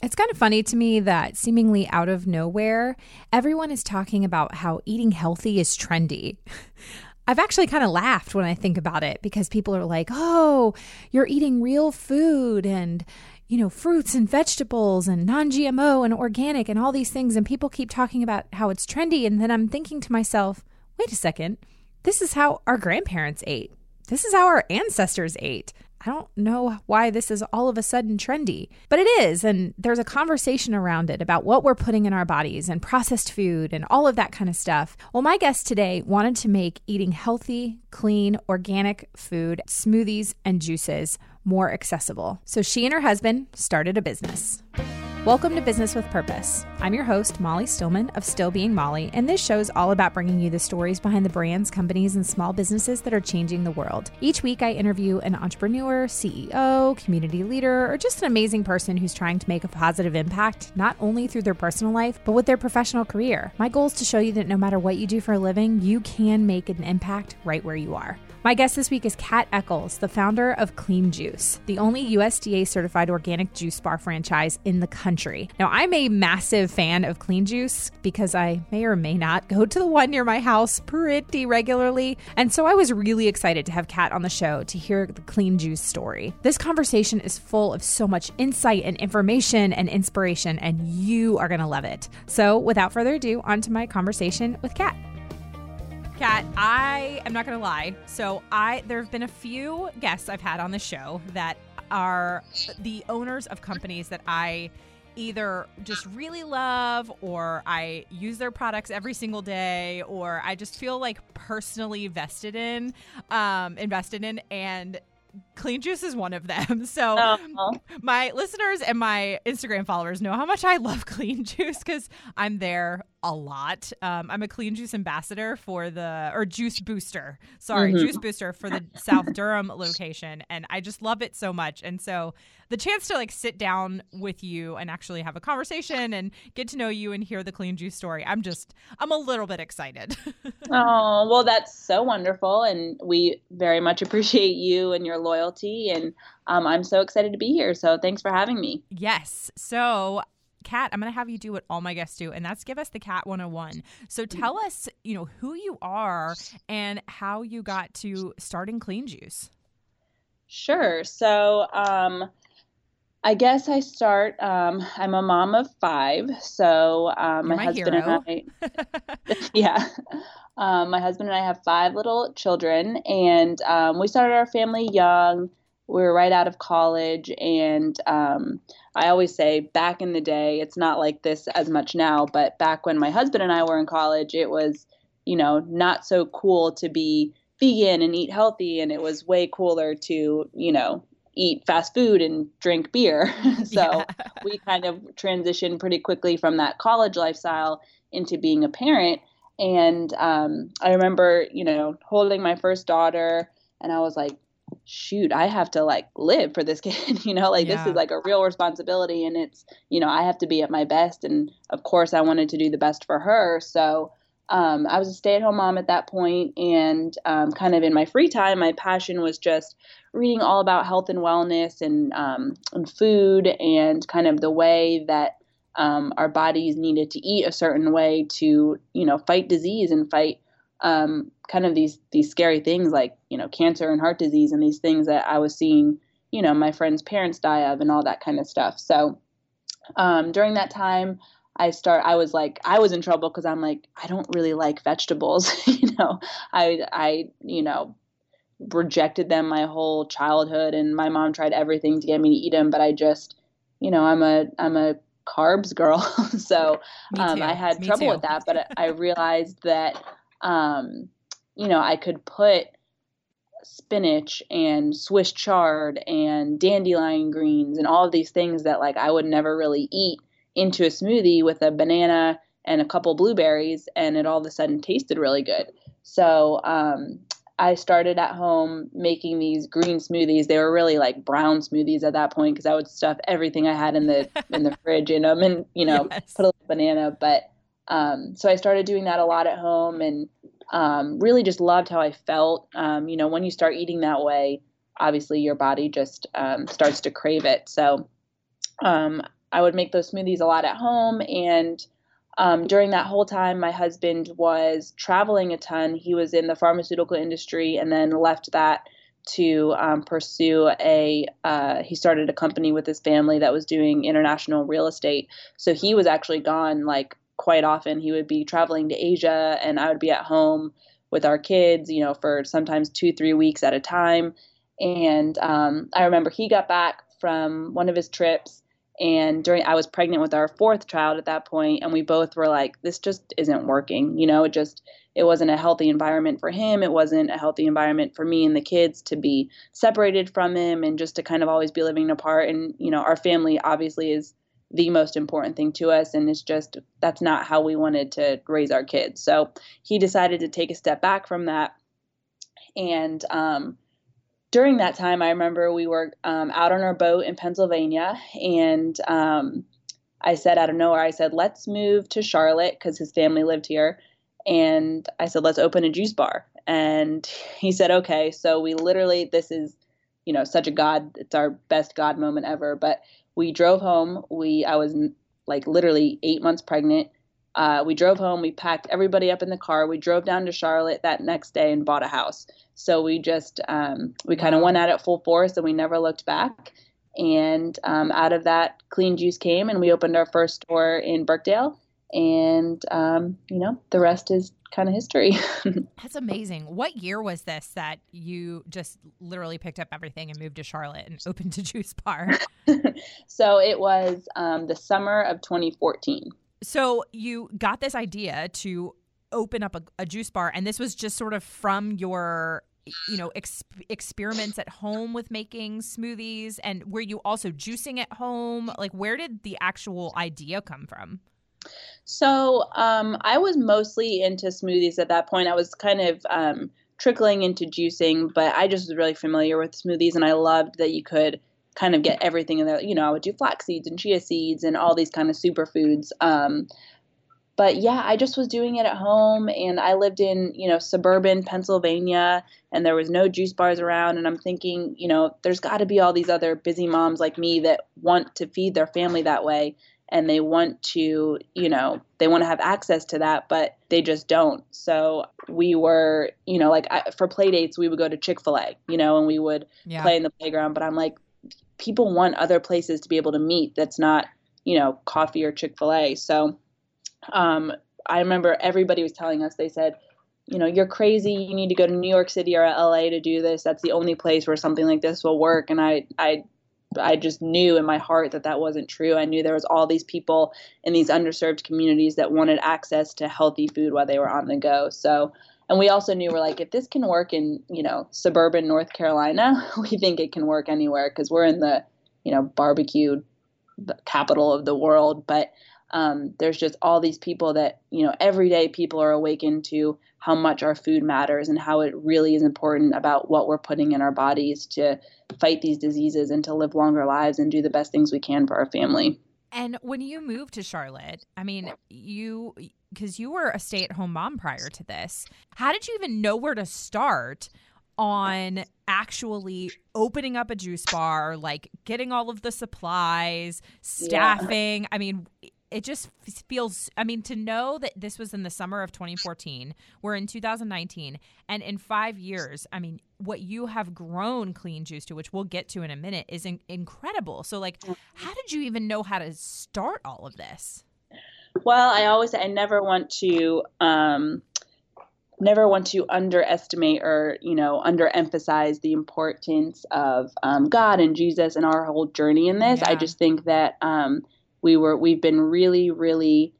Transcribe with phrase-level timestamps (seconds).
[0.00, 2.94] It's kind of funny to me that seemingly out of nowhere,
[3.32, 6.36] everyone is talking about how eating healthy is trendy.
[7.26, 10.72] I've actually kind of laughed when I think about it because people are like, oh,
[11.10, 13.04] you're eating real food and,
[13.48, 17.34] you know, fruits and vegetables and non GMO and organic and all these things.
[17.34, 19.26] And people keep talking about how it's trendy.
[19.26, 20.64] And then I'm thinking to myself,
[20.96, 21.58] wait a second,
[22.04, 23.72] this is how our grandparents ate.
[24.06, 25.72] This is how our ancestors ate.
[26.08, 29.44] I don't know why this is all of a sudden trendy, but it is.
[29.44, 33.30] And there's a conversation around it about what we're putting in our bodies and processed
[33.30, 34.96] food and all of that kind of stuff.
[35.12, 41.18] Well, my guest today wanted to make eating healthy, clean, organic food, smoothies, and juices
[41.48, 42.40] more accessible.
[42.44, 44.62] So she and her husband started a business.
[45.24, 46.64] Welcome to Business with Purpose.
[46.78, 50.14] I'm your host, Molly Stillman of Still Being Molly, and this show is all about
[50.14, 53.70] bringing you the stories behind the brands, companies, and small businesses that are changing the
[53.72, 54.10] world.
[54.20, 59.12] Each week, I interview an entrepreneur, CEO, community leader, or just an amazing person who's
[59.12, 62.56] trying to make a positive impact, not only through their personal life, but with their
[62.56, 63.52] professional career.
[63.58, 65.80] My goal is to show you that no matter what you do for a living,
[65.80, 68.18] you can make an impact right where you are.
[68.48, 72.66] My guest this week is Kat Eckles, the founder of Clean Juice, the only USDA
[72.66, 75.50] certified organic juice bar franchise in the country.
[75.60, 79.66] Now, I'm a massive fan of Clean Juice because I may or may not go
[79.66, 82.16] to the one near my house pretty regularly.
[82.38, 85.20] And so I was really excited to have Kat on the show to hear the
[85.20, 86.32] Clean Juice story.
[86.40, 91.48] This conversation is full of so much insight and information and inspiration, and you are
[91.48, 92.08] going to love it.
[92.24, 94.96] So, without further ado, on to my conversation with Kat.
[96.18, 97.94] Kat, I am not to lie.
[98.06, 101.56] So I there have been a few guests I've had on the show that
[101.92, 102.42] are
[102.80, 104.70] the owners of companies that I
[105.14, 110.76] either just really love or I use their products every single day or I just
[110.76, 112.94] feel like personally vested in
[113.30, 115.00] um invested in and
[115.58, 116.86] Clean Juice is one of them.
[116.98, 117.72] So uh-huh.
[118.02, 122.58] my listeners and my Instagram followers know how much I love Clean Juice because I'm
[122.58, 123.92] there a lot.
[124.00, 127.38] Um, I'm a Clean Juice ambassador for the or Juice Booster.
[127.58, 128.06] Sorry, mm-hmm.
[128.06, 131.82] Juice Booster for the South Durham location, and I just love it so much.
[131.82, 132.34] And so
[132.68, 136.68] the chance to like sit down with you and actually have a conversation and get
[136.68, 139.58] to know you and hear the Clean Juice story, I'm just I'm a little bit
[139.60, 140.16] excited.
[140.70, 145.47] oh well, that's so wonderful, and we very much appreciate you and your loyalty,
[145.90, 146.14] and
[146.46, 147.74] um, I'm so excited to be here.
[147.74, 148.82] So thanks for having me.
[148.90, 149.50] Yes.
[149.56, 150.22] So
[150.64, 152.78] Kat, I'm going to have you do what all my guests do, and that's give
[152.78, 153.82] us the Kat 101.
[154.08, 156.34] So tell us, you know, who you are
[156.68, 159.50] and how you got to starting Clean Juice.
[160.46, 161.04] Sure.
[161.04, 162.30] So, um,
[163.24, 164.40] I guess I start.
[164.40, 168.22] Um, I'm a mom of five, so um, my, my, husband hero.
[168.26, 169.88] and I, yeah,
[170.58, 174.88] um, my husband and I have five little children, and um, we started our family
[174.92, 175.50] young.
[175.86, 178.60] We were right out of college and um,
[178.94, 182.58] i always say back in the day it's not like this as much now but
[182.58, 184.84] back when my husband and i were in college it was
[185.24, 189.48] you know not so cool to be vegan and eat healthy and it was way
[189.50, 191.02] cooler to you know
[191.38, 193.32] eat fast food and drink beer.
[193.64, 194.04] So yeah.
[194.44, 197.80] we kind of transitioned pretty quickly from that college lifestyle
[198.12, 199.20] into being a parent
[199.58, 204.36] and um, i remember you know holding my first daughter and i was like
[204.84, 207.76] shoot, I have to like live for this kid, you know, like yeah.
[207.76, 210.70] this is like a real responsibility and it's, you know, I have to be at
[210.70, 211.24] my best.
[211.24, 213.60] And of course, I wanted to do the best for her.
[213.60, 214.12] So
[214.48, 217.82] um, I was a stay at home mom at that point, and um, kind of
[217.82, 219.76] in my free time, my passion was just
[220.14, 225.04] reading all about health and wellness and, um, and food and kind of the way
[225.06, 225.36] that
[225.78, 230.10] um, our bodies needed to eat a certain way to, you know, fight disease and
[230.10, 230.40] fight
[230.80, 234.62] um, kind of these these scary things like you know cancer and heart disease and
[234.62, 235.98] these things that I was seeing
[236.30, 238.78] you know my friends' parents die of and all that kind of stuff.
[238.78, 239.18] So
[239.96, 241.18] um, during that time,
[241.56, 244.54] I start I was like I was in trouble because I'm like I don't really
[244.54, 245.50] like vegetables.
[245.66, 246.20] you know,
[246.52, 247.96] I I you know
[248.72, 252.50] rejected them my whole childhood and my mom tried everything to get me to eat
[252.50, 253.36] them but I just
[253.78, 254.96] you know I'm a I'm a
[255.28, 256.00] carbs girl
[256.38, 256.80] so
[257.18, 258.12] um, I had me trouble too.
[258.12, 260.02] with that but I realized that
[260.40, 261.08] um,
[261.58, 262.68] you know, I could put
[263.64, 269.10] spinach and Swiss chard and dandelion greens and all of these things that like I
[269.10, 270.20] would never really eat
[270.54, 274.50] into a smoothie with a banana and a couple blueberries and it all of a
[274.50, 275.66] sudden tasted really good.
[276.04, 277.18] So um,
[277.58, 280.46] I started at home making these green smoothies.
[280.46, 283.74] They were really like brown smoothies at that point because I would stuff everything I
[283.74, 286.34] had in the in the fridge in them and you know yes.
[286.34, 287.16] put a banana.
[287.18, 287.50] But
[287.88, 290.28] um, so I started doing that a lot at home and
[290.72, 292.68] um, really just loved how I felt.
[292.74, 294.60] Um, you know, when you start eating that way,
[295.00, 297.68] obviously your body just um, starts to crave it.
[297.68, 298.08] So
[298.84, 299.22] um,
[299.52, 301.22] I would make those smoothies a lot at home.
[301.22, 301.84] And
[302.38, 305.96] um, during that whole time, my husband was traveling a ton.
[305.96, 308.88] He was in the pharmaceutical industry and then left that
[309.30, 314.04] to um, pursue a uh, he started a company with his family that was doing
[314.04, 315.28] international real estate.
[315.56, 318.00] So he was actually gone like quite often.
[318.00, 320.72] He would be traveling to asia and i would be at home
[321.10, 324.34] with our kids you know for sometimes two three weeks at a time.
[324.80, 328.62] And um, i remember he got back from one of his trips
[329.00, 332.36] and during i was pregnant with our fourth child at that point and we both
[332.36, 334.82] were like this just isn't working you know it just
[335.18, 336.80] it wasn't a healthy environment for him.
[336.80, 340.84] It wasn't a healthy environment for me and the kids to be separated from him
[340.84, 342.48] and just to kind of always be living apart.
[342.48, 344.32] And, you know, our family obviously is
[344.70, 346.14] the most important thing to us.
[346.14, 349.20] And it's just, that's not how we wanted to raise our kids.
[349.20, 349.50] So
[349.82, 351.74] he decided to take a step back from that.
[352.76, 353.76] And, um,
[354.50, 358.96] during that time, I remember we were um, out on our boat in Pennsylvania, and
[359.08, 359.64] um,
[360.20, 363.66] I said out of nowhere, I said, "Let's move to Charlotte because his family lived
[363.66, 363.98] here."
[364.48, 366.46] and I said, let's open a juice bar.
[366.66, 367.26] And
[367.58, 368.30] he said, okay.
[368.30, 369.76] So we literally, this is,
[370.24, 372.74] you know, such a God, it's our best God moment ever.
[372.74, 373.02] But
[373.36, 374.24] we drove home.
[374.30, 374.94] We, I was
[375.46, 377.08] like literally eight months pregnant.
[377.54, 378.40] Uh, we drove home.
[378.40, 379.86] We packed everybody up in the car.
[379.86, 382.46] We drove down to Charlotte that next day and bought a house.
[382.78, 385.98] So we just, um, we kind of went at it full force and we never
[385.98, 386.72] looked back.
[387.16, 391.24] And um, out of that, Clean Juice came and we opened our first store in
[391.24, 391.78] Birkdale
[392.12, 395.32] and um, you know the rest is kind of history.
[396.02, 396.64] That's amazing.
[396.64, 401.06] What year was this that you just literally picked up everything and moved to Charlotte
[401.06, 402.30] and opened a juice bar?
[403.26, 406.30] so it was um, the summer of 2014.
[406.62, 408.94] So you got this idea to
[409.32, 412.62] open up a, a juice bar, and this was just sort of from your
[413.08, 418.12] you know ex- experiments at home with making smoothies and were you also juicing at
[418.14, 421.20] home like where did the actual idea come from
[422.04, 425.48] so um, I was mostly into smoothies at that point.
[425.48, 429.72] I was kind of um, trickling into juicing, but I just was really familiar with
[429.72, 431.40] smoothies, and I loved that you could
[431.74, 432.80] kind of get everything in there.
[432.80, 435.36] You know, I would do flax seeds and chia seeds and all these kind of
[435.36, 436.10] superfoods.
[436.20, 436.68] Um,
[437.58, 440.78] but yeah, I just was doing it at home, and I lived in you know
[440.78, 444.16] suburban Pennsylvania, and there was no juice bars around.
[444.16, 447.36] And I'm thinking, you know, there's got to be all these other busy moms like
[447.36, 449.74] me that want to feed their family that way
[450.10, 454.00] and they want to, you know, they want to have access to that, but they
[454.00, 454.64] just don't.
[454.70, 458.40] So we were, you know, like I, for play dates, we would go to Chick
[458.42, 460.02] fil A, you know, and we would yeah.
[460.02, 460.72] play in the playground.
[460.72, 461.16] But I'm like,
[461.76, 464.26] people want other places to be able to meet that's not,
[464.64, 466.14] you know, coffee or Chick fil A.
[466.14, 466.58] So
[467.32, 467.72] um,
[468.06, 469.96] I remember everybody was telling us, they said,
[470.46, 471.32] you know, you're crazy.
[471.32, 473.62] You need to go to New York City or LA to do this.
[473.62, 475.68] That's the only place where something like this will work.
[475.68, 476.44] And I, I
[476.96, 479.14] I just knew in my heart that that wasn't true.
[479.14, 480.52] I knew there was all these people
[480.84, 484.56] in these underserved communities that wanted access to healthy food while they were on the
[484.56, 484.88] go.
[484.88, 485.32] So,
[485.68, 488.92] and we also knew we're like, if this can work in, you know, suburban North
[488.92, 491.84] Carolina, we think it can work anywhere because we're in the,
[492.24, 493.22] you know, barbecue
[494.06, 495.26] capital of the world.
[495.26, 495.52] But
[495.90, 499.98] um, there's just all these people that, you know, every day people are awakened to
[500.18, 503.92] how much our food matters and how it really is important about what we're putting
[503.92, 504.98] in our bodies to
[505.40, 508.46] fight these diseases and to live longer lives and do the best things we can
[508.46, 509.20] for our family.
[509.52, 512.54] And when you moved to Charlotte, I mean, you
[512.92, 515.26] because you were a stay-at-home mom prior to this.
[515.56, 517.48] How did you even know where to start
[517.96, 524.82] on actually opening up a juice bar, like getting all of the supplies, staffing?
[524.82, 524.88] Yeah.
[524.92, 525.26] I mean,
[525.70, 526.08] it just
[526.48, 530.26] feels i mean to know that this was in the summer of 2014 we're in
[530.26, 535.32] 2019 and in five years i mean what you have grown clean juice to which
[535.32, 537.42] we'll get to in a minute is in- incredible.
[537.42, 537.78] So like
[538.14, 540.84] how did you even know how to start all of this?
[541.64, 544.42] Well i always i never want to um
[545.40, 551.56] never want to underestimate or you know underemphasize the importance of um, god and jesus
[551.56, 552.80] and our whole journey in this.
[552.80, 552.90] Yeah.
[552.90, 554.22] i just think that um
[554.62, 556.52] we were we've been really really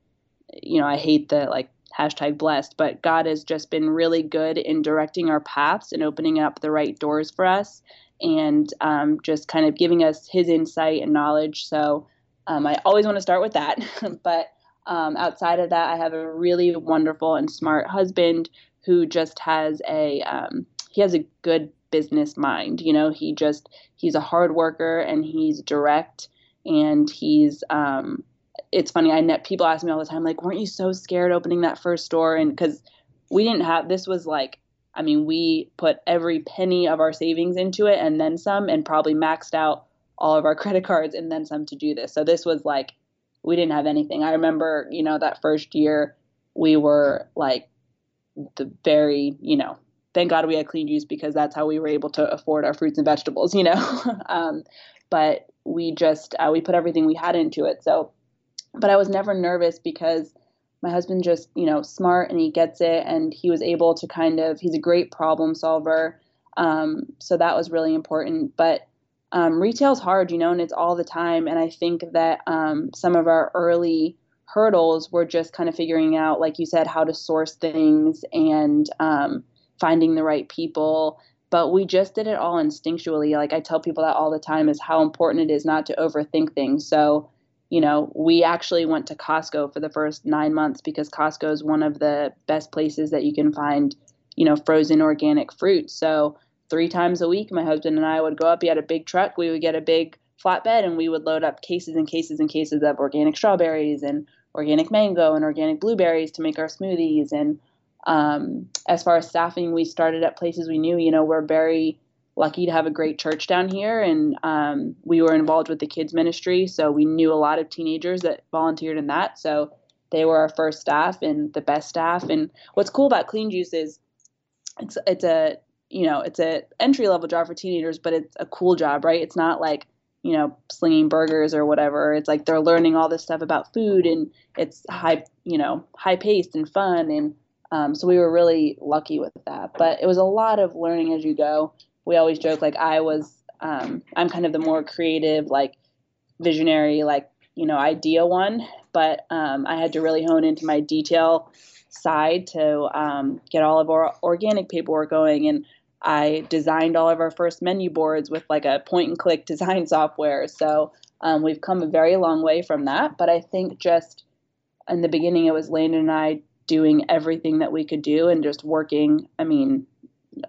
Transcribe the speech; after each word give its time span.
you 0.62 0.80
know 0.80 0.86
i 0.86 0.96
hate 0.96 1.28
the 1.28 1.44
like 1.46 1.70
hashtag 1.98 2.38
blessed 2.38 2.76
but 2.76 3.02
god 3.02 3.26
has 3.26 3.42
just 3.42 3.70
been 3.70 3.90
really 3.90 4.22
good 4.22 4.56
in 4.58 4.82
directing 4.82 5.28
our 5.28 5.40
paths 5.40 5.92
and 5.92 6.02
opening 6.02 6.38
up 6.38 6.60
the 6.60 6.70
right 6.70 6.98
doors 6.98 7.30
for 7.30 7.44
us 7.44 7.82
and 8.20 8.74
um, 8.80 9.20
just 9.22 9.46
kind 9.46 9.64
of 9.64 9.76
giving 9.76 10.02
us 10.02 10.28
his 10.28 10.48
insight 10.48 11.02
and 11.02 11.12
knowledge. 11.12 11.68
So 11.68 12.08
um, 12.48 12.66
i 12.66 12.76
always 12.84 13.04
want 13.04 13.16
to 13.16 13.22
start 13.22 13.40
with 13.40 13.52
that 13.52 13.78
but 14.24 14.52
um, 14.86 15.16
outside 15.16 15.60
of 15.60 15.70
that 15.70 15.90
i 15.90 15.96
have 15.96 16.14
a 16.14 16.34
really 16.34 16.74
wonderful 16.74 17.36
and 17.36 17.50
smart 17.50 17.86
husband 17.86 18.48
who 18.84 19.06
just 19.06 19.38
has 19.38 19.80
a 19.88 20.22
um, 20.22 20.66
he 20.90 21.00
has 21.00 21.14
a 21.14 21.24
good 21.42 21.70
business 21.90 22.36
mind 22.36 22.80
you 22.80 22.92
know 22.92 23.10
he 23.10 23.32
just 23.34 23.68
he's 23.96 24.14
a 24.14 24.20
hard 24.20 24.54
worker 24.54 24.98
and 25.00 25.24
he's 25.24 25.62
direct 25.62 26.28
and 26.68 27.10
he's 27.10 27.64
um, 27.70 28.22
it's 28.70 28.90
funny 28.90 29.10
i 29.10 29.20
net 29.20 29.44
people 29.44 29.66
ask 29.66 29.84
me 29.84 29.90
all 29.90 29.98
the 29.98 30.04
time 30.04 30.24
like 30.24 30.42
weren't 30.42 30.60
you 30.60 30.66
so 30.66 30.92
scared 30.92 31.32
opening 31.32 31.62
that 31.62 31.78
first 31.78 32.04
store 32.04 32.36
and 32.36 32.50
because 32.50 32.82
we 33.30 33.42
didn't 33.44 33.62
have 33.62 33.88
this 33.88 34.06
was 34.06 34.26
like 34.26 34.58
i 34.94 35.02
mean 35.02 35.24
we 35.24 35.70
put 35.76 35.96
every 36.06 36.40
penny 36.40 36.86
of 36.86 37.00
our 37.00 37.12
savings 37.12 37.56
into 37.56 37.86
it 37.86 37.98
and 37.98 38.20
then 38.20 38.36
some 38.36 38.68
and 38.68 38.84
probably 38.84 39.14
maxed 39.14 39.54
out 39.54 39.88
all 40.18 40.36
of 40.36 40.44
our 40.44 40.54
credit 40.54 40.84
cards 40.84 41.14
and 41.14 41.30
then 41.32 41.44
some 41.46 41.64
to 41.66 41.76
do 41.76 41.94
this. 41.94 42.12
So 42.12 42.24
this 42.24 42.44
was 42.44 42.64
like 42.64 42.92
we 43.42 43.56
didn't 43.56 43.72
have 43.72 43.86
anything. 43.86 44.24
I 44.24 44.32
remember, 44.32 44.88
you 44.90 45.02
know, 45.02 45.18
that 45.18 45.40
first 45.40 45.74
year 45.74 46.16
we 46.54 46.76
were 46.76 47.28
like 47.36 47.68
the 48.56 48.70
very, 48.84 49.36
you 49.40 49.56
know, 49.56 49.78
thank 50.12 50.30
God 50.30 50.46
we 50.46 50.56
had 50.56 50.66
clean 50.66 50.88
juice 50.88 51.04
because 51.04 51.34
that's 51.34 51.54
how 51.54 51.66
we 51.66 51.78
were 51.78 51.88
able 51.88 52.10
to 52.10 52.28
afford 52.28 52.64
our 52.64 52.74
fruits 52.74 52.98
and 52.98 53.04
vegetables, 53.04 53.54
you 53.54 53.62
know. 53.62 54.02
um, 54.26 54.64
but 55.10 55.46
we 55.64 55.94
just 55.94 56.34
uh, 56.38 56.50
we 56.52 56.60
put 56.60 56.74
everything 56.74 57.06
we 57.06 57.14
had 57.14 57.36
into 57.36 57.64
it. 57.64 57.82
So, 57.82 58.12
but 58.74 58.90
I 58.90 58.96
was 58.96 59.08
never 59.08 59.34
nervous 59.34 59.78
because 59.78 60.32
my 60.82 60.90
husband 60.90 61.24
just 61.24 61.48
you 61.54 61.66
know 61.66 61.82
smart 61.82 62.30
and 62.30 62.40
he 62.40 62.50
gets 62.50 62.80
it 62.80 63.04
and 63.06 63.32
he 63.32 63.50
was 63.50 63.62
able 63.62 63.94
to 63.94 64.06
kind 64.06 64.40
of 64.40 64.60
he's 64.60 64.74
a 64.74 64.80
great 64.80 65.10
problem 65.10 65.54
solver. 65.54 66.20
Um, 66.56 67.04
so 67.18 67.36
that 67.36 67.56
was 67.56 67.70
really 67.70 67.94
important. 67.94 68.56
But 68.56 68.88
um, 69.32 69.60
retail's 69.60 70.00
hard, 70.00 70.30
you 70.30 70.38
know, 70.38 70.52
and 70.52 70.60
it's 70.60 70.72
all 70.72 70.96
the 70.96 71.04
time. 71.04 71.46
And 71.46 71.58
I 71.58 71.68
think 71.68 72.02
that 72.12 72.40
um, 72.46 72.90
some 72.94 73.14
of 73.14 73.26
our 73.26 73.50
early 73.54 74.16
hurdles 74.46 75.12
were 75.12 75.26
just 75.26 75.52
kind 75.52 75.68
of 75.68 75.74
figuring 75.74 76.16
out, 76.16 76.40
like 76.40 76.58
you 76.58 76.66
said, 76.66 76.86
how 76.86 77.04
to 77.04 77.14
source 77.14 77.54
things 77.54 78.24
and 78.32 78.88
um, 78.98 79.44
finding 79.78 80.14
the 80.14 80.24
right 80.24 80.48
people. 80.48 81.20
But 81.50 81.72
we 81.72 81.86
just 81.86 82.14
did 82.14 82.26
it 82.26 82.38
all 82.38 82.56
instinctually. 82.62 83.32
Like 83.36 83.52
I 83.52 83.60
tell 83.60 83.80
people 83.80 84.04
that 84.04 84.16
all 84.16 84.30
the 84.30 84.38
time 84.38 84.68
is 84.68 84.80
how 84.80 85.02
important 85.02 85.50
it 85.50 85.54
is 85.54 85.64
not 85.64 85.86
to 85.86 85.96
overthink 85.96 86.52
things. 86.52 86.86
So, 86.86 87.30
you 87.70 87.80
know, 87.80 88.12
we 88.14 88.42
actually 88.42 88.84
went 88.84 89.06
to 89.06 89.14
Costco 89.14 89.72
for 89.72 89.80
the 89.80 89.88
first 89.88 90.26
nine 90.26 90.52
months 90.52 90.80
because 90.80 91.08
Costco 91.08 91.50
is 91.50 91.64
one 91.64 91.82
of 91.82 91.98
the 91.98 92.32
best 92.46 92.70
places 92.70 93.10
that 93.10 93.24
you 93.24 93.32
can 93.32 93.52
find, 93.52 93.96
you 94.36 94.44
know, 94.44 94.56
frozen 94.56 95.00
organic 95.00 95.52
fruit. 95.52 95.90
So 95.90 96.38
three 96.70 96.88
times 96.88 97.22
a 97.22 97.28
week, 97.28 97.50
my 97.50 97.64
husband 97.64 97.96
and 97.96 98.06
I 98.06 98.20
would 98.20 98.36
go 98.36 98.46
up. 98.46 98.62
He 98.62 98.68
had 98.68 98.78
a 98.78 98.82
big 98.82 99.06
truck. 99.06 99.38
We 99.38 99.50
would 99.50 99.62
get 99.62 99.74
a 99.74 99.80
big 99.80 100.18
flatbed 100.44 100.84
and 100.84 100.96
we 100.96 101.08
would 101.08 101.24
load 101.24 101.44
up 101.44 101.62
cases 101.62 101.96
and 101.96 102.06
cases 102.06 102.40
and 102.40 102.48
cases 102.48 102.82
of 102.82 102.98
organic 102.98 103.36
strawberries 103.36 104.02
and 104.02 104.26
organic 104.54 104.90
mango 104.90 105.34
and 105.34 105.44
organic 105.44 105.80
blueberries 105.80 106.30
to 106.32 106.42
make 106.42 106.58
our 106.58 106.66
smoothies. 106.66 107.32
And 107.32 107.58
um, 108.06 108.68
as 108.88 109.02
far 109.02 109.16
as 109.16 109.28
staffing, 109.28 109.72
we 109.72 109.84
started 109.84 110.22
at 110.22 110.36
places 110.36 110.68
we 110.68 110.78
knew. 110.78 110.96
You 110.96 111.10
know, 111.10 111.24
we're 111.24 111.42
very 111.42 111.98
lucky 112.36 112.66
to 112.66 112.72
have 112.72 112.86
a 112.86 112.90
great 112.90 113.18
church 113.18 113.46
down 113.46 113.68
here, 113.68 114.00
and 114.00 114.36
um, 114.42 114.96
we 115.04 115.22
were 115.22 115.34
involved 115.34 115.68
with 115.68 115.80
the 115.80 115.86
kids 115.86 116.14
ministry, 116.14 116.66
so 116.66 116.90
we 116.90 117.04
knew 117.04 117.32
a 117.32 117.34
lot 117.34 117.58
of 117.58 117.68
teenagers 117.68 118.22
that 118.22 118.44
volunteered 118.52 118.98
in 118.98 119.08
that. 119.08 119.38
So 119.38 119.72
they 120.10 120.24
were 120.24 120.38
our 120.38 120.48
first 120.48 120.80
staff 120.80 121.20
and 121.22 121.52
the 121.52 121.60
best 121.60 121.88
staff. 121.88 122.24
And 122.24 122.50
what's 122.74 122.90
cool 122.90 123.06
about 123.06 123.26
Clean 123.26 123.50
Juice 123.50 123.74
is 123.74 123.98
it's 124.78 124.96
it's 125.06 125.24
a 125.24 125.58
you 125.90 126.06
know, 126.06 126.20
it's 126.20 126.38
a 126.38 126.62
entry 126.78 127.08
level 127.08 127.28
job 127.28 127.46
for 127.46 127.54
teenagers, 127.54 127.98
but 127.98 128.12
it's 128.12 128.36
a 128.38 128.46
cool 128.46 128.76
job, 128.76 129.04
right? 129.04 129.22
It's 129.22 129.36
not 129.36 129.60
like, 129.60 129.86
you 130.22 130.32
know, 130.32 130.56
slinging 130.70 131.08
burgers 131.08 131.54
or 131.54 131.64
whatever. 131.64 132.12
It's 132.12 132.28
like 132.28 132.44
they're 132.44 132.60
learning 132.60 132.94
all 132.94 133.08
this 133.08 133.22
stuff 133.22 133.40
about 133.40 133.72
food 133.72 134.04
and 134.04 134.30
it's 134.56 134.84
high, 134.90 135.24
you 135.44 135.56
know, 135.56 135.84
high 135.96 136.16
paced 136.16 136.54
and 136.54 136.68
fun. 136.68 137.10
And 137.10 137.34
um, 137.70 137.94
so 137.94 138.06
we 138.06 138.18
were 138.18 138.30
really 138.30 138.78
lucky 138.80 139.18
with 139.18 139.32
that. 139.46 139.72
But 139.76 140.02
it 140.02 140.06
was 140.06 140.16
a 140.16 140.24
lot 140.24 140.58
of 140.58 140.74
learning 140.74 141.12
as 141.12 141.24
you 141.24 141.34
go. 141.34 141.72
We 142.04 142.16
always 142.16 142.38
joke 142.38 142.62
like 142.62 142.76
I 142.76 143.00
was, 143.00 143.42
um, 143.60 144.02
I'm 144.16 144.30
kind 144.30 144.46
of 144.46 144.52
the 144.52 144.58
more 144.58 144.82
creative, 144.82 145.46
like 145.46 145.74
visionary, 146.40 147.02
like, 147.02 147.28
you 147.54 147.66
know, 147.66 147.76
idea 147.76 148.24
one. 148.24 148.66
But 148.92 149.26
um, 149.30 149.66
I 149.66 149.76
had 149.76 149.92
to 149.94 150.00
really 150.00 150.24
hone 150.24 150.44
into 150.44 150.64
my 150.64 150.80
detail 150.80 151.52
side 151.90 152.46
to 152.48 152.88
um, 152.98 153.40
get 153.50 153.62
all 153.62 153.80
of 153.80 153.90
our 153.90 154.14
organic 154.22 154.68
paperwork 154.68 155.10
going. 155.10 155.48
And 155.48 155.66
I 156.00 156.46
designed 156.48 156.96
all 156.96 157.10
of 157.10 157.20
our 157.20 157.30
first 157.30 157.60
menu 157.60 157.90
boards 157.90 158.30
with 158.30 158.44
like 158.48 158.64
a 158.64 158.82
point 158.86 159.08
and 159.08 159.18
click 159.18 159.44
design 159.46 159.86
software. 159.86 160.48
So 160.48 160.92
um, 161.20 161.42
we've 161.42 161.60
come 161.60 161.82
a 161.82 161.86
very 161.86 162.16
long 162.16 162.42
way 162.42 162.62
from 162.62 162.86
that. 162.86 163.18
But 163.18 163.28
I 163.28 163.40
think 163.40 163.78
just 163.78 164.24
in 164.88 165.02
the 165.02 165.08
beginning, 165.08 165.46
it 165.46 165.52
was 165.52 165.68
Landon 165.68 166.00
and 166.00 166.10
I 166.10 166.40
doing 166.68 167.06
everything 167.08 167.58
that 167.58 167.72
we 167.72 167.84
could 167.84 168.02
do 168.02 168.28
and 168.28 168.44
just 168.44 168.62
working, 168.62 169.28
I 169.36 169.42
mean, 169.42 169.88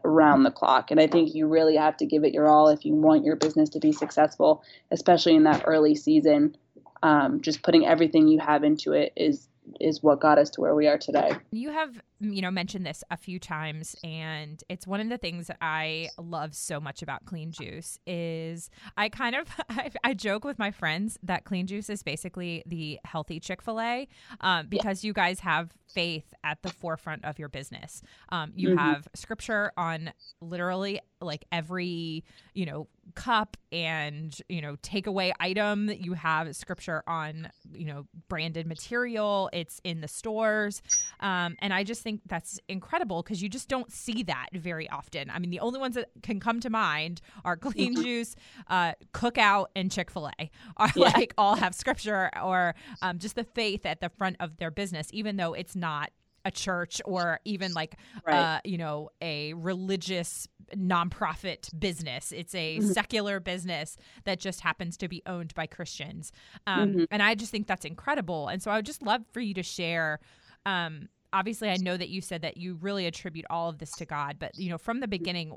around 0.05 0.43
the 0.43 0.51
clock. 0.51 0.91
And 0.91 0.99
I 0.99 1.07
think 1.07 1.33
you 1.33 1.47
really 1.47 1.77
have 1.77 1.97
to 1.97 2.05
give 2.05 2.23
it 2.23 2.33
your 2.33 2.47
all 2.47 2.69
if 2.69 2.85
you 2.85 2.93
want 2.93 3.25
your 3.25 3.35
business 3.35 3.69
to 3.71 3.79
be 3.79 3.91
successful, 3.91 4.63
especially 4.91 5.35
in 5.35 5.45
that 5.45 5.63
early 5.65 5.95
season. 5.95 6.55
Um, 7.01 7.41
just 7.41 7.63
putting 7.63 7.87
everything 7.87 8.27
you 8.27 8.39
have 8.39 8.63
into 8.63 8.93
it 8.93 9.13
is 9.15 9.48
is 9.79 10.01
what 10.03 10.19
got 10.19 10.37
us 10.37 10.49
to 10.51 10.61
where 10.61 10.75
we 10.75 10.87
are 10.87 10.97
today. 10.97 11.31
You 11.51 11.71
have 11.71 11.99
you 12.19 12.41
know 12.41 12.51
mentioned 12.51 12.85
this 12.85 13.03
a 13.09 13.17
few 13.17 13.39
times 13.39 13.95
and 14.03 14.61
it's 14.67 14.85
one 14.85 14.99
of 14.99 15.09
the 15.09 15.17
things 15.17 15.47
that 15.47 15.57
i 15.61 16.09
love 16.17 16.53
so 16.53 16.79
much 16.79 17.01
about 17.01 17.25
clean 17.25 17.51
juice 17.51 17.97
is 18.05 18.69
i 18.97 19.07
kind 19.09 19.35
of 19.35 19.47
I, 19.69 19.91
I 20.03 20.13
joke 20.13 20.43
with 20.43 20.59
my 20.59 20.71
friends 20.71 21.17
that 21.23 21.45
clean 21.45 21.65
juice 21.67 21.89
is 21.89 22.03
basically 22.03 22.63
the 22.65 22.99
healthy 23.05 23.39
chick-fil-a 23.39 24.07
um, 24.41 24.67
because 24.67 25.03
yeah. 25.03 25.07
you 25.07 25.13
guys 25.13 25.39
have 25.39 25.71
faith 25.87 26.25
at 26.43 26.61
the 26.61 26.69
forefront 26.69 27.23
of 27.25 27.39
your 27.39 27.49
business 27.49 28.01
um, 28.29 28.51
you 28.55 28.69
mm-hmm. 28.69 28.77
have 28.77 29.07
scripture 29.15 29.71
on 29.77 30.11
literally 30.41 30.99
like 31.21 31.45
every 31.51 32.23
you 32.53 32.65
know 32.65 32.87
cup 33.15 33.57
and 33.71 34.39
you 34.49 34.61
know 34.61 34.75
takeaway 34.77 35.31
item 35.39 35.87
that 35.87 35.99
you 35.99 36.13
have 36.13 36.55
scripture 36.55 37.03
on 37.07 37.49
you 37.73 37.85
know 37.85 38.05
branded 38.27 38.67
material 38.67 39.49
it's 39.51 39.81
in 39.83 40.01
the 40.01 40.07
stores 40.07 40.81
um, 41.21 41.55
and 41.59 41.73
i 41.73 41.83
just 41.83 42.03
think 42.03 42.21
that's 42.27 42.59
incredible 42.67 43.23
because 43.23 43.41
you 43.41 43.49
just 43.49 43.67
don't 43.67 43.91
see 43.91 44.23
that 44.23 44.49
very 44.53 44.89
often. 44.89 45.29
I 45.29 45.39
mean, 45.39 45.49
the 45.49 45.59
only 45.59 45.79
ones 45.79 45.95
that 45.95 46.09
can 46.23 46.39
come 46.39 46.59
to 46.61 46.69
mind 46.69 47.21
are 47.43 47.57
Clean 47.57 47.93
mm-hmm. 47.93 48.03
Juice, 48.03 48.35
uh, 48.67 48.93
Cookout, 49.13 49.67
and 49.75 49.91
Chick 49.91 50.11
Fil 50.11 50.29
A. 50.39 50.51
Are 50.77 50.91
yeah. 50.95 51.11
like 51.15 51.33
all 51.37 51.55
have 51.55 51.75
scripture 51.75 52.29
or 52.41 52.75
um, 53.01 53.19
just 53.19 53.35
the 53.35 53.43
faith 53.43 53.85
at 53.85 54.01
the 54.01 54.09
front 54.09 54.37
of 54.39 54.57
their 54.57 54.71
business, 54.71 55.09
even 55.11 55.37
though 55.37 55.53
it's 55.53 55.75
not 55.75 56.11
a 56.49 56.51
church 56.51 57.01
or 57.05 57.39
even 57.45 57.73
like 57.73 57.95
right. 58.25 58.35
uh, 58.35 58.59
you 58.65 58.77
know 58.77 59.09
a 59.21 59.53
religious 59.53 60.47
nonprofit 60.75 61.69
business 61.79 62.31
it's 62.31 62.53
a 62.53 62.77
mm-hmm. 62.77 62.87
secular 62.89 63.39
business 63.39 63.97
that 64.25 64.39
just 64.39 64.61
happens 64.61 64.97
to 64.97 65.07
be 65.07 65.21
owned 65.25 65.53
by 65.53 65.65
christians 65.65 66.31
um, 66.67 66.89
mm-hmm. 66.89 67.03
and 67.11 67.23
i 67.23 67.33
just 67.33 67.51
think 67.51 67.67
that's 67.67 67.85
incredible 67.85 68.47
and 68.47 68.61
so 68.61 68.69
i 68.69 68.75
would 68.75 68.85
just 68.85 69.01
love 69.01 69.21
for 69.31 69.39
you 69.39 69.53
to 69.53 69.63
share 69.63 70.19
um, 70.65 71.07
obviously 71.31 71.69
I 71.69 71.77
know 71.77 71.95
that 71.95 72.09
you 72.09 72.21
said 72.21 72.41
that 72.41 72.57
you 72.57 72.75
really 72.81 73.05
attribute 73.05 73.45
all 73.49 73.69
of 73.69 73.77
this 73.77 73.91
to 73.93 74.05
God, 74.05 74.37
but 74.39 74.57
you 74.57 74.69
know, 74.69 74.77
from 74.77 74.99
the 74.99 75.07
beginning, 75.07 75.55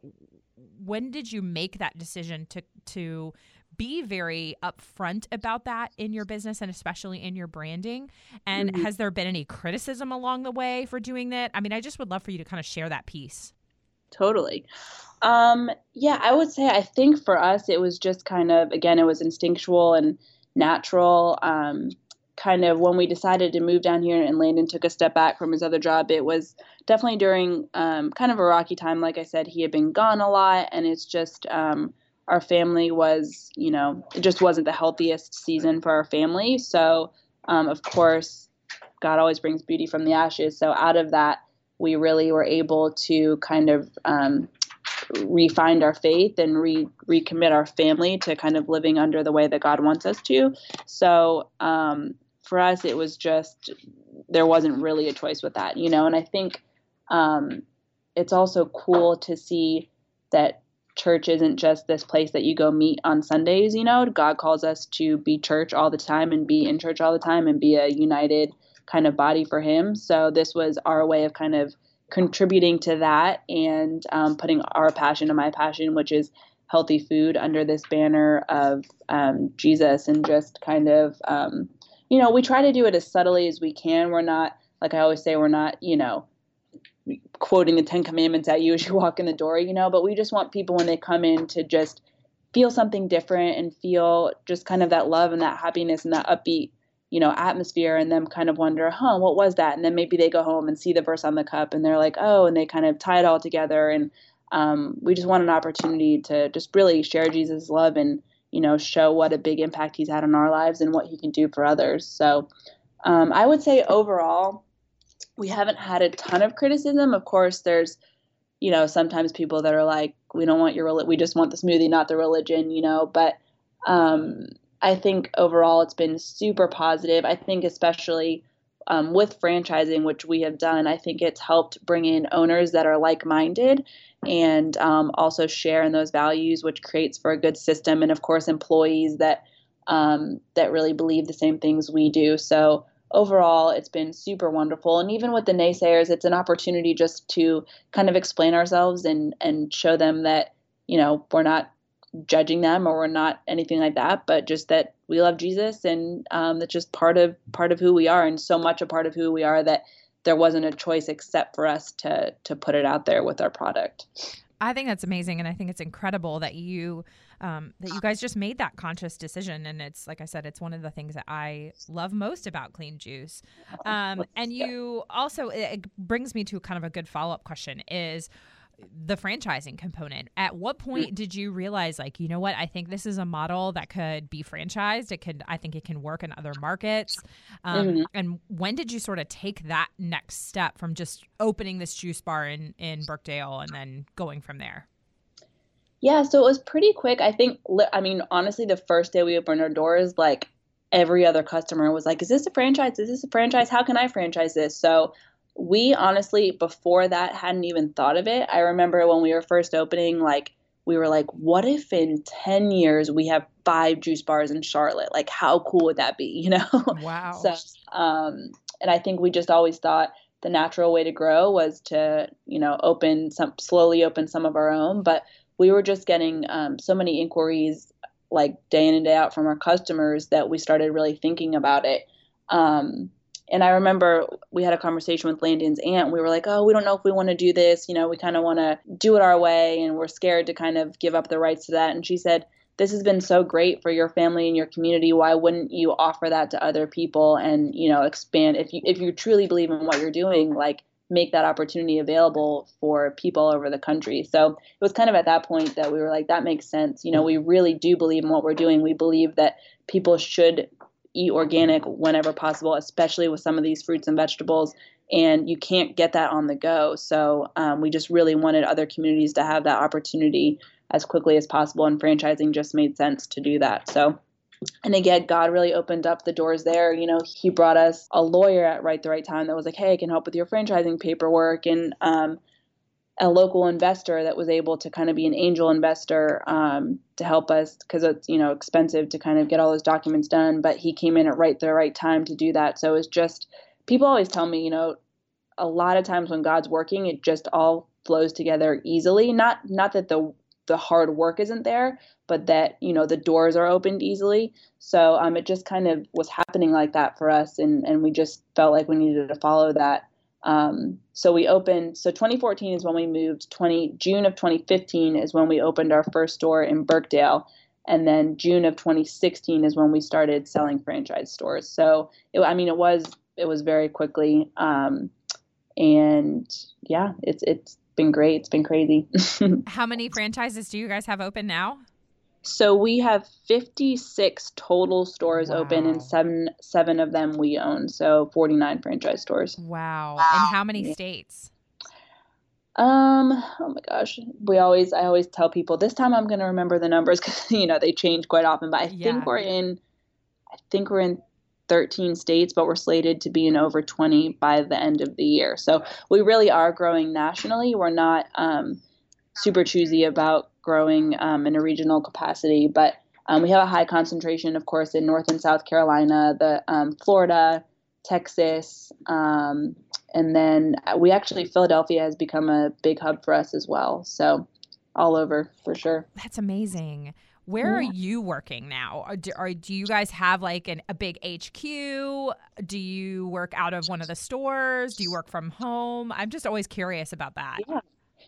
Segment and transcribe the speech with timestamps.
[0.85, 3.33] when did you make that decision to to
[3.76, 8.11] be very upfront about that in your business and especially in your branding?
[8.47, 8.83] And mm-hmm.
[8.83, 11.50] has there been any criticism along the way for doing that?
[11.55, 13.52] I mean, I just would love for you to kind of share that piece.
[14.11, 14.67] Totally.
[15.23, 18.99] Um, yeah, I would say I think for us it was just kind of again
[18.99, 20.19] it was instinctual and
[20.55, 21.38] natural.
[21.43, 21.91] Um,
[22.37, 25.38] kind of when we decided to move down here and Landon took a step back
[25.38, 29.00] from his other job, it was definitely during um, kind of a rocky time.
[29.00, 31.93] Like I said, he had been gone a lot, and it's just um,
[32.29, 36.59] our family was, you know, it just wasn't the healthiest season for our family.
[36.59, 37.12] So,
[37.49, 38.49] um, of course,
[39.00, 40.57] God always brings beauty from the ashes.
[40.57, 41.38] So, out of that,
[41.79, 44.49] we really were able to kind of um,
[45.14, 49.49] refind our faith and re- recommit our family to kind of living under the way
[49.49, 50.55] that God wants us to.
[50.87, 53.73] So, um, for us, it was just
[54.29, 56.07] there wasn't really a choice with that, you know.
[56.07, 56.62] And I think
[57.11, 57.62] um,
[58.17, 59.91] it's also cool to see
[60.31, 60.62] that
[60.97, 64.05] church isn't just this place that you go meet on Sundays, you know.
[64.07, 67.19] God calls us to be church all the time and be in church all the
[67.19, 68.53] time and be a united
[68.87, 69.95] kind of body for Him.
[69.95, 71.75] So this was our way of kind of
[72.11, 76.31] contributing to that and um, putting our passion and my passion, which is
[76.67, 81.69] healthy food, under this banner of um, Jesus and just kind of um,
[82.13, 84.11] you know, we try to do it as subtly as we can.
[84.11, 86.27] We're not, like I always say, we're not, you know,
[87.39, 90.05] quoting the Ten Commandments at you as you walk in the door, you know, but
[90.05, 92.01] we just want people when they come in to just
[92.53, 96.27] feel something different and feel just kind of that love and that happiness and that
[96.27, 96.71] upbeat
[97.13, 99.77] you know atmosphere and them kind of wonder huh what was that?
[99.77, 101.99] And then maybe they go home and see the verse on the cup and they're
[101.99, 104.11] like oh and they kind of tie it all together and
[104.51, 108.79] um, we just want an opportunity to just really share jesus love and you know
[108.79, 111.49] show what a big impact he's had on our lives and what he can do
[111.49, 112.07] for others.
[112.07, 112.49] So
[113.05, 114.65] um, i would say overall
[115.37, 117.97] we haven't had a ton of criticism of course there's
[118.61, 121.57] you know sometimes people that are like we don't want your we just want the
[121.57, 123.38] smoothie not the religion you know but
[123.87, 124.47] um,
[124.81, 127.25] I think overall it's been super positive.
[127.25, 128.45] I think especially
[128.88, 132.85] um, with franchising, which we have done, I think it's helped bring in owners that
[132.85, 133.87] are like-minded
[134.26, 138.02] and um, also share in those values, which creates for a good system.
[138.02, 139.45] And of course, employees that
[139.87, 142.38] um, that really believe the same things we do.
[142.38, 144.99] So overall, it's been super wonderful.
[144.99, 149.35] And even with the naysayers, it's an opportunity just to kind of explain ourselves and
[149.40, 150.54] and show them that
[150.87, 151.71] you know we're not
[152.26, 156.26] judging them or we're not anything like that, but just that we love Jesus and
[156.31, 159.07] um, that's just part of part of who we are and so much a part
[159.07, 159.85] of who we are that
[160.25, 163.50] there wasn't a choice except for us to to put it out there with our
[163.50, 164.07] product.
[164.61, 167.04] I think that's amazing, and I think it's incredible that you
[167.43, 169.67] um, that you guys just made that conscious decision.
[169.67, 172.73] And it's like I said, it's one of the things that I love most about
[172.73, 173.43] Clean Juice.
[173.85, 177.83] Um, and you also it brings me to kind of a good follow up question:
[177.89, 178.31] is
[179.07, 180.29] the franchising component.
[180.37, 181.15] At what point mm.
[181.15, 184.31] did you realize, like, you know what, I think this is a model that could
[184.31, 185.13] be franchised?
[185.13, 187.17] It could, I think it can work in other markets.
[187.65, 188.03] Um, mm-hmm.
[188.15, 192.21] And when did you sort of take that next step from just opening this juice
[192.21, 194.89] bar in, in Birkdale and then going from there?
[196.03, 197.21] Yeah, so it was pretty quick.
[197.21, 197.61] I think,
[197.93, 200.49] I mean, honestly, the first day we opened our doors, like,
[200.91, 202.99] every other customer was like, Is this a franchise?
[202.99, 203.71] Is this a franchise?
[203.71, 204.77] How can I franchise this?
[204.77, 205.15] So
[205.57, 208.49] we honestly before that hadn't even thought of it.
[208.53, 210.53] I remember when we were first opening, like
[210.85, 215.13] we were like, what if in 10 years we have five juice bars in Charlotte?
[215.13, 216.25] Like, how cool would that be?
[216.43, 216.85] You know?
[217.01, 217.33] Wow.
[217.33, 217.55] so,
[217.93, 220.11] um, and I think we just always thought
[220.43, 224.57] the natural way to grow was to, you know, open some, slowly open some of
[224.57, 225.05] our own.
[225.05, 225.23] But
[225.62, 227.92] we were just getting um, so many inquiries
[228.33, 231.85] like day in and day out from our customers that we started really thinking about
[231.85, 232.09] it.
[232.48, 233.11] Um,
[233.48, 236.11] and I remember we had a conversation with Landon's aunt.
[236.11, 237.88] We were like, oh, we don't know if we want to do this.
[237.88, 240.53] You know, we kind of want to do it our way and we're scared to
[240.53, 241.94] kind of give up the rights to that.
[241.94, 242.44] And she said,
[242.77, 245.12] this has been so great for your family and your community.
[245.12, 248.98] Why wouldn't you offer that to other people and, you know, expand if you if
[248.98, 253.55] you truly believe in what you're doing, like make that opportunity available for people all
[253.55, 254.22] over the country.
[254.25, 257.05] So it was kind of at that point that we were like, that makes sense.
[257.05, 258.81] You know, we really do believe in what we're doing.
[258.81, 260.70] We believe that people should
[261.14, 264.75] eat organic whenever possible, especially with some of these fruits and vegetables.
[265.12, 266.96] And you can't get that on the go.
[266.96, 270.59] So um, we just really wanted other communities to have that opportunity
[270.90, 271.85] as quickly as possible.
[271.85, 273.90] And franchising just made sense to do that.
[273.90, 274.18] So
[274.85, 276.92] and again, God really opened up the doors there.
[276.92, 279.77] You know, He brought us a lawyer at right the right time that was like,
[279.77, 282.38] "Hey, I can help with your franchising paperwork," and um,
[283.20, 287.25] a local investor that was able to kind of be an angel investor um, to
[287.25, 290.61] help us because it's you know expensive to kind of get all those documents done
[290.62, 292.79] but he came in at right the right time to do that.
[292.79, 293.48] So it's just
[293.87, 294.96] people always tell me you know
[295.59, 299.33] a lot of times when god's working it just all flows together easily.
[299.33, 300.33] Not not that the
[300.66, 305.14] the hard work isn't there but that you know the doors are opened easily so
[305.14, 308.42] um, it just kind of was happening like that for us and and we just
[308.55, 310.09] felt like we needed to follow that
[310.44, 311.96] um, so we opened.
[311.96, 313.51] So 2014 is when we moved.
[313.51, 317.46] 20 June of 2015 is when we opened our first store in Birkdale,
[317.87, 321.68] and then June of 2016 is when we started selling franchise stores.
[321.68, 323.05] So it, I mean, it was
[323.37, 325.11] it was very quickly, um,
[325.77, 326.48] and
[326.83, 328.40] yeah, it's it's been great.
[328.40, 329.07] It's been crazy.
[329.66, 331.78] How many franchises do you guys have open now?
[332.42, 335.59] So we have 56 total stores wow.
[335.59, 337.88] open and seven seven of them we own.
[337.88, 339.57] So 49 franchise stores.
[339.59, 340.16] Wow.
[340.16, 340.28] wow.
[340.33, 341.52] And how many states?
[342.74, 344.18] Um, oh my gosh.
[344.44, 347.50] We always I always tell people this time I'm going to remember the numbers cuz
[347.50, 349.05] you know, they change quite often, but I yeah.
[349.05, 349.78] think we're in
[350.52, 351.22] I think we're in
[351.73, 355.25] 13 states, but we're slated to be in over 20 by the end of the
[355.25, 355.57] year.
[355.57, 357.75] So we really are growing nationally.
[357.75, 358.79] We're not um,
[359.35, 362.69] super choosy about growing um, in a regional capacity.
[362.69, 366.63] But um, we have a high concentration, of course, in North and South Carolina, the
[366.69, 367.65] um, Florida,
[368.05, 369.75] Texas, um,
[370.13, 374.05] and then we actually Philadelphia has become a big hub for us as well.
[374.05, 374.47] So
[374.95, 376.07] all over for sure.
[376.23, 377.15] That's amazing.
[377.44, 377.88] Where yeah.
[377.88, 379.05] are you working now?
[379.07, 381.62] Are, do, are, do you guys have like an, a big HQ?
[382.64, 384.94] Do you work out of one of the stores?
[384.94, 386.12] Do you work from home?
[386.12, 387.59] I'm just always curious about that.
[387.68, 387.81] Yeah.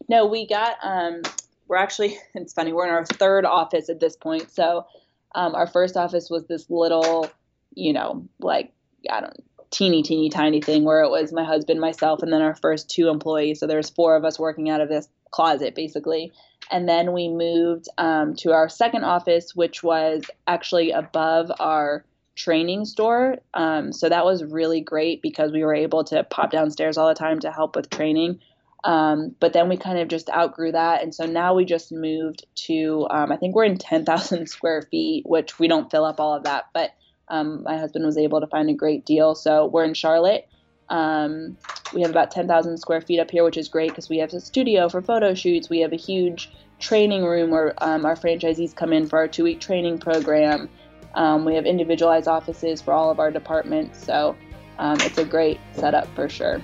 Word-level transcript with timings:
No, 0.08 0.26
we 0.26 0.46
got 0.46 0.76
um 0.82 1.22
we're 1.68 1.76
actually 1.76 2.18
it's 2.34 2.52
funny 2.52 2.72
we're 2.72 2.86
in 2.86 2.90
our 2.92 3.06
third 3.06 3.44
office 3.44 3.88
at 3.88 4.00
this 4.00 4.16
point. 4.16 4.50
So 4.50 4.86
um, 5.34 5.54
our 5.54 5.66
first 5.66 5.96
office 5.96 6.28
was 6.30 6.46
this 6.46 6.68
little, 6.70 7.28
you 7.74 7.92
know, 7.92 8.26
like 8.40 8.72
I 9.10 9.20
don't 9.20 9.44
teeny 9.70 10.02
teeny 10.02 10.30
tiny 10.30 10.60
thing 10.60 10.84
where 10.84 11.02
it 11.02 11.10
was 11.10 11.32
my 11.32 11.44
husband, 11.44 11.80
myself, 11.80 12.22
and 12.22 12.32
then 12.32 12.42
our 12.42 12.54
first 12.54 12.88
two 12.88 13.08
employees. 13.08 13.60
So 13.60 13.66
there's 13.66 13.90
four 13.90 14.16
of 14.16 14.24
us 14.24 14.38
working 14.38 14.70
out 14.70 14.80
of 14.80 14.88
this 14.88 15.08
closet 15.30 15.74
basically. 15.74 16.32
And 16.70 16.88
then 16.88 17.12
we 17.12 17.28
moved 17.28 17.88
um, 17.98 18.34
to 18.36 18.52
our 18.52 18.68
second 18.68 19.04
office, 19.04 19.54
which 19.54 19.82
was 19.82 20.24
actually 20.46 20.90
above 20.90 21.52
our 21.58 22.04
training 22.36 22.84
store. 22.84 23.36
Um, 23.52 23.92
so 23.92 24.08
that 24.08 24.24
was 24.24 24.42
really 24.44 24.80
great 24.80 25.22
because 25.22 25.52
we 25.52 25.62
were 25.64 25.74
able 25.74 26.04
to 26.04 26.24
pop 26.24 26.50
downstairs 26.50 26.98
all 26.98 27.08
the 27.08 27.14
time 27.14 27.40
to 27.40 27.52
help 27.52 27.76
with 27.76 27.90
training. 27.90 28.40
Um, 28.82 29.34
but 29.40 29.52
then 29.52 29.68
we 29.68 29.76
kind 29.76 29.98
of 29.98 30.08
just 30.08 30.28
outgrew 30.28 30.72
that. 30.72 31.02
And 31.02 31.14
so 31.14 31.24
now 31.24 31.54
we 31.54 31.64
just 31.64 31.90
moved 31.90 32.46
to, 32.66 33.06
um, 33.10 33.32
I 33.32 33.36
think 33.36 33.54
we're 33.54 33.64
in 33.64 33.78
10,000 33.78 34.46
square 34.48 34.82
feet, 34.82 35.24
which 35.26 35.58
we 35.58 35.68
don't 35.68 35.90
fill 35.90 36.04
up 36.04 36.20
all 36.20 36.34
of 36.34 36.44
that. 36.44 36.66
But 36.74 36.90
um, 37.28 37.62
my 37.62 37.78
husband 37.78 38.04
was 38.04 38.18
able 38.18 38.40
to 38.40 38.46
find 38.46 38.68
a 38.68 38.74
great 38.74 39.06
deal. 39.06 39.34
So 39.34 39.66
we're 39.66 39.84
in 39.84 39.94
Charlotte. 39.94 40.46
Um, 40.88 41.56
we 41.92 42.02
have 42.02 42.10
about 42.10 42.30
10,000 42.30 42.76
square 42.78 43.00
feet 43.00 43.20
up 43.20 43.30
here, 43.30 43.44
which 43.44 43.56
is 43.56 43.68
great 43.68 43.90
because 43.90 44.08
we 44.08 44.18
have 44.18 44.32
a 44.32 44.40
studio 44.40 44.88
for 44.88 45.00
photo 45.00 45.34
shoots. 45.34 45.68
We 45.68 45.80
have 45.80 45.92
a 45.92 45.96
huge 45.96 46.50
training 46.78 47.24
room 47.24 47.50
where 47.50 47.74
um, 47.82 48.04
our 48.04 48.16
franchisees 48.16 48.74
come 48.74 48.92
in 48.92 49.06
for 49.06 49.18
our 49.18 49.28
two 49.28 49.44
week 49.44 49.60
training 49.60 49.98
program. 49.98 50.68
Um, 51.14 51.44
we 51.44 51.54
have 51.54 51.64
individualized 51.64 52.28
offices 52.28 52.82
for 52.82 52.92
all 52.92 53.10
of 53.10 53.20
our 53.20 53.30
departments. 53.30 54.04
So 54.04 54.36
it's 54.78 55.18
a 55.18 55.24
great 55.24 55.60
setup 55.74 56.06
for 56.14 56.28
sure. 56.28 56.60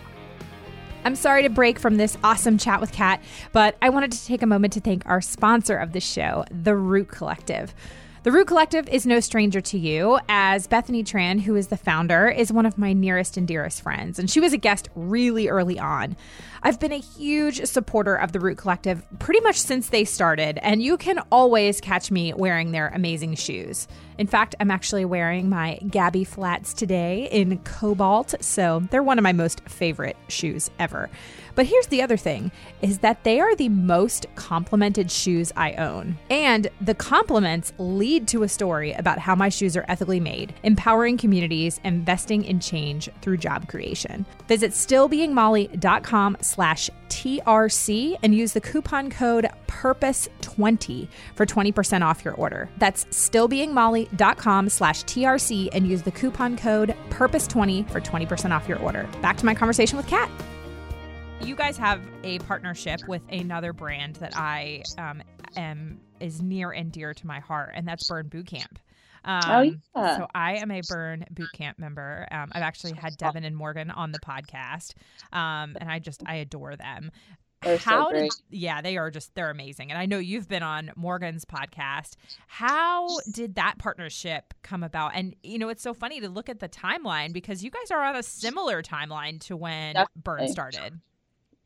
I'm 1.04 1.16
sorry 1.16 1.42
to 1.42 1.48
break 1.48 1.78
from 1.78 1.96
this 1.96 2.18
awesome 2.22 2.58
chat 2.58 2.80
with 2.80 2.92
Kat, 2.92 3.22
but 3.52 3.76
I 3.80 3.88
wanted 3.88 4.12
to 4.12 4.24
take 4.26 4.42
a 4.42 4.46
moment 4.46 4.74
to 4.74 4.80
thank 4.80 5.06
our 5.06 5.20
sponsor 5.20 5.76
of 5.76 5.92
the 5.92 6.00
show, 6.00 6.44
The 6.50 6.76
Root 6.76 7.08
Collective. 7.08 7.74
The 8.22 8.32
Root 8.32 8.48
Collective 8.48 8.86
is 8.90 9.06
no 9.06 9.18
stranger 9.20 9.62
to 9.62 9.78
you, 9.78 10.18
as 10.28 10.66
Bethany 10.66 11.02
Tran, 11.02 11.40
who 11.40 11.56
is 11.56 11.68
the 11.68 11.78
founder, 11.78 12.28
is 12.28 12.52
one 12.52 12.66
of 12.66 12.76
my 12.76 12.92
nearest 12.92 13.38
and 13.38 13.48
dearest 13.48 13.80
friends, 13.80 14.18
and 14.18 14.28
she 14.28 14.40
was 14.40 14.52
a 14.52 14.58
guest 14.58 14.90
really 14.94 15.48
early 15.48 15.78
on. 15.78 16.18
I've 16.62 16.78
been 16.78 16.92
a 16.92 16.98
huge 16.98 17.64
supporter 17.64 18.14
of 18.14 18.32
the 18.32 18.40
Root 18.40 18.58
Collective 18.58 19.02
pretty 19.18 19.40
much 19.40 19.56
since 19.56 19.88
they 19.88 20.04
started, 20.04 20.58
and 20.58 20.82
you 20.82 20.98
can 20.98 21.20
always 21.32 21.80
catch 21.80 22.10
me 22.10 22.34
wearing 22.34 22.72
their 22.72 22.88
amazing 22.88 23.36
shoes. 23.36 23.88
In 24.18 24.26
fact, 24.26 24.54
I'm 24.60 24.70
actually 24.70 25.06
wearing 25.06 25.48
my 25.48 25.78
Gabby 25.88 26.24
flats 26.24 26.74
today 26.74 27.28
in 27.32 27.56
cobalt, 27.60 28.34
so 28.42 28.82
they're 28.90 29.02
one 29.02 29.18
of 29.18 29.22
my 29.22 29.32
most 29.32 29.66
favorite 29.70 30.18
shoes 30.28 30.70
ever. 30.78 31.08
But 31.54 31.66
here's 31.66 31.86
the 31.86 32.02
other 32.02 32.16
thing 32.16 32.52
is 32.82 32.98
that 32.98 33.24
they 33.24 33.40
are 33.40 33.54
the 33.56 33.68
most 33.68 34.26
complimented 34.34 35.10
shoes 35.10 35.52
I 35.56 35.72
own. 35.74 36.18
And 36.28 36.68
the 36.80 36.94
compliments 36.94 37.72
lead 37.78 38.28
to 38.28 38.42
a 38.42 38.48
story 38.48 38.92
about 38.92 39.18
how 39.18 39.34
my 39.34 39.48
shoes 39.48 39.76
are 39.76 39.84
ethically 39.88 40.20
made, 40.20 40.54
empowering 40.62 41.16
communities, 41.16 41.80
investing 41.84 42.44
in 42.44 42.60
change 42.60 43.08
through 43.22 43.38
job 43.38 43.68
creation. 43.68 44.26
Visit 44.48 44.72
stillbeingmolly.com 44.72 46.36
slash 46.50 46.90
TRC 47.08 48.16
and 48.22 48.34
use 48.34 48.52
the 48.52 48.60
coupon 48.60 49.10
code 49.10 49.48
PURPOSE20 49.66 51.08
for 51.34 51.46
20% 51.46 52.02
off 52.02 52.24
your 52.24 52.34
order. 52.34 52.68
That's 52.78 53.04
stillbeingmolly.com 53.06 54.68
slash 54.68 55.04
TRC 55.04 55.68
and 55.72 55.86
use 55.86 56.02
the 56.02 56.10
coupon 56.10 56.56
code 56.56 56.94
PURPOSE20 57.10 57.90
for 57.90 58.00
20% 58.00 58.50
off 58.50 58.68
your 58.68 58.78
order. 58.78 59.08
Back 59.22 59.36
to 59.38 59.46
my 59.46 59.54
conversation 59.54 59.96
with 59.96 60.06
Kat. 60.06 60.30
You 61.42 61.54
guys 61.54 61.78
have 61.78 62.00
a 62.22 62.38
partnership 62.40 63.00
with 63.08 63.22
another 63.30 63.72
brand 63.72 64.16
that 64.16 64.36
I 64.36 64.82
um, 64.98 65.22
am 65.56 66.00
is 66.20 66.42
near 66.42 66.70
and 66.70 66.92
dear 66.92 67.14
to 67.14 67.26
my 67.26 67.40
heart, 67.40 67.72
and 67.74 67.88
that's 67.88 68.06
Burn 68.08 68.28
Boot 68.28 68.46
Camp. 68.46 68.78
Oh, 69.24 69.30
um, 69.30 69.42
oh 69.94 70.00
yeah. 70.00 70.16
So 70.16 70.26
I 70.34 70.56
am 70.56 70.70
a 70.70 70.80
Burn 70.88 71.24
Boot 71.30 71.50
Camp 71.52 71.78
member. 71.78 72.26
Um, 72.30 72.50
I've 72.52 72.62
actually 72.62 72.92
had 72.92 73.16
Devan 73.16 73.44
and 73.44 73.56
Morgan 73.56 73.90
on 73.90 74.12
the 74.12 74.20
podcast, 74.20 74.94
um, 75.32 75.76
and 75.80 75.90
I 75.90 75.98
just 75.98 76.22
I 76.26 76.36
adore 76.36 76.76
them. 76.76 77.10
They're 77.62 77.76
How 77.76 78.10
so 78.10 78.14
did 78.14 78.30
yeah 78.48 78.80
they 78.80 78.96
are 78.96 79.10
just 79.10 79.34
they're 79.34 79.50
amazing, 79.50 79.90
and 79.90 79.98
I 79.98 80.06
know 80.06 80.18
you've 80.18 80.48
been 80.48 80.62
on 80.62 80.92
Morgan's 80.96 81.44
podcast. 81.44 82.14
How 82.46 83.08
did 83.30 83.56
that 83.56 83.76
partnership 83.78 84.54
come 84.62 84.82
about? 84.82 85.12
And 85.14 85.36
you 85.42 85.58
know 85.58 85.68
it's 85.68 85.82
so 85.82 85.92
funny 85.92 86.20
to 86.20 86.30
look 86.30 86.48
at 86.48 86.60
the 86.60 86.68
timeline 86.70 87.34
because 87.34 87.62
you 87.62 87.70
guys 87.70 87.90
are 87.90 88.02
on 88.02 88.16
a 88.16 88.22
similar 88.22 88.82
timeline 88.82 89.40
to 89.42 89.56
when 89.56 89.94
Definitely. 89.94 90.22
Burn 90.22 90.48
started. 90.48 91.00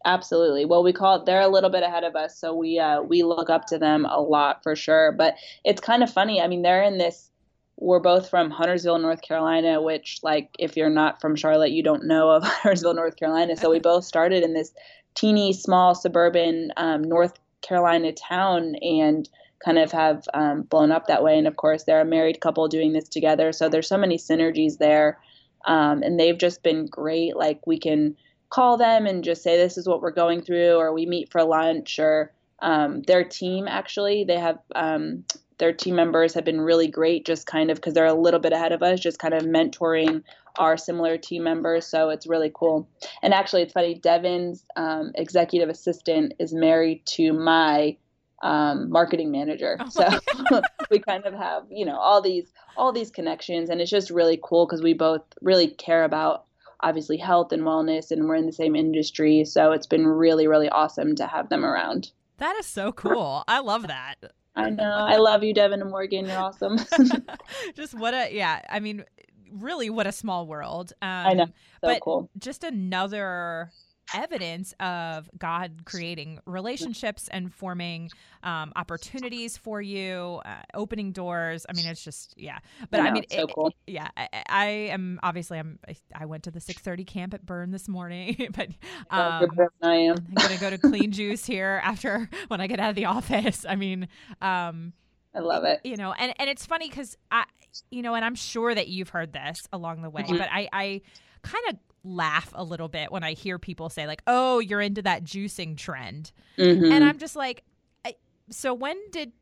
Absolutely. 0.04 0.66
Well, 0.66 0.82
we 0.82 0.92
call 0.92 1.16
it, 1.16 1.26
they're 1.26 1.40
a 1.40 1.48
little 1.48 1.70
bit 1.70 1.82
ahead 1.82 2.04
of 2.04 2.14
us, 2.14 2.38
so 2.38 2.54
we 2.54 2.78
uh, 2.78 3.00
we 3.02 3.22
look 3.22 3.48
up 3.48 3.66
to 3.66 3.78
them 3.78 4.04
a 4.04 4.20
lot 4.20 4.62
for 4.64 4.74
sure. 4.74 5.12
But 5.12 5.36
it's 5.64 5.80
kind 5.80 6.02
of 6.02 6.12
funny. 6.12 6.40
I 6.40 6.48
mean, 6.48 6.62
they're 6.62 6.82
in 6.82 6.98
this 6.98 7.30
we're 7.76 8.00
both 8.00 8.30
from 8.30 8.50
Huntersville, 8.50 8.98
North 8.98 9.22
Carolina, 9.22 9.82
which, 9.82 10.20
like, 10.22 10.50
if 10.58 10.76
you're 10.76 10.90
not 10.90 11.20
from 11.20 11.36
Charlotte, 11.36 11.72
you 11.72 11.82
don't 11.82 12.06
know 12.06 12.30
of 12.30 12.42
Huntersville, 12.44 12.94
North 12.94 13.16
Carolina. 13.16 13.56
So 13.56 13.70
we 13.70 13.80
both 13.80 14.04
started 14.04 14.42
in 14.42 14.54
this 14.54 14.72
teeny, 15.14 15.52
small, 15.52 15.94
suburban 15.94 16.72
um, 16.76 17.02
North 17.02 17.38
Carolina 17.62 18.12
town 18.12 18.76
and 18.76 19.28
kind 19.64 19.78
of 19.78 19.90
have 19.92 20.24
um, 20.34 20.62
blown 20.62 20.92
up 20.92 21.06
that 21.06 21.22
way. 21.22 21.38
And 21.38 21.46
of 21.46 21.56
course, 21.56 21.84
they're 21.84 22.00
a 22.00 22.04
married 22.04 22.40
couple 22.40 22.68
doing 22.68 22.92
this 22.92 23.08
together. 23.08 23.52
So 23.52 23.68
there's 23.68 23.88
so 23.88 23.96
many 23.98 24.18
synergies 24.18 24.78
there. 24.78 25.18
Um, 25.66 26.02
and 26.02 26.20
they've 26.20 26.36
just 26.36 26.62
been 26.62 26.86
great. 26.86 27.36
Like, 27.36 27.66
we 27.66 27.78
can 27.78 28.16
call 28.50 28.76
them 28.76 29.06
and 29.06 29.24
just 29.24 29.42
say, 29.42 29.56
this 29.56 29.78
is 29.78 29.88
what 29.88 30.02
we're 30.02 30.10
going 30.10 30.42
through, 30.42 30.74
or 30.74 30.92
we 30.92 31.06
meet 31.06 31.32
for 31.32 31.42
lunch, 31.42 31.98
or 31.98 32.32
um, 32.60 33.02
their 33.02 33.24
team 33.24 33.66
actually, 33.66 34.24
they 34.24 34.38
have 34.38 34.58
um, 34.74 35.24
their 35.58 35.72
team 35.72 35.94
members 35.94 36.34
have 36.34 36.44
been 36.44 36.60
really 36.60 36.88
great 36.88 37.24
just 37.24 37.46
kind 37.46 37.70
of 37.70 37.76
because 37.76 37.94
they're 37.94 38.06
a 38.06 38.14
little 38.14 38.40
bit 38.40 38.52
ahead 38.52 38.72
of 38.72 38.82
us 38.82 39.00
just 39.00 39.18
kind 39.18 39.34
of 39.34 39.42
mentoring 39.42 40.22
our 40.58 40.76
similar 40.76 41.16
team 41.16 41.42
members 41.42 41.86
so 41.86 42.10
it's 42.10 42.26
really 42.26 42.50
cool. 42.54 42.88
And 43.22 43.34
actually 43.34 43.62
it's 43.62 43.72
funny 43.72 43.98
devan's 43.98 44.64
um, 44.76 45.12
executive 45.14 45.68
assistant 45.68 46.34
is 46.38 46.52
married 46.52 47.04
to 47.06 47.32
my 47.32 47.96
um, 48.42 48.90
marketing 48.90 49.30
manager. 49.30 49.78
Oh 49.80 49.88
so 49.88 50.60
we 50.90 50.98
kind 50.98 51.24
of 51.24 51.34
have 51.34 51.64
you 51.70 51.84
know 51.84 51.98
all 51.98 52.20
these 52.20 52.52
all 52.76 52.92
these 52.92 53.10
connections 53.10 53.70
and 53.70 53.80
it's 53.80 53.90
just 53.90 54.10
really 54.10 54.38
cool 54.42 54.66
because 54.66 54.82
we 54.82 54.94
both 54.94 55.22
really 55.40 55.68
care 55.68 56.04
about 56.04 56.44
obviously 56.80 57.16
health 57.16 57.52
and 57.52 57.62
wellness 57.62 58.10
and 58.10 58.28
we're 58.28 58.34
in 58.34 58.46
the 58.46 58.52
same 58.52 58.76
industry 58.76 59.44
so 59.44 59.72
it's 59.72 59.86
been 59.86 60.06
really 60.06 60.46
really 60.46 60.68
awesome 60.68 61.14
to 61.16 61.26
have 61.26 61.48
them 61.48 61.64
around. 61.64 62.10
That 62.38 62.56
is 62.56 62.66
so 62.66 62.90
cool. 62.90 63.44
I 63.46 63.60
love 63.60 63.86
that 63.86 64.16
I 64.56 64.70
know. 64.70 64.84
I 64.84 65.16
love 65.16 65.42
you, 65.42 65.52
Devan 65.52 65.80
and 65.80 65.90
Morgan. 65.90 66.26
You're 66.26 66.38
awesome. 66.38 66.78
just 67.74 67.94
what 67.94 68.14
a 68.14 68.32
yeah. 68.32 68.60
I 68.68 68.80
mean, 68.80 69.04
really, 69.50 69.90
what 69.90 70.06
a 70.06 70.12
small 70.12 70.46
world. 70.46 70.92
Um, 71.02 71.08
I 71.08 71.32
know. 71.34 71.46
So 71.46 71.50
but 71.82 72.00
cool. 72.00 72.30
just 72.38 72.64
another 72.64 73.70
evidence 74.12 74.74
of 74.80 75.30
God 75.38 75.84
creating 75.84 76.40
relationships 76.46 77.28
and 77.28 77.52
forming 77.52 78.10
um, 78.42 78.72
opportunities 78.76 79.56
for 79.56 79.80
you, 79.80 80.40
uh, 80.44 80.62
opening 80.74 81.12
doors. 81.12 81.64
I 81.68 81.72
mean, 81.72 81.86
it's 81.86 82.02
just 82.02 82.34
yeah. 82.36 82.58
But 82.90 83.00
I, 83.00 83.02
know, 83.04 83.08
I 83.08 83.12
mean, 83.12 83.24
so 83.30 83.42
it, 83.42 83.50
cool. 83.54 83.72
yeah. 83.86 84.08
I, 84.16 84.28
I, 84.48 84.66
am 84.66 85.20
obviously 85.22 85.58
I'm 85.58 85.78
I 86.14 86.26
went 86.26 86.44
to 86.44 86.50
the 86.50 86.60
6:30 86.60 87.06
camp 87.06 87.34
at 87.34 87.46
Burn 87.46 87.70
this 87.70 87.88
morning, 87.88 88.48
but 88.54 88.68
um, 89.10 89.50
I 89.82 89.94
am. 89.94 90.16
I'm 90.16 90.34
gonna 90.34 90.58
go 90.58 90.70
to 90.70 90.78
Clean 90.78 91.10
Juice 91.10 91.44
here 91.44 91.80
after 91.82 92.28
when 92.48 92.60
I 92.60 92.66
get 92.66 92.80
out 92.80 92.90
of 92.90 92.96
the 92.96 93.06
office. 93.06 93.64
I 93.68 93.76
mean. 93.76 94.08
Um, 94.42 94.92
I 95.34 95.40
love 95.40 95.64
it. 95.64 95.80
You 95.84 95.96
know, 95.96 96.12
and 96.12 96.32
and 96.38 96.48
it's 96.48 96.64
funny 96.64 96.88
because 96.88 97.16
I, 97.30 97.44
you 97.90 98.02
know, 98.02 98.14
and 98.14 98.24
I'm 98.24 98.36
sure 98.36 98.72
that 98.74 98.88
you've 98.88 99.08
heard 99.08 99.32
this 99.32 99.66
along 99.72 100.02
the 100.02 100.10
way, 100.10 100.22
mm-hmm. 100.22 100.36
but 100.36 100.48
I 100.52 100.68
I 100.72 101.00
kind 101.42 101.64
of 101.70 101.76
laugh 102.04 102.52
a 102.54 102.62
little 102.62 102.88
bit 102.88 103.10
when 103.10 103.24
I 103.24 103.32
hear 103.32 103.58
people 103.58 103.88
say 103.88 104.06
like, 104.06 104.22
"Oh, 104.26 104.58
you're 104.60 104.80
into 104.80 105.02
that 105.02 105.24
juicing 105.24 105.76
trend," 105.76 106.32
mm-hmm. 106.58 106.92
and 106.92 107.04
I'm 107.04 107.18
just 107.18 107.36
like, 107.36 107.64
I, 108.04 108.14
so 108.50 108.74
when 108.74 108.96
did 109.10 109.32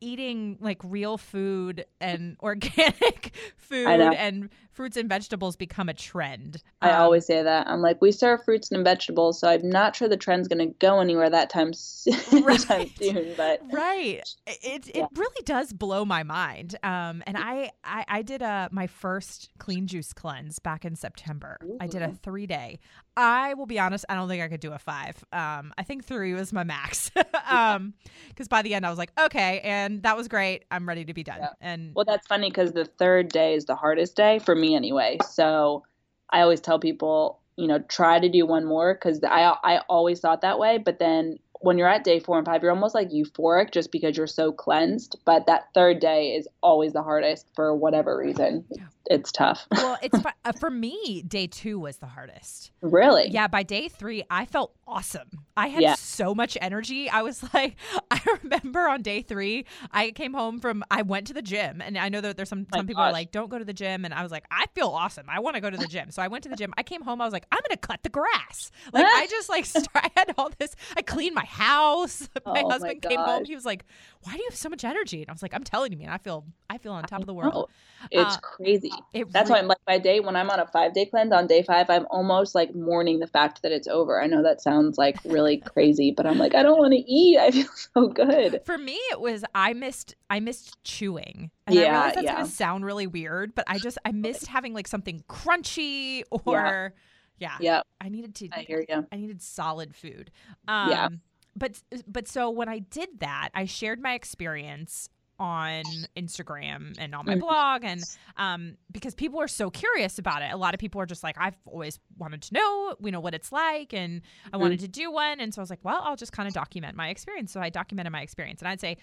eating 0.00 0.56
like 0.60 0.78
real 0.82 1.18
food 1.18 1.84
and 2.00 2.36
organic 2.42 3.34
food 3.56 3.86
and 3.86 4.50
fruits 4.80 4.96
and 4.96 5.10
vegetables 5.10 5.56
become 5.56 5.90
a 5.90 5.92
trend. 5.92 6.62
I 6.80 6.92
um, 6.92 7.02
always 7.02 7.26
say 7.26 7.42
that. 7.42 7.68
I'm 7.68 7.82
like, 7.82 8.00
we 8.00 8.12
serve 8.12 8.42
fruits 8.42 8.72
and 8.72 8.82
vegetables, 8.82 9.38
so 9.38 9.46
I'm 9.46 9.68
not 9.68 9.94
sure 9.94 10.08
the 10.08 10.16
trend's 10.16 10.48
going 10.48 10.66
to 10.66 10.74
go 10.78 11.00
anywhere 11.00 11.28
that 11.28 11.50
time, 11.50 11.74
right. 12.32 12.58
time 12.60 12.88
soon. 12.98 13.34
But 13.36 13.60
right, 13.70 14.22
it 14.46 14.88
it 14.88 14.92
yeah. 14.94 15.06
really 15.14 15.42
does 15.44 15.74
blow 15.74 16.06
my 16.06 16.22
mind. 16.22 16.76
Um, 16.82 17.22
and 17.26 17.36
I 17.36 17.72
I, 17.84 18.06
I 18.08 18.22
did 18.22 18.40
a 18.40 18.70
my 18.72 18.86
first 18.86 19.50
clean 19.58 19.86
juice 19.86 20.14
cleanse 20.14 20.58
back 20.58 20.86
in 20.86 20.96
September. 20.96 21.58
Ooh. 21.62 21.76
I 21.78 21.86
did 21.86 22.00
a 22.00 22.12
three 22.12 22.46
day. 22.46 22.78
I 23.16 23.52
will 23.52 23.66
be 23.66 23.78
honest, 23.78 24.06
I 24.08 24.14
don't 24.14 24.28
think 24.28 24.42
I 24.42 24.48
could 24.48 24.60
do 24.60 24.72
a 24.72 24.78
five. 24.78 25.22
Um, 25.30 25.74
I 25.76 25.82
think 25.82 26.06
three 26.06 26.32
was 26.32 26.54
my 26.54 26.64
max. 26.64 27.10
um, 27.50 27.92
because 28.28 28.48
by 28.48 28.62
the 28.62 28.72
end 28.74 28.86
I 28.86 28.90
was 28.90 28.98
like, 28.98 29.12
okay, 29.20 29.60
and 29.60 30.02
that 30.04 30.16
was 30.16 30.26
great. 30.26 30.64
I'm 30.70 30.88
ready 30.88 31.04
to 31.04 31.12
be 31.12 31.22
done. 31.22 31.38
Yeah. 31.40 31.48
And 31.60 31.92
well, 31.94 32.06
that's 32.06 32.26
funny 32.26 32.48
because 32.48 32.72
the 32.72 32.86
third 32.86 33.28
day 33.28 33.54
is 33.54 33.66
the 33.66 33.74
hardest 33.74 34.16
day 34.16 34.38
for 34.38 34.54
anyway. 34.74 35.18
So 35.28 35.84
I 36.30 36.40
always 36.40 36.60
tell 36.60 36.78
people, 36.78 37.40
you 37.56 37.66
know, 37.66 37.78
try 37.80 38.18
to 38.18 38.28
do 38.28 38.46
one 38.46 38.64
more 38.64 38.94
because 38.94 39.20
I 39.24 39.54
I 39.62 39.80
always 39.88 40.20
thought 40.20 40.42
that 40.42 40.58
way, 40.58 40.78
but 40.78 40.98
then 40.98 41.38
when 41.60 41.76
you're 41.76 41.88
at 41.88 42.04
day 42.04 42.18
four 42.18 42.38
and 42.38 42.46
five, 42.46 42.62
you're 42.62 42.72
almost 42.72 42.94
like 42.94 43.10
euphoric 43.10 43.70
just 43.70 43.92
because 43.92 44.16
you're 44.16 44.26
so 44.26 44.50
cleansed. 44.50 45.16
But 45.26 45.46
that 45.46 45.68
third 45.74 46.00
day 46.00 46.34
is 46.34 46.48
always 46.62 46.94
the 46.94 47.02
hardest 47.02 47.48
for 47.54 47.74
whatever 47.74 48.16
reason. 48.16 48.64
Yeah. 48.70 48.84
It's 49.06 49.32
tough. 49.32 49.66
well, 49.72 49.98
it's 50.02 50.18
uh, 50.44 50.52
for 50.52 50.70
me. 50.70 51.22
Day 51.26 51.46
two 51.46 51.78
was 51.78 51.96
the 51.96 52.06
hardest. 52.06 52.70
Really? 52.80 53.28
Yeah. 53.28 53.48
By 53.48 53.62
day 53.62 53.88
three, 53.88 54.22
I 54.30 54.44
felt 54.44 54.72
awesome. 54.86 55.28
I 55.56 55.68
had 55.68 55.82
yeah. 55.82 55.94
so 55.94 56.34
much 56.34 56.56
energy. 56.60 57.08
I 57.08 57.22
was 57.22 57.42
like, 57.54 57.76
I 58.10 58.20
remember 58.42 58.88
on 58.88 59.02
day 59.02 59.22
three, 59.22 59.64
I 59.90 60.10
came 60.10 60.34
home 60.34 60.60
from. 60.60 60.84
I 60.90 61.02
went 61.02 61.26
to 61.28 61.34
the 61.34 61.42
gym, 61.42 61.80
and 61.80 61.96
I 61.98 62.08
know 62.08 62.20
that 62.20 62.36
there's 62.36 62.48
some 62.48 62.66
some 62.72 62.86
people 62.86 63.02
are 63.02 63.12
like, 63.12 63.32
don't 63.32 63.50
go 63.50 63.58
to 63.58 63.64
the 63.64 63.72
gym, 63.72 64.04
and 64.04 64.12
I 64.12 64.22
was 64.22 64.30
like, 64.30 64.44
I 64.50 64.66
feel 64.74 64.88
awesome. 64.88 65.26
I 65.28 65.40
want 65.40 65.56
to 65.56 65.60
go 65.60 65.70
to 65.70 65.76
the 65.76 65.88
gym, 65.88 66.10
so 66.10 66.22
I 66.22 66.28
went 66.28 66.44
to 66.44 66.48
the 66.48 66.56
gym. 66.56 66.72
I 66.76 66.82
came 66.82 67.02
home. 67.02 67.20
I 67.20 67.24
was 67.24 67.32
like, 67.32 67.46
I'm 67.50 67.60
gonna 67.66 67.78
cut 67.78 68.02
the 68.02 68.10
grass. 68.10 68.70
Like 68.92 69.06
I 69.06 69.26
just 69.30 69.48
like 69.48 69.66
I 69.94 70.10
had 70.16 70.34
all 70.36 70.50
this. 70.58 70.76
I 70.96 71.02
cleaned 71.02 71.34
my 71.34 71.44
house. 71.44 72.28
My 72.46 72.62
oh 72.64 72.70
husband 72.70 73.00
my 73.02 73.08
came 73.08 73.18
home. 73.18 73.44
He 73.44 73.54
was 73.54 73.64
like, 73.64 73.84
"Why 74.22 74.32
do 74.32 74.38
you 74.38 74.46
have 74.48 74.56
so 74.56 74.68
much 74.68 74.84
energy?" 74.84 75.22
And 75.22 75.30
I 75.30 75.32
was 75.32 75.42
like, 75.42 75.54
"I'm 75.54 75.64
telling 75.64 75.92
you, 75.92 75.98
man. 75.98 76.10
I 76.10 76.18
feel 76.18 76.44
I 76.68 76.78
feel 76.78 76.92
on 76.92 77.04
top 77.04 77.20
of 77.20 77.26
the 77.26 77.34
world." 77.34 77.70
It's 78.10 78.36
uh, 78.36 78.40
crazy. 78.40 78.89
It 79.12 79.32
That's 79.32 79.48
really- 79.48 79.58
why 79.58 79.62
I'm 79.62 79.68
like 79.68 79.78
my 79.86 79.98
day 79.98 80.20
when 80.20 80.36
I'm 80.36 80.50
on 80.50 80.60
a 80.60 80.66
five 80.66 80.92
day 80.94 81.06
cleanse 81.06 81.32
on 81.32 81.46
day 81.46 81.62
five, 81.62 81.88
I'm 81.90 82.06
almost 82.10 82.54
like 82.54 82.74
mourning 82.74 83.20
the 83.20 83.26
fact 83.26 83.62
that 83.62 83.72
it's 83.72 83.88
over. 83.88 84.22
I 84.22 84.26
know 84.26 84.42
that 84.42 84.60
sounds 84.60 84.98
like 84.98 85.16
really 85.24 85.56
crazy, 85.66 86.12
but 86.16 86.26
I'm 86.26 86.38
like, 86.38 86.54
I 86.54 86.62
don't 86.62 86.78
want 86.78 86.92
to 86.92 86.98
eat. 86.98 87.38
I 87.38 87.50
feel 87.52 87.68
so 87.94 88.08
good. 88.08 88.60
For 88.64 88.78
me, 88.78 88.94
it 89.10 89.20
was 89.20 89.44
I 89.54 89.72
missed 89.72 90.14
I 90.28 90.40
missed 90.40 90.82
chewing. 90.84 91.50
And 91.66 91.76
yeah, 91.76 91.82
I 91.82 91.84
realize 91.90 92.14
that's 92.14 92.24
yeah. 92.24 92.34
gonna 92.34 92.46
sound 92.46 92.84
really 92.84 93.06
weird, 93.06 93.54
but 93.54 93.64
I 93.66 93.78
just 93.78 93.98
I 94.04 94.12
missed 94.12 94.46
having 94.46 94.74
like 94.74 94.88
something 94.88 95.22
crunchy 95.28 96.22
or 96.30 96.94
yeah. 97.38 97.48
Yeah. 97.50 97.56
yeah. 97.60 97.82
I 98.00 98.08
needed 98.08 98.34
to 98.36 98.48
I 98.52 98.60
hear 98.60 98.84
you. 98.88 99.06
I 99.10 99.16
needed 99.16 99.40
solid 99.42 99.94
food. 99.94 100.30
Um, 100.68 100.90
yeah 100.90 101.08
but 101.56 101.82
but 102.06 102.28
so 102.28 102.50
when 102.50 102.68
I 102.68 102.78
did 102.78 103.20
that, 103.20 103.50
I 103.54 103.64
shared 103.64 104.00
my 104.00 104.14
experience 104.14 105.08
on 105.40 105.82
Instagram 106.16 106.94
and 106.98 107.14
on 107.14 107.24
my 107.24 107.32
mm-hmm. 107.32 107.40
blog 107.40 107.82
and 107.82 108.02
um, 108.36 108.76
because 108.92 109.14
people 109.14 109.40
are 109.40 109.48
so 109.48 109.70
curious 109.70 110.18
about 110.18 110.42
it. 110.42 110.52
A 110.52 110.56
lot 110.56 110.74
of 110.74 110.80
people 110.80 111.00
are 111.00 111.06
just 111.06 111.24
like, 111.24 111.36
I've 111.38 111.56
always 111.64 111.98
wanted 112.18 112.42
to 112.42 112.54
know, 112.54 112.94
you 113.02 113.10
know, 113.10 113.20
what 113.20 113.34
it's 113.34 113.50
like 113.50 113.94
and 113.94 114.20
I 114.52 114.58
wanted 114.58 114.78
mm-hmm. 114.78 114.84
to 114.84 114.88
do 114.88 115.10
one. 115.10 115.40
And 115.40 115.52
so 115.52 115.60
I 115.60 115.62
was 115.62 115.70
like, 115.70 115.80
well, 115.82 116.00
I'll 116.04 116.16
just 116.16 116.32
kind 116.32 116.46
of 116.46 116.52
document 116.52 116.94
my 116.94 117.08
experience. 117.08 117.52
So 117.52 117.60
I 117.60 117.70
documented 117.70 118.12
my 118.12 118.20
experience. 118.20 118.60
And 118.60 118.68
I'd 118.68 118.80
say 118.80 118.98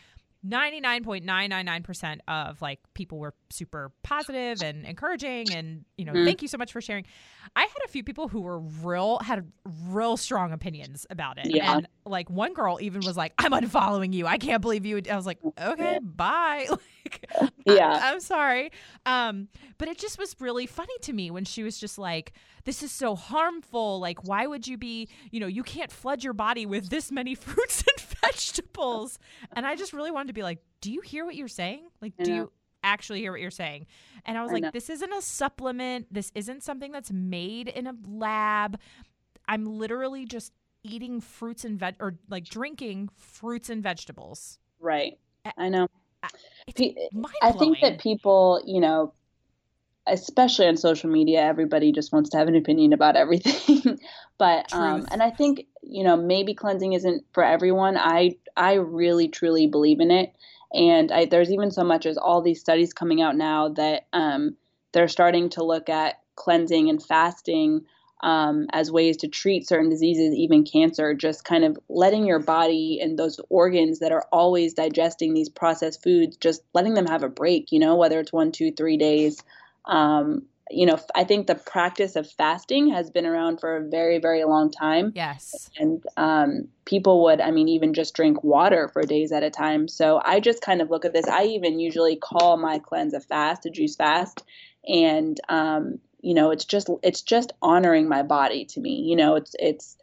99.999% 0.46 2.20
of 2.28 2.62
like 2.62 2.80
people 2.94 3.18
were 3.18 3.34
super 3.50 3.92
positive 4.04 4.62
and 4.62 4.86
encouraging 4.86 5.52
and 5.54 5.84
you 5.98 6.06
know 6.06 6.14
mm. 6.14 6.26
thank 6.26 6.42
you 6.42 6.48
so 6.48 6.58
much 6.58 6.72
for 6.72 6.82
sharing. 6.82 7.06
I 7.56 7.62
had 7.62 7.80
a 7.86 7.88
few 7.88 8.04
people 8.04 8.28
who 8.28 8.42
were 8.42 8.60
real 8.60 9.20
had 9.20 9.52
real 9.88 10.16
strong 10.16 10.52
opinions 10.52 11.06
about 11.10 11.38
it. 11.38 11.48
Yeah. 11.48 11.78
and 11.78 11.88
like 12.06 12.30
one 12.30 12.54
girl 12.54 12.78
even 12.82 13.02
was 13.06 13.18
like 13.18 13.34
i'm 13.38 13.52
unfollowing 13.52 14.14
you. 14.14 14.28
I 14.28 14.38
can't 14.38 14.62
believe 14.62 14.86
you. 14.86 15.02
I 15.10 15.16
was 15.16 15.26
like 15.26 15.40
okay 15.60 16.00
bye. 16.02 16.68
Like 17.08 17.30
yeah. 17.66 18.02
I, 18.04 18.12
am 18.12 18.20
sorry. 18.20 18.70
Um 19.06 19.48
but 19.78 19.88
it 19.88 19.98
just 19.98 20.20
was 20.20 20.36
really 20.42 20.66
funny 20.66 20.98
to 21.04 21.14
me 21.14 21.32
when 21.32 21.46
she 21.46 21.64
was 21.64 21.78
just 21.78 21.98
like 21.98 22.34
this 22.66 22.84
is 22.84 22.92
so 22.92 23.16
harmful. 23.16 24.02
Like 24.02 24.28
why 24.28 24.46
would 24.46 24.68
you 24.68 24.78
be 24.78 25.08
you 25.32 25.40
know 25.40 25.48
you 25.48 25.64
can't 25.64 25.90
flood 25.90 26.22
your 26.22 26.34
body 26.34 26.66
with 26.66 26.90
this 26.90 27.10
many 27.10 27.34
fruits 27.36 27.82
and 27.88 28.07
vegetables. 28.32 29.20
And 29.56 29.66
i 29.66 29.76
just 29.76 29.94
really 29.94 30.12
wanted 30.12 30.28
to 30.28 30.34
be 30.34 30.44
like 30.44 30.60
do 30.82 30.92
you 30.92 31.02
hear 31.02 31.26
what 31.26 31.36
you're 31.36 31.48
saying? 31.48 31.88
Like 32.02 32.14
do 32.24 32.32
you 32.32 32.52
actually 32.84 33.20
hear 33.20 33.32
what 33.32 33.42
you're 33.42 33.52
saying? 33.52 33.88
And 34.26 34.38
i 34.38 34.42
was 34.42 34.52
I 34.52 34.56
like 34.56 34.64
know. 34.64 34.72
this 34.72 34.90
isn't 34.90 35.12
a 35.12 35.22
supplement. 35.22 36.08
This 36.12 36.32
isn't 36.36 36.64
something 36.64 36.92
that's 36.92 37.12
made 37.12 37.68
in 37.68 37.88
a 37.88 37.96
lab. 38.08 38.80
I'm 39.48 39.66
literally 39.66 40.26
just 40.26 40.54
eating 40.84 41.20
fruits 41.20 41.66
and 41.66 41.80
veg 41.80 41.96
or 42.00 42.16
like 42.30 42.46
drinking 42.46 43.10
fruits 43.16 43.70
and 43.70 43.82
vegetables. 43.82 44.60
Right. 44.80 45.18
I 45.58 45.70
know. 45.70 45.88
I 46.24 47.52
think 47.52 47.80
that 47.82 48.00
people, 48.00 48.62
you 48.66 48.82
know, 48.82 49.14
especially 50.08 50.68
on 50.68 50.78
social 50.78 51.10
media, 51.10 51.42
everybody 51.42 51.92
just 51.92 52.12
wants 52.12 52.30
to 52.32 52.38
have 52.38 52.48
an 52.48 52.56
opinion 52.56 52.94
about 52.94 53.16
everything. 53.16 54.00
but 54.38 54.74
um, 54.74 55.06
and 55.12 55.22
I 55.22 55.32
think 55.32 55.66
you 55.84 56.04
know 56.04 56.18
maybe 56.18 56.54
cleansing 56.54 56.94
isn't 56.94 57.26
for 57.34 57.44
everyone. 57.44 57.98
I 57.98 58.38
I 58.56 58.76
really 58.76 59.28
truly 59.28 59.68
believe 59.68 60.00
in 60.00 60.12
it, 60.12 60.34
and 60.74 61.12
I, 61.12 61.26
there's 61.26 61.52
even 61.52 61.72
so 61.72 61.84
much 61.84 62.06
as 62.06 62.18
all 62.18 62.42
these 62.42 62.60
studies 62.60 62.94
coming 62.94 63.22
out 63.22 63.36
now 63.36 63.70
that 63.70 64.08
um, 64.14 64.56
they're 64.94 65.08
starting 65.08 65.50
to 65.50 65.64
look 65.64 65.90
at 65.90 66.22
cleansing 66.36 66.90
and 66.90 67.04
fasting 67.04 67.86
um, 68.22 68.68
as 68.74 68.92
ways 68.92 69.18
to 69.18 69.28
treat 69.28 69.68
certain 69.68 69.90
diseases, 69.90 70.34
even 70.34 70.64
cancer, 70.64 71.14
just 71.14 71.44
kind 71.44 71.64
of 71.64 71.78
letting 71.88 72.26
your 72.26 72.40
body 72.40 73.00
and 73.02 73.18
those 73.18 73.40
organs 73.50 74.00
that 74.00 74.12
are 74.12 74.26
always 74.32 74.74
digesting 74.74 75.34
these 75.34 75.50
processed 75.50 76.02
foods, 76.02 76.36
just 76.38 76.64
letting 76.74 76.96
them 76.96 77.06
have 77.06 77.24
a 77.24 77.30
break, 77.30 77.72
you 77.72 77.80
know, 77.80 77.96
whether 77.96 78.20
it's 78.20 78.34
one, 78.34 78.52
two, 78.52 78.72
three 78.72 78.98
days. 78.98 79.44
Um, 79.88 80.44
you 80.70 80.86
know, 80.86 81.00
I 81.16 81.24
think 81.24 81.48
the 81.48 81.56
practice 81.56 82.18
of 82.18 82.30
fasting 82.30 82.90
has 82.90 83.10
been 83.10 83.26
around 83.26 83.62
for 83.62 83.78
a 83.78 83.88
very, 83.88 84.20
very 84.20 84.44
long 84.44 84.70
time. 84.70 85.14
Yes. 85.16 85.70
And 85.78 86.04
um, 86.18 86.68
people 86.84 87.24
would, 87.24 87.40
I 87.40 87.52
mean, 87.52 87.70
even 87.70 87.94
just 87.94 88.14
drink 88.14 88.44
water 88.44 88.90
for 88.90 89.04
days 89.04 89.32
at 89.32 89.44
a 89.44 89.50
time. 89.50 89.88
So 89.88 90.22
I 90.26 90.42
just 90.42 90.62
kind 90.62 90.82
of 90.82 90.90
look 90.90 91.06
at 91.06 91.14
this. 91.14 91.26
I 91.26 91.46
even 91.46 91.80
usually 91.80 92.18
call 92.18 92.58
my 92.58 92.80
cleanse 92.80 93.14
a 93.14 93.22
fast, 93.22 93.66
a 93.66 93.70
juice 93.70 93.96
fast. 93.96 94.44
And 94.86 95.40
um, 95.48 96.00
you 96.22 96.34
know 96.34 96.52
it's 96.52 96.66
just 96.66 96.90
it's 97.04 97.22
just 97.22 97.54
honoring 97.62 98.10
my 98.10 98.24
body 98.24 98.66
to 98.66 98.80
me 98.80 99.02
you 99.02 99.16
know 99.16 99.36
it's 99.36 99.56
it's 99.60 99.98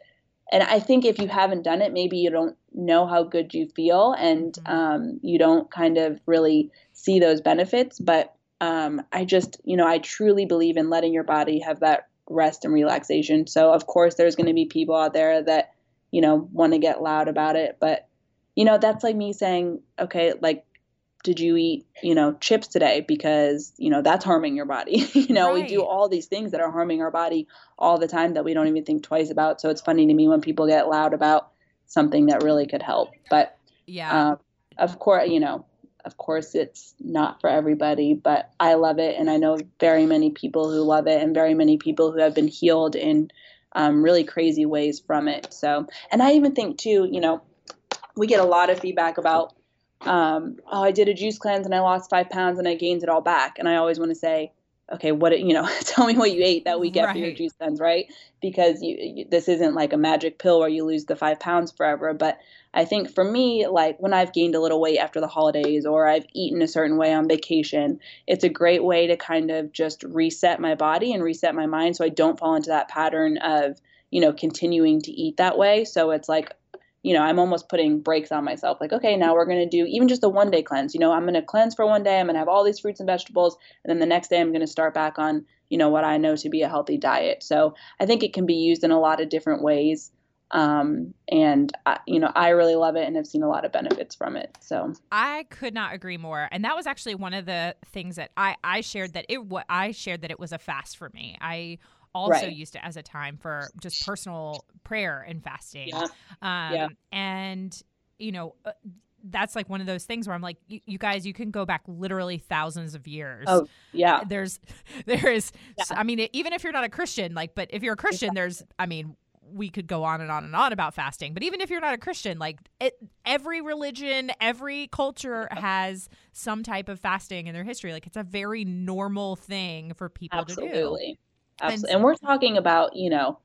and 0.53 0.63
i 0.63 0.79
think 0.79 1.05
if 1.05 1.19
you 1.19 1.29
haven't 1.29 1.63
done 1.63 1.83
it 1.83 1.93
maybe 1.93 2.19
you 2.19 2.31
don't 2.31 2.57
know 2.73 3.07
how 3.07 3.23
good 3.23 3.53
you 3.55 3.69
feel 3.69 4.13
and 4.19 4.55
mm-hmm. 4.55 4.73
um, 4.73 5.21
you 5.23 5.39
don't 5.39 5.71
kind 5.71 5.99
of 5.99 6.21
really 6.27 6.71
see 6.93 7.19
those 7.19 7.41
benefits 7.41 7.99
but 7.99 8.34
um, 8.61 9.03
i 9.13 9.25
just 9.25 9.61
you 9.65 9.77
know 9.77 9.87
i 9.87 9.99
truly 9.99 10.47
believe 10.47 10.77
in 10.77 10.91
letting 10.91 11.13
your 11.13 11.25
body 11.25 11.61
have 11.61 11.81
that 11.81 12.09
rest 12.29 12.65
and 12.65 12.73
relaxation. 12.73 13.47
So 13.47 13.73
of 13.73 13.87
course 13.87 14.15
there's 14.15 14.37
going 14.37 14.47
to 14.47 14.55
be 14.55 14.67
people 14.67 14.97
out 14.97 15.13
there 15.13 15.43
that 15.43 15.75
you 16.11 16.21
know 16.21 16.49
want 16.53 16.73
to 16.73 16.79
get 16.79 17.03
loud 17.03 17.29
about 17.29 17.57
it 17.57 17.77
but 17.81 18.09
you 18.55 18.65
know 18.65 18.79
that's 18.79 19.03
like 19.05 19.17
me 19.17 19.33
saying 19.33 19.81
okay 19.99 20.33
like 20.41 20.65
did 21.25 21.41
you 21.41 21.57
eat 21.57 21.87
you 22.03 22.15
know 22.15 22.35
chips 22.35 22.69
today? 22.69 23.01
Because 23.01 23.73
you 23.79 23.91
know 23.91 24.03
that's 24.03 24.25
harming 24.25 24.55
your 24.55 24.67
body. 24.67 25.09
You 25.15 25.35
know 25.35 25.55
right. 25.55 25.63
we 25.63 25.67
do 25.67 25.83
all 25.83 26.09
these 26.09 26.27
things 26.27 26.53
that 26.53 26.61
are 26.61 26.71
harming 26.71 27.01
our 27.01 27.11
body 27.11 27.49
all 27.79 27.99
the 27.99 28.07
time 28.07 28.35
that 28.35 28.45
we 28.45 28.53
don't 28.53 28.69
even 28.69 28.85
think 28.85 29.03
twice 29.03 29.31
about. 29.31 29.61
So 29.61 29.71
it's 29.71 29.81
funny 29.81 30.07
to 30.07 30.15
me 30.15 30.29
when 30.29 30.43
people 30.43 30.67
get 30.67 30.87
loud 30.87 31.15
about 31.15 31.51
something 31.87 32.27
that 32.27 32.43
really 32.43 32.67
could 32.67 32.83
help. 32.83 33.11
But 33.31 33.57
yeah. 33.87 34.33
uh, 34.33 34.37
of 34.77 34.99
course 34.99 35.29
you 35.31 35.41
know 35.41 35.65
of 36.05 36.17
course 36.17 36.55
it's 36.55 36.95
not 37.01 37.41
for 37.41 37.49
everybody 37.49 38.15
but 38.15 38.51
i 38.61 38.75
love 38.75 38.99
it 38.99 39.17
and 39.19 39.31
i 39.31 39.37
know 39.37 39.59
very 39.81 40.07
many 40.07 40.31
people 40.31 40.71
who 40.71 40.83
love 40.83 41.07
it 41.07 41.23
and 41.23 41.35
very 41.35 41.55
many 41.55 41.77
people 41.77 42.13
who 42.13 42.19
have 42.19 42.35
been 42.35 42.49
healed 42.49 42.97
in 42.97 43.31
um, 43.77 44.05
really 44.05 44.23
crazy 44.23 44.67
ways 44.67 45.01
from 45.01 45.29
it 45.29 45.53
so 45.53 45.87
and 46.11 46.23
i 46.23 46.33
even 46.33 46.55
think 46.55 46.79
too 46.79 47.09
you 47.11 47.21
know 47.21 47.43
we 48.17 48.27
get 48.27 48.41
a 48.41 48.45
lot 48.45 48.71
of 48.71 48.79
feedback 48.79 49.19
about 49.19 49.55
um, 50.07 50.59
oh, 50.71 50.83
I 50.83 50.91
did 50.91 51.09
a 51.09 51.15
juice 51.15 51.39
cleanse 51.39 51.67
and 51.67 51.75
I 51.75 51.81
lost 51.81 52.11
five 52.11 52.29
pounds 52.31 52.59
and 52.59 52.69
I 52.69 52.75
gained 52.75 53.03
it 53.03 53.09
all 53.09 53.21
back. 53.21 53.59
And 53.59 53.69
I 53.69 53.77
always 53.77 53.99
want 53.99 54.11
to 54.11 54.15
say, 54.15 54.53
okay, 54.93 55.13
what 55.13 55.39
you 55.39 55.55
know, 55.55 55.69
tell 55.81 56.07
me 56.07 56.17
what 56.17 56.33
you 56.33 56.43
ate 56.45 56.65
that 56.65 56.81
week 56.81 56.97
right. 56.97 57.07
after 57.07 57.19
your 57.19 57.33
juice 57.33 57.53
cleanse, 57.53 57.81
right? 57.81 58.07
Because 58.41 58.83
you, 58.83 58.97
you, 58.99 59.25
this 59.31 59.49
isn't 59.49 59.75
like 59.75 59.93
a 59.93 59.97
magic 59.97 60.39
pill 60.39 60.61
where 60.61 60.69
you 60.69 60.85
lose 60.85 61.07
the 61.07 61.17
five 61.17 61.41
pounds 61.41 61.73
forever. 61.73 62.13
But 62.13 62.39
I 62.73 62.85
think 62.85 63.15
for 63.15 63.25
me, 63.25 63.67
like 63.67 63.99
when 63.99 64.13
I've 64.13 64.33
gained 64.33 64.55
a 64.55 64.61
little 64.61 64.81
weight 64.81 64.99
after 64.99 65.21
the 65.21 65.29
holidays 65.29 65.87
or 65.87 66.07
I've 66.07 66.27
eaten 66.35 66.61
a 66.61 66.69
certain 66.69 66.97
way 66.97 67.13
on 67.13 67.29
vacation, 67.29 68.01
it's 68.27 68.45
a 68.45 68.49
great 68.49 68.85
way 68.85 69.07
to 69.07 69.17
kind 69.17 69.51
of 69.51 69.73
just 69.73 70.03
reset 70.03 70.61
my 70.61 70.75
body 70.75 71.13
and 71.13 71.23
reset 71.23 71.55
my 71.55 71.67
mind 71.67 71.97
so 71.97 72.05
I 72.05 72.11
don't 72.11 72.39
fall 72.39 72.57
into 72.57 72.71
that 72.71 72.89
pattern 72.89 73.39
of 73.39 73.81
you 74.11 74.21
know 74.21 74.33
continuing 74.33 75.01
to 75.03 75.13
eat 75.13 75.39
that 75.39 75.57
way. 75.57 75.85
So 75.85 76.11
it's 76.11 76.29
like 76.29 76.53
you 77.05 77.13
know, 77.13 77.21
I'm 77.23 77.39
almost 77.39 77.69
putting 77.69 78.01
breaks 78.01 78.33
on 78.33 78.45
myself. 78.45 78.79
Like, 78.81 78.95
okay, 78.95 79.15
now 79.15 79.35
we're 79.35 79.45
going 79.45 79.59
to 79.59 79.69
do 79.69 79.85
even 79.85 80.09
just 80.09 80.25
a 80.25 80.29
one 80.29 80.51
day 80.51 80.63
cleanse. 80.63 80.95
You 80.95 81.01
know, 81.01 81.13
I'm 81.13 81.25
going 81.25 81.35
to 81.35 81.43
cleanse 81.43 81.75
for 81.75 81.87
one 81.87 82.03
day. 82.03 82.19
I'm 82.19 82.27
going 82.27 82.35
to 82.35 82.39
have 82.39 82.49
all 82.49 82.65
these 82.65 82.81
fruits 82.81 82.99
and 82.99 83.07
vegetables. 83.07 83.59
And 83.85 83.91
then 83.91 83.99
the 84.01 84.07
next 84.07 84.29
day, 84.29 84.41
I'm 84.41 84.53
going 84.53 84.63
to 84.63 84.67
start 84.67 84.95
back 84.95 85.19
on, 85.19 85.45
you 85.69 85.77
know, 85.77 85.91
what 85.91 86.03
I 86.03 86.17
know 86.17 86.35
to 86.35 86.49
be 86.49 86.63
a 86.63 86.69
healthy 86.69 86.97
diet. 86.97 87.43
So 87.43 87.75
I 88.01 88.07
think 88.07 88.23
it 88.23 88.33
can 88.33 88.47
be 88.47 88.55
used 88.55 88.85
in 88.85 88.91
a 88.91 88.99
lot 88.99 89.21
of 89.21 89.29
different 89.29 89.63
ways. 89.63 90.13
Um, 90.51 91.13
and, 91.31 91.71
I, 91.85 91.99
you 92.07 92.21
know, 92.21 92.33
I 92.35 92.51
really 92.51 92.75
love 92.75 92.97
it 92.97 93.07
and 93.07 93.17
have 93.17 93.27
seen 93.27 93.43
a 93.43 93.49
lot 93.49 93.67
of 93.67 93.73
benefits 93.73 94.15
from 94.15 94.37
it. 94.37 94.57
So 94.61 94.95
I 95.13 95.47
could 95.51 95.75
not 95.75 95.93
agree 95.93 96.17
more. 96.17 96.49
And 96.53 96.65
that 96.65 96.75
was 96.75 96.87
actually 96.87 97.17
one 97.17 97.35
of 97.35 97.45
the 97.45 97.77
things 97.87 98.17
that 98.17 98.31
I, 98.37 98.57
I 98.65 98.81
shared 98.81 99.13
that 99.13 99.27
it, 99.29 99.45
what 99.45 99.67
I 99.69 99.91
shared 99.91 100.23
that 100.23 100.31
it 100.31 100.39
was 100.39 100.53
a 100.53 100.59
fast 100.59 100.97
for 100.97 101.11
me. 101.11 101.37
I, 101.41 101.79
also 102.15 102.33
right. 102.33 102.53
used 102.53 102.77
it 102.77 102.81
as 102.83 102.97
a 102.97 103.03
time 103.03 103.37
for 103.37 103.69
just 103.81 104.07
personal 104.07 104.65
prayer 104.85 105.25
and 105.27 105.43
fasting. 105.43 105.89
Yeah. 105.89 106.03
Um, 106.43 106.75
yeah. 106.75 106.89
And, 107.13 107.83
you 108.19 108.33
know, 108.33 108.55
uh, 108.65 108.73
that's 109.25 109.57
like 109.57 109.69
one 109.69 109.81
of 109.81 109.87
those 109.87 110.05
things 110.05 110.27
where 110.27 110.35
I'm 110.35 110.43
like, 110.43 110.59
you, 110.67 110.81
you, 110.85 110.99
guys, 110.99 111.27
you 111.27 111.33
can 111.33 111.51
go 111.51 111.65
back 111.65 111.83
literally 111.87 112.39
thousands 112.39 112.95
of 112.95 113.07
years. 113.09 113.47
Oh, 113.49 113.67
yeah. 113.93 114.23
There's, 114.27 114.61
there 115.07 115.33
is, 115.33 115.51
yeah. 115.79 115.85
I 115.91 116.05
mean, 116.05 116.29
even 116.33 116.53
if 116.53 116.63
you're 116.63 116.73
not 116.73 116.85
a 116.85 116.89
Christian, 116.89 117.35
like, 117.35 117.55
but 117.55 117.69
if 117.73 117.83
you're 117.83 117.95
a 117.95 117.97
Christian, 117.97 118.35
there's, 118.35 118.63
I 118.79 118.87
mean, 118.87 119.17
we 119.53 119.69
could 119.69 119.87
go 119.87 120.05
on 120.05 120.21
and 120.21 120.31
on 120.31 120.45
and 120.45 120.55
on 120.55 120.73
about 120.73 120.95
fasting, 120.95 121.35
but 121.35 121.43
even 121.43 121.61
if 121.61 121.71
you're 121.71 121.81
not 121.81 121.95
a 121.95 121.99
Christian, 121.99 122.39
like 122.39 122.59
it, 122.81 122.95
every 123.25 123.61
religion, 123.61 124.33
every 124.41 124.89
culture 124.89 125.49
has 125.51 126.09
some 126.33 126.63
type 126.63 126.89
of 126.89 126.99
fasting 126.99 127.47
in 127.47 127.55
their 127.55 127.65
history. 127.65 127.93
Like 127.93 128.07
it's 128.07 128.17
a 128.17 128.23
very 128.23 128.65
normal 128.65 129.37
thing 129.37 129.95
for 129.95 130.09
people 130.09 130.41
Absolutely. 130.41 130.73
to 130.73 131.13
do. 131.13 131.17
Absolutely. 131.61 131.95
And, 131.95 132.05
we're 132.05 132.15
talking 132.17 132.57
about, 132.57 132.97
you 132.97 133.11
know, 133.11 133.39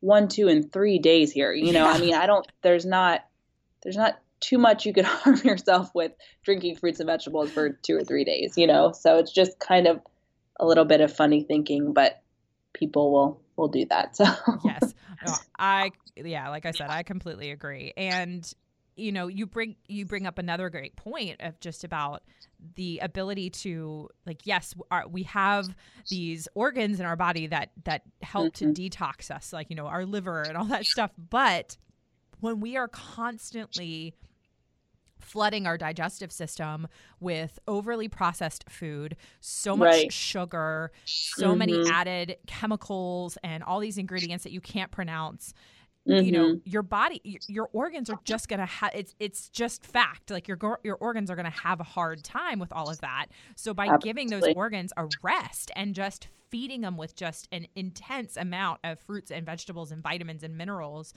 one, 0.00 0.28
two, 0.28 0.48
and 0.48 0.70
three 0.72 0.98
days 0.98 1.32
here. 1.32 1.52
You 1.52 1.72
know, 1.72 1.84
yeah. 1.84 1.92
I 1.92 1.98
mean, 1.98 2.14
I 2.14 2.26
don't, 2.26 2.46
there's 2.62 2.84
not, 2.84 3.24
there's 3.82 3.96
not 3.96 4.18
too 4.40 4.58
much 4.58 4.84
you 4.84 4.92
could 4.92 5.04
harm 5.06 5.40
yourself 5.44 5.90
with 5.94 6.12
drinking 6.44 6.76
fruits 6.76 7.00
and 7.00 7.06
vegetables 7.06 7.50
for 7.50 7.70
two 7.70 7.96
or 7.96 8.04
three 8.04 8.24
days, 8.24 8.54
you 8.56 8.66
know? 8.66 8.92
So 8.92 9.18
it's 9.18 9.32
just 9.32 9.58
kind 9.58 9.86
of 9.86 10.00
a 10.58 10.66
little 10.66 10.84
bit 10.84 11.00
of 11.00 11.14
funny 11.14 11.42
thinking, 11.42 11.92
but 11.92 12.22
people 12.72 13.12
will 13.12 13.40
will 13.56 13.68
do 13.68 13.84
that. 13.86 14.16
So 14.16 14.24
yes, 14.64 14.94
no, 15.26 15.32
I 15.58 15.90
yeah, 16.16 16.48
like 16.48 16.66
I 16.66 16.70
said, 16.70 16.90
I 16.90 17.02
completely 17.02 17.50
agree. 17.50 17.92
And 17.96 18.50
you 18.96 19.12
know, 19.12 19.26
you 19.26 19.46
bring 19.46 19.76
you 19.88 20.04
bring 20.04 20.26
up 20.26 20.38
another 20.38 20.68
great 20.70 20.96
point 20.96 21.40
of 21.40 21.58
just 21.60 21.84
about 21.84 22.22
the 22.76 22.98
ability 23.00 23.50
to 23.50 24.08
like 24.24 24.46
yes 24.46 24.74
our, 24.90 25.08
we 25.08 25.24
have 25.24 25.74
these 26.08 26.46
organs 26.54 27.00
in 27.00 27.06
our 27.06 27.16
body 27.16 27.48
that 27.48 27.70
that 27.84 28.02
help 28.22 28.54
mm-hmm. 28.54 28.72
to 28.72 28.88
detox 28.88 29.32
us 29.32 29.52
like 29.52 29.68
you 29.68 29.74
know 29.74 29.86
our 29.86 30.06
liver 30.06 30.42
and 30.42 30.56
all 30.56 30.64
that 30.64 30.84
stuff 30.84 31.10
but 31.28 31.76
when 32.38 32.60
we 32.60 32.76
are 32.76 32.86
constantly 32.86 34.14
flooding 35.22 35.66
our 35.66 35.78
digestive 35.78 36.32
system 36.32 36.88
with 37.20 37.58
overly 37.68 38.08
processed 38.08 38.68
food, 38.68 39.16
so 39.40 39.76
much 39.76 39.86
right. 39.86 40.12
sugar, 40.12 40.90
so 41.04 41.48
mm-hmm. 41.48 41.58
many 41.58 41.90
added 41.90 42.36
chemicals, 42.46 43.38
and 43.44 43.62
all 43.62 43.80
these 43.80 43.98
ingredients 43.98 44.44
that 44.44 44.52
you 44.52 44.60
can't 44.60 44.90
pronounce. 44.90 45.54
Mm-hmm. 46.08 46.24
You 46.24 46.32
know, 46.32 46.44
mm-hmm. 46.46 46.68
your 46.68 46.82
body, 46.82 47.38
your 47.46 47.68
organs 47.72 48.10
are 48.10 48.18
just 48.24 48.48
gonna 48.48 48.66
have. 48.66 48.90
It's 48.92 49.14
it's 49.20 49.48
just 49.48 49.86
fact. 49.86 50.30
Like 50.30 50.48
your 50.48 50.58
your 50.82 50.96
organs 50.96 51.30
are 51.30 51.36
gonna 51.36 51.50
have 51.50 51.78
a 51.78 51.84
hard 51.84 52.24
time 52.24 52.58
with 52.58 52.72
all 52.72 52.90
of 52.90 53.00
that. 53.02 53.26
So 53.54 53.72
by 53.72 53.84
Absolutely. 53.84 54.08
giving 54.08 54.28
those 54.28 54.54
organs 54.56 54.92
a 54.96 55.06
rest 55.22 55.70
and 55.76 55.94
just 55.94 56.28
feeding 56.50 56.80
them 56.80 56.96
with 56.96 57.14
just 57.14 57.48
an 57.52 57.66
intense 57.76 58.36
amount 58.36 58.80
of 58.84 58.98
fruits 59.00 59.30
and 59.30 59.46
vegetables 59.46 59.92
and 59.92 60.02
vitamins 60.02 60.42
and 60.42 60.58
minerals, 60.58 61.14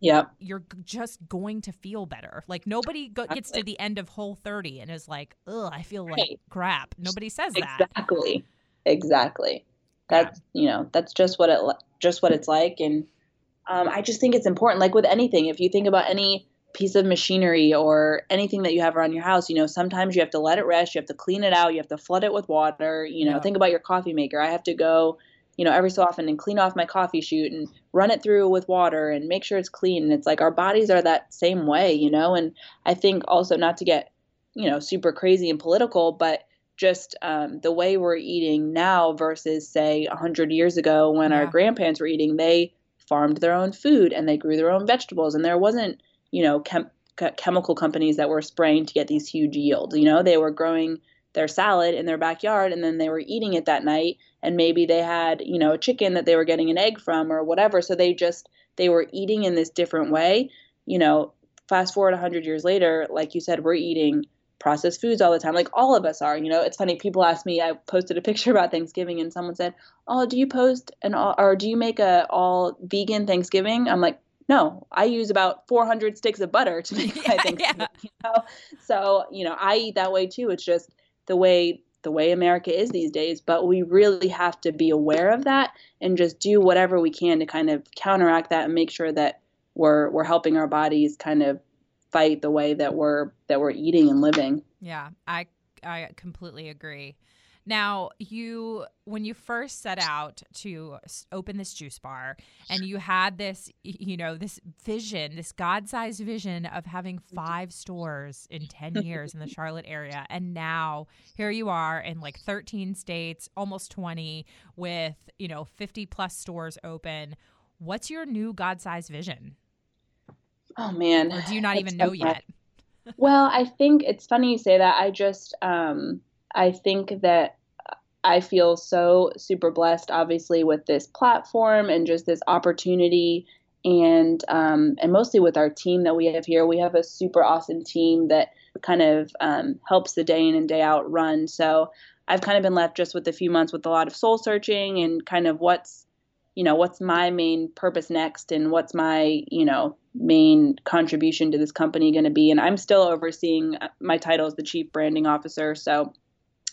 yeah 0.00 0.24
you're 0.38 0.62
just 0.84 1.26
going 1.28 1.60
to 1.60 1.72
feel 1.72 2.06
better 2.06 2.44
like 2.48 2.66
nobody 2.66 3.08
go- 3.08 3.26
gets 3.26 3.50
to 3.50 3.62
the 3.62 3.78
end 3.80 3.98
of 3.98 4.08
whole 4.08 4.34
30 4.34 4.80
and 4.80 4.90
is 4.90 5.08
like 5.08 5.34
oh 5.46 5.70
i 5.72 5.82
feel 5.82 6.04
like 6.04 6.18
right. 6.18 6.40
crap 6.50 6.94
nobody 6.98 7.28
says 7.28 7.54
that 7.54 7.80
exactly 7.80 8.44
exactly 8.84 9.64
that's 10.08 10.40
yeah. 10.52 10.60
you 10.60 10.68
know 10.68 10.88
that's 10.92 11.12
just 11.12 11.38
what 11.38 11.48
it 11.48 11.58
just 11.98 12.22
what 12.22 12.32
it's 12.32 12.48
like 12.48 12.76
and 12.78 13.06
um, 13.68 13.88
i 13.88 14.02
just 14.02 14.20
think 14.20 14.34
it's 14.34 14.46
important 14.46 14.80
like 14.80 14.94
with 14.94 15.04
anything 15.04 15.46
if 15.46 15.60
you 15.60 15.68
think 15.68 15.86
about 15.86 16.08
any 16.08 16.46
piece 16.74 16.94
of 16.94 17.06
machinery 17.06 17.72
or 17.72 18.22
anything 18.28 18.62
that 18.62 18.74
you 18.74 18.82
have 18.82 18.96
around 18.96 19.12
your 19.12 19.22
house 19.22 19.48
you 19.48 19.56
know 19.56 19.66
sometimes 19.66 20.14
you 20.14 20.20
have 20.20 20.30
to 20.30 20.38
let 20.38 20.58
it 20.58 20.66
rest 20.66 20.94
you 20.94 21.00
have 21.00 21.06
to 21.06 21.14
clean 21.14 21.42
it 21.42 21.52
out 21.52 21.72
you 21.72 21.78
have 21.78 21.88
to 21.88 21.98
flood 21.98 22.24
it 22.24 22.32
with 22.32 22.48
water 22.48 23.06
you 23.06 23.24
know 23.24 23.32
yeah. 23.32 23.40
think 23.40 23.56
about 23.56 23.70
your 23.70 23.80
coffee 23.80 24.12
maker 24.12 24.40
i 24.40 24.50
have 24.50 24.62
to 24.62 24.74
go 24.74 25.18
you 25.56 25.64
know, 25.64 25.72
every 25.72 25.90
so 25.90 26.02
often 26.02 26.28
and 26.28 26.38
clean 26.38 26.58
off 26.58 26.76
my 26.76 26.84
coffee 26.84 27.20
chute 27.20 27.52
and 27.52 27.68
run 27.92 28.10
it 28.10 28.22
through 28.22 28.48
with 28.48 28.68
water 28.68 29.10
and 29.10 29.26
make 29.26 29.42
sure 29.42 29.58
it's 29.58 29.68
clean. 29.68 30.02
And 30.04 30.12
it's 30.12 30.26
like 30.26 30.40
our 30.40 30.50
bodies 30.50 30.90
are 30.90 31.00
that 31.02 31.32
same 31.32 31.66
way, 31.66 31.94
you 31.94 32.10
know. 32.10 32.34
And 32.34 32.52
I 32.84 32.94
think 32.94 33.24
also 33.26 33.56
not 33.56 33.78
to 33.78 33.84
get, 33.84 34.12
you 34.54 34.70
know, 34.70 34.80
super 34.80 35.12
crazy 35.12 35.48
and 35.48 35.58
political, 35.58 36.12
but 36.12 36.44
just 36.76 37.16
um, 37.22 37.60
the 37.60 37.72
way 37.72 37.96
we're 37.96 38.16
eating 38.16 38.74
now 38.74 39.14
versus 39.14 39.66
say 39.66 40.06
100 40.06 40.52
years 40.52 40.76
ago 40.76 41.10
when 41.10 41.30
yeah. 41.30 41.38
our 41.38 41.46
grandparents 41.46 42.00
were 42.00 42.06
eating, 42.06 42.36
they 42.36 42.74
farmed 43.08 43.38
their 43.38 43.54
own 43.54 43.72
food 43.72 44.12
and 44.12 44.28
they 44.28 44.36
grew 44.36 44.56
their 44.56 44.70
own 44.70 44.86
vegetables. 44.86 45.34
And 45.34 45.44
there 45.44 45.58
wasn't, 45.58 46.00
you 46.30 46.42
know, 46.42 46.60
chem- 46.60 46.90
chemical 47.36 47.74
companies 47.74 48.16
that 48.16 48.28
were 48.28 48.42
spraying 48.42 48.86
to 48.86 48.94
get 48.94 49.08
these 49.08 49.28
huge 49.28 49.56
yields. 49.56 49.96
You 49.96 50.04
know, 50.04 50.22
they 50.22 50.36
were 50.36 50.50
growing 50.50 50.98
their 51.36 51.46
salad 51.46 51.94
in 51.94 52.06
their 52.06 52.18
backyard 52.18 52.72
and 52.72 52.82
then 52.82 52.96
they 52.96 53.10
were 53.10 53.22
eating 53.24 53.52
it 53.52 53.66
that 53.66 53.84
night 53.84 54.16
and 54.42 54.56
maybe 54.56 54.86
they 54.86 55.00
had 55.02 55.42
you 55.44 55.58
know 55.58 55.72
a 55.72 55.78
chicken 55.78 56.14
that 56.14 56.24
they 56.24 56.34
were 56.34 56.44
getting 56.44 56.70
an 56.70 56.78
egg 56.78 56.98
from 56.98 57.30
or 57.30 57.44
whatever 57.44 57.82
so 57.82 57.94
they 57.94 58.14
just 58.14 58.48
they 58.76 58.88
were 58.88 59.06
eating 59.12 59.44
in 59.44 59.54
this 59.54 59.68
different 59.68 60.10
way 60.10 60.50
you 60.86 60.98
know 60.98 61.34
fast 61.68 61.92
forward 61.92 62.12
100 62.12 62.46
years 62.46 62.64
later 62.64 63.06
like 63.10 63.34
you 63.34 63.40
said 63.42 63.62
we're 63.62 63.74
eating 63.74 64.24
processed 64.58 65.00
foods 65.00 65.20
all 65.20 65.32
the 65.32 65.38
time 65.38 65.54
like 65.54 65.68
all 65.74 65.94
of 65.94 66.04
us 66.04 66.22
are 66.22 66.36
you 66.36 66.48
know 66.48 66.62
it's 66.62 66.76
funny 66.76 66.96
people 66.96 67.24
ask 67.24 67.44
me 67.44 67.60
i 67.60 67.72
posted 67.86 68.16
a 68.16 68.22
picture 68.22 68.50
about 68.52 68.70
thanksgiving 68.70 69.20
and 69.20 69.32
someone 69.32 69.54
said 69.54 69.74
oh 70.08 70.26
do 70.26 70.38
you 70.38 70.46
post 70.46 70.92
an 71.02 71.14
all 71.14 71.34
or 71.38 71.54
do 71.54 71.68
you 71.68 71.76
make 71.76 71.98
a 71.98 72.26
all 72.30 72.76
vegan 72.82 73.26
thanksgiving 73.26 73.88
i'm 73.88 74.00
like 74.00 74.18
no, 74.48 74.86
I 74.92 75.04
use 75.04 75.30
about 75.30 75.66
400 75.66 76.16
sticks 76.16 76.40
of 76.40 76.52
butter 76.52 76.80
to 76.80 76.94
make 76.94 77.16
my 77.16 77.22
Thanksgiving. 77.42 77.58
Yeah. 77.80 77.86
You 78.00 78.10
know? 78.22 78.34
So, 78.84 79.24
you 79.32 79.44
know, 79.44 79.56
I 79.58 79.76
eat 79.76 79.96
that 79.96 80.12
way 80.12 80.26
too. 80.26 80.50
It's 80.50 80.64
just 80.64 80.90
the 81.26 81.36
way 81.36 81.82
the 82.02 82.12
way 82.12 82.30
America 82.30 82.72
is 82.72 82.90
these 82.90 83.10
days, 83.10 83.40
but 83.40 83.66
we 83.66 83.82
really 83.82 84.28
have 84.28 84.60
to 84.60 84.70
be 84.70 84.90
aware 84.90 85.30
of 85.30 85.42
that 85.42 85.72
and 86.00 86.16
just 86.16 86.38
do 86.38 86.60
whatever 86.60 87.00
we 87.00 87.10
can 87.10 87.40
to 87.40 87.46
kind 87.46 87.68
of 87.68 87.82
counteract 87.96 88.50
that 88.50 88.66
and 88.66 88.74
make 88.74 88.92
sure 88.92 89.10
that 89.10 89.40
we're 89.74 90.08
we're 90.10 90.22
helping 90.22 90.56
our 90.56 90.68
bodies 90.68 91.16
kind 91.16 91.42
of 91.42 91.58
fight 92.10 92.42
the 92.42 92.50
way 92.50 92.74
that 92.74 92.94
we're 92.94 93.30
that 93.48 93.60
we're 93.60 93.70
eating 93.70 94.08
and 94.08 94.20
living. 94.20 94.62
Yeah, 94.80 95.10
I 95.26 95.46
I 95.82 96.10
completely 96.16 96.68
agree. 96.68 97.16
Now, 97.68 98.10
you 98.20 98.86
when 99.06 99.24
you 99.24 99.34
first 99.34 99.82
set 99.82 99.98
out 100.00 100.40
to 100.54 100.98
open 101.32 101.56
this 101.56 101.74
juice 101.74 101.98
bar 101.98 102.36
and 102.70 102.84
you 102.84 102.98
had 102.98 103.38
this, 103.38 103.70
you 103.82 104.16
know, 104.16 104.36
this 104.36 104.60
vision, 104.84 105.34
this 105.34 105.50
God-sized 105.50 106.20
vision 106.20 106.66
of 106.66 106.86
having 106.86 107.18
5 107.18 107.72
stores 107.72 108.46
in 108.50 108.68
10 108.68 108.94
years 109.02 109.34
in 109.34 109.40
the 109.40 109.48
Charlotte 109.48 109.84
area 109.88 110.26
and 110.30 110.54
now 110.54 111.08
here 111.34 111.50
you 111.50 111.68
are 111.68 111.98
in 111.98 112.20
like 112.20 112.38
13 112.38 112.94
states, 112.94 113.48
almost 113.56 113.90
20 113.90 114.46
with, 114.76 115.16
you 115.38 115.48
know, 115.48 115.64
50 115.64 116.06
plus 116.06 116.36
stores 116.36 116.78
open. 116.84 117.34
What's 117.78 118.10
your 118.10 118.26
new 118.26 118.52
God-sized 118.52 119.10
vision? 119.10 119.56
Oh 120.78 120.92
man. 120.92 121.32
Or 121.32 121.42
do 121.42 121.54
you 121.54 121.60
not 121.60 121.76
even 121.76 121.96
know 121.96 122.12
yet? 122.12 122.42
well, 123.16 123.48
I 123.52 123.64
think 123.64 124.02
it's 124.02 124.26
funny 124.26 124.52
you 124.52 124.58
say 124.58 124.78
that. 124.78 124.96
I 125.00 125.10
just 125.10 125.54
um 125.62 126.20
I 126.54 126.72
think 126.72 127.22
that 127.22 127.56
I 128.24 128.40
feel 128.40 128.76
so 128.76 129.30
super 129.36 129.70
blessed, 129.70 130.10
obviously, 130.10 130.64
with 130.64 130.86
this 130.86 131.06
platform 131.06 131.88
and 131.88 132.06
just 132.06 132.26
this 132.26 132.40
opportunity, 132.48 133.46
and 133.84 134.42
um, 134.48 134.96
and 135.00 135.12
mostly 135.12 135.38
with 135.38 135.56
our 135.56 135.70
team 135.70 136.02
that 136.02 136.16
we 136.16 136.26
have 136.26 136.44
here. 136.44 136.66
We 136.66 136.78
have 136.78 136.96
a 136.96 137.04
super 137.04 137.44
awesome 137.44 137.84
team 137.84 138.28
that 138.28 138.48
kind 138.82 139.02
of 139.02 139.32
um, 139.40 139.78
helps 139.88 140.14
the 140.14 140.24
day 140.24 140.48
in 140.48 140.56
and 140.56 140.68
day 140.68 140.82
out 140.82 141.10
run. 141.10 141.46
So 141.46 141.92
I've 142.26 142.40
kind 142.40 142.56
of 142.56 142.62
been 142.62 142.74
left 142.74 142.96
just 142.96 143.14
with 143.14 143.28
a 143.28 143.32
few 143.32 143.50
months 143.50 143.72
with 143.72 143.86
a 143.86 143.90
lot 143.90 144.08
of 144.08 144.16
soul 144.16 144.38
searching 144.38 144.98
and 144.98 145.24
kind 145.24 145.46
of 145.46 145.60
what's 145.60 146.05
you 146.56 146.64
know 146.64 146.74
what's 146.74 147.00
my 147.00 147.30
main 147.30 147.70
purpose 147.76 148.10
next 148.10 148.50
and 148.50 148.72
what's 148.72 148.92
my 148.92 149.42
you 149.48 149.64
know 149.64 149.96
main 150.14 150.74
contribution 150.84 151.52
to 151.52 151.58
this 151.58 151.70
company 151.70 152.10
going 152.10 152.24
to 152.24 152.30
be 152.30 152.50
and 152.50 152.60
i'm 152.60 152.76
still 152.76 153.02
overseeing 153.02 153.76
uh, 153.76 153.88
my 154.00 154.18
title 154.18 154.46
as 154.46 154.56
the 154.56 154.62
chief 154.62 154.90
branding 154.90 155.26
officer 155.26 155.74
so 155.76 156.12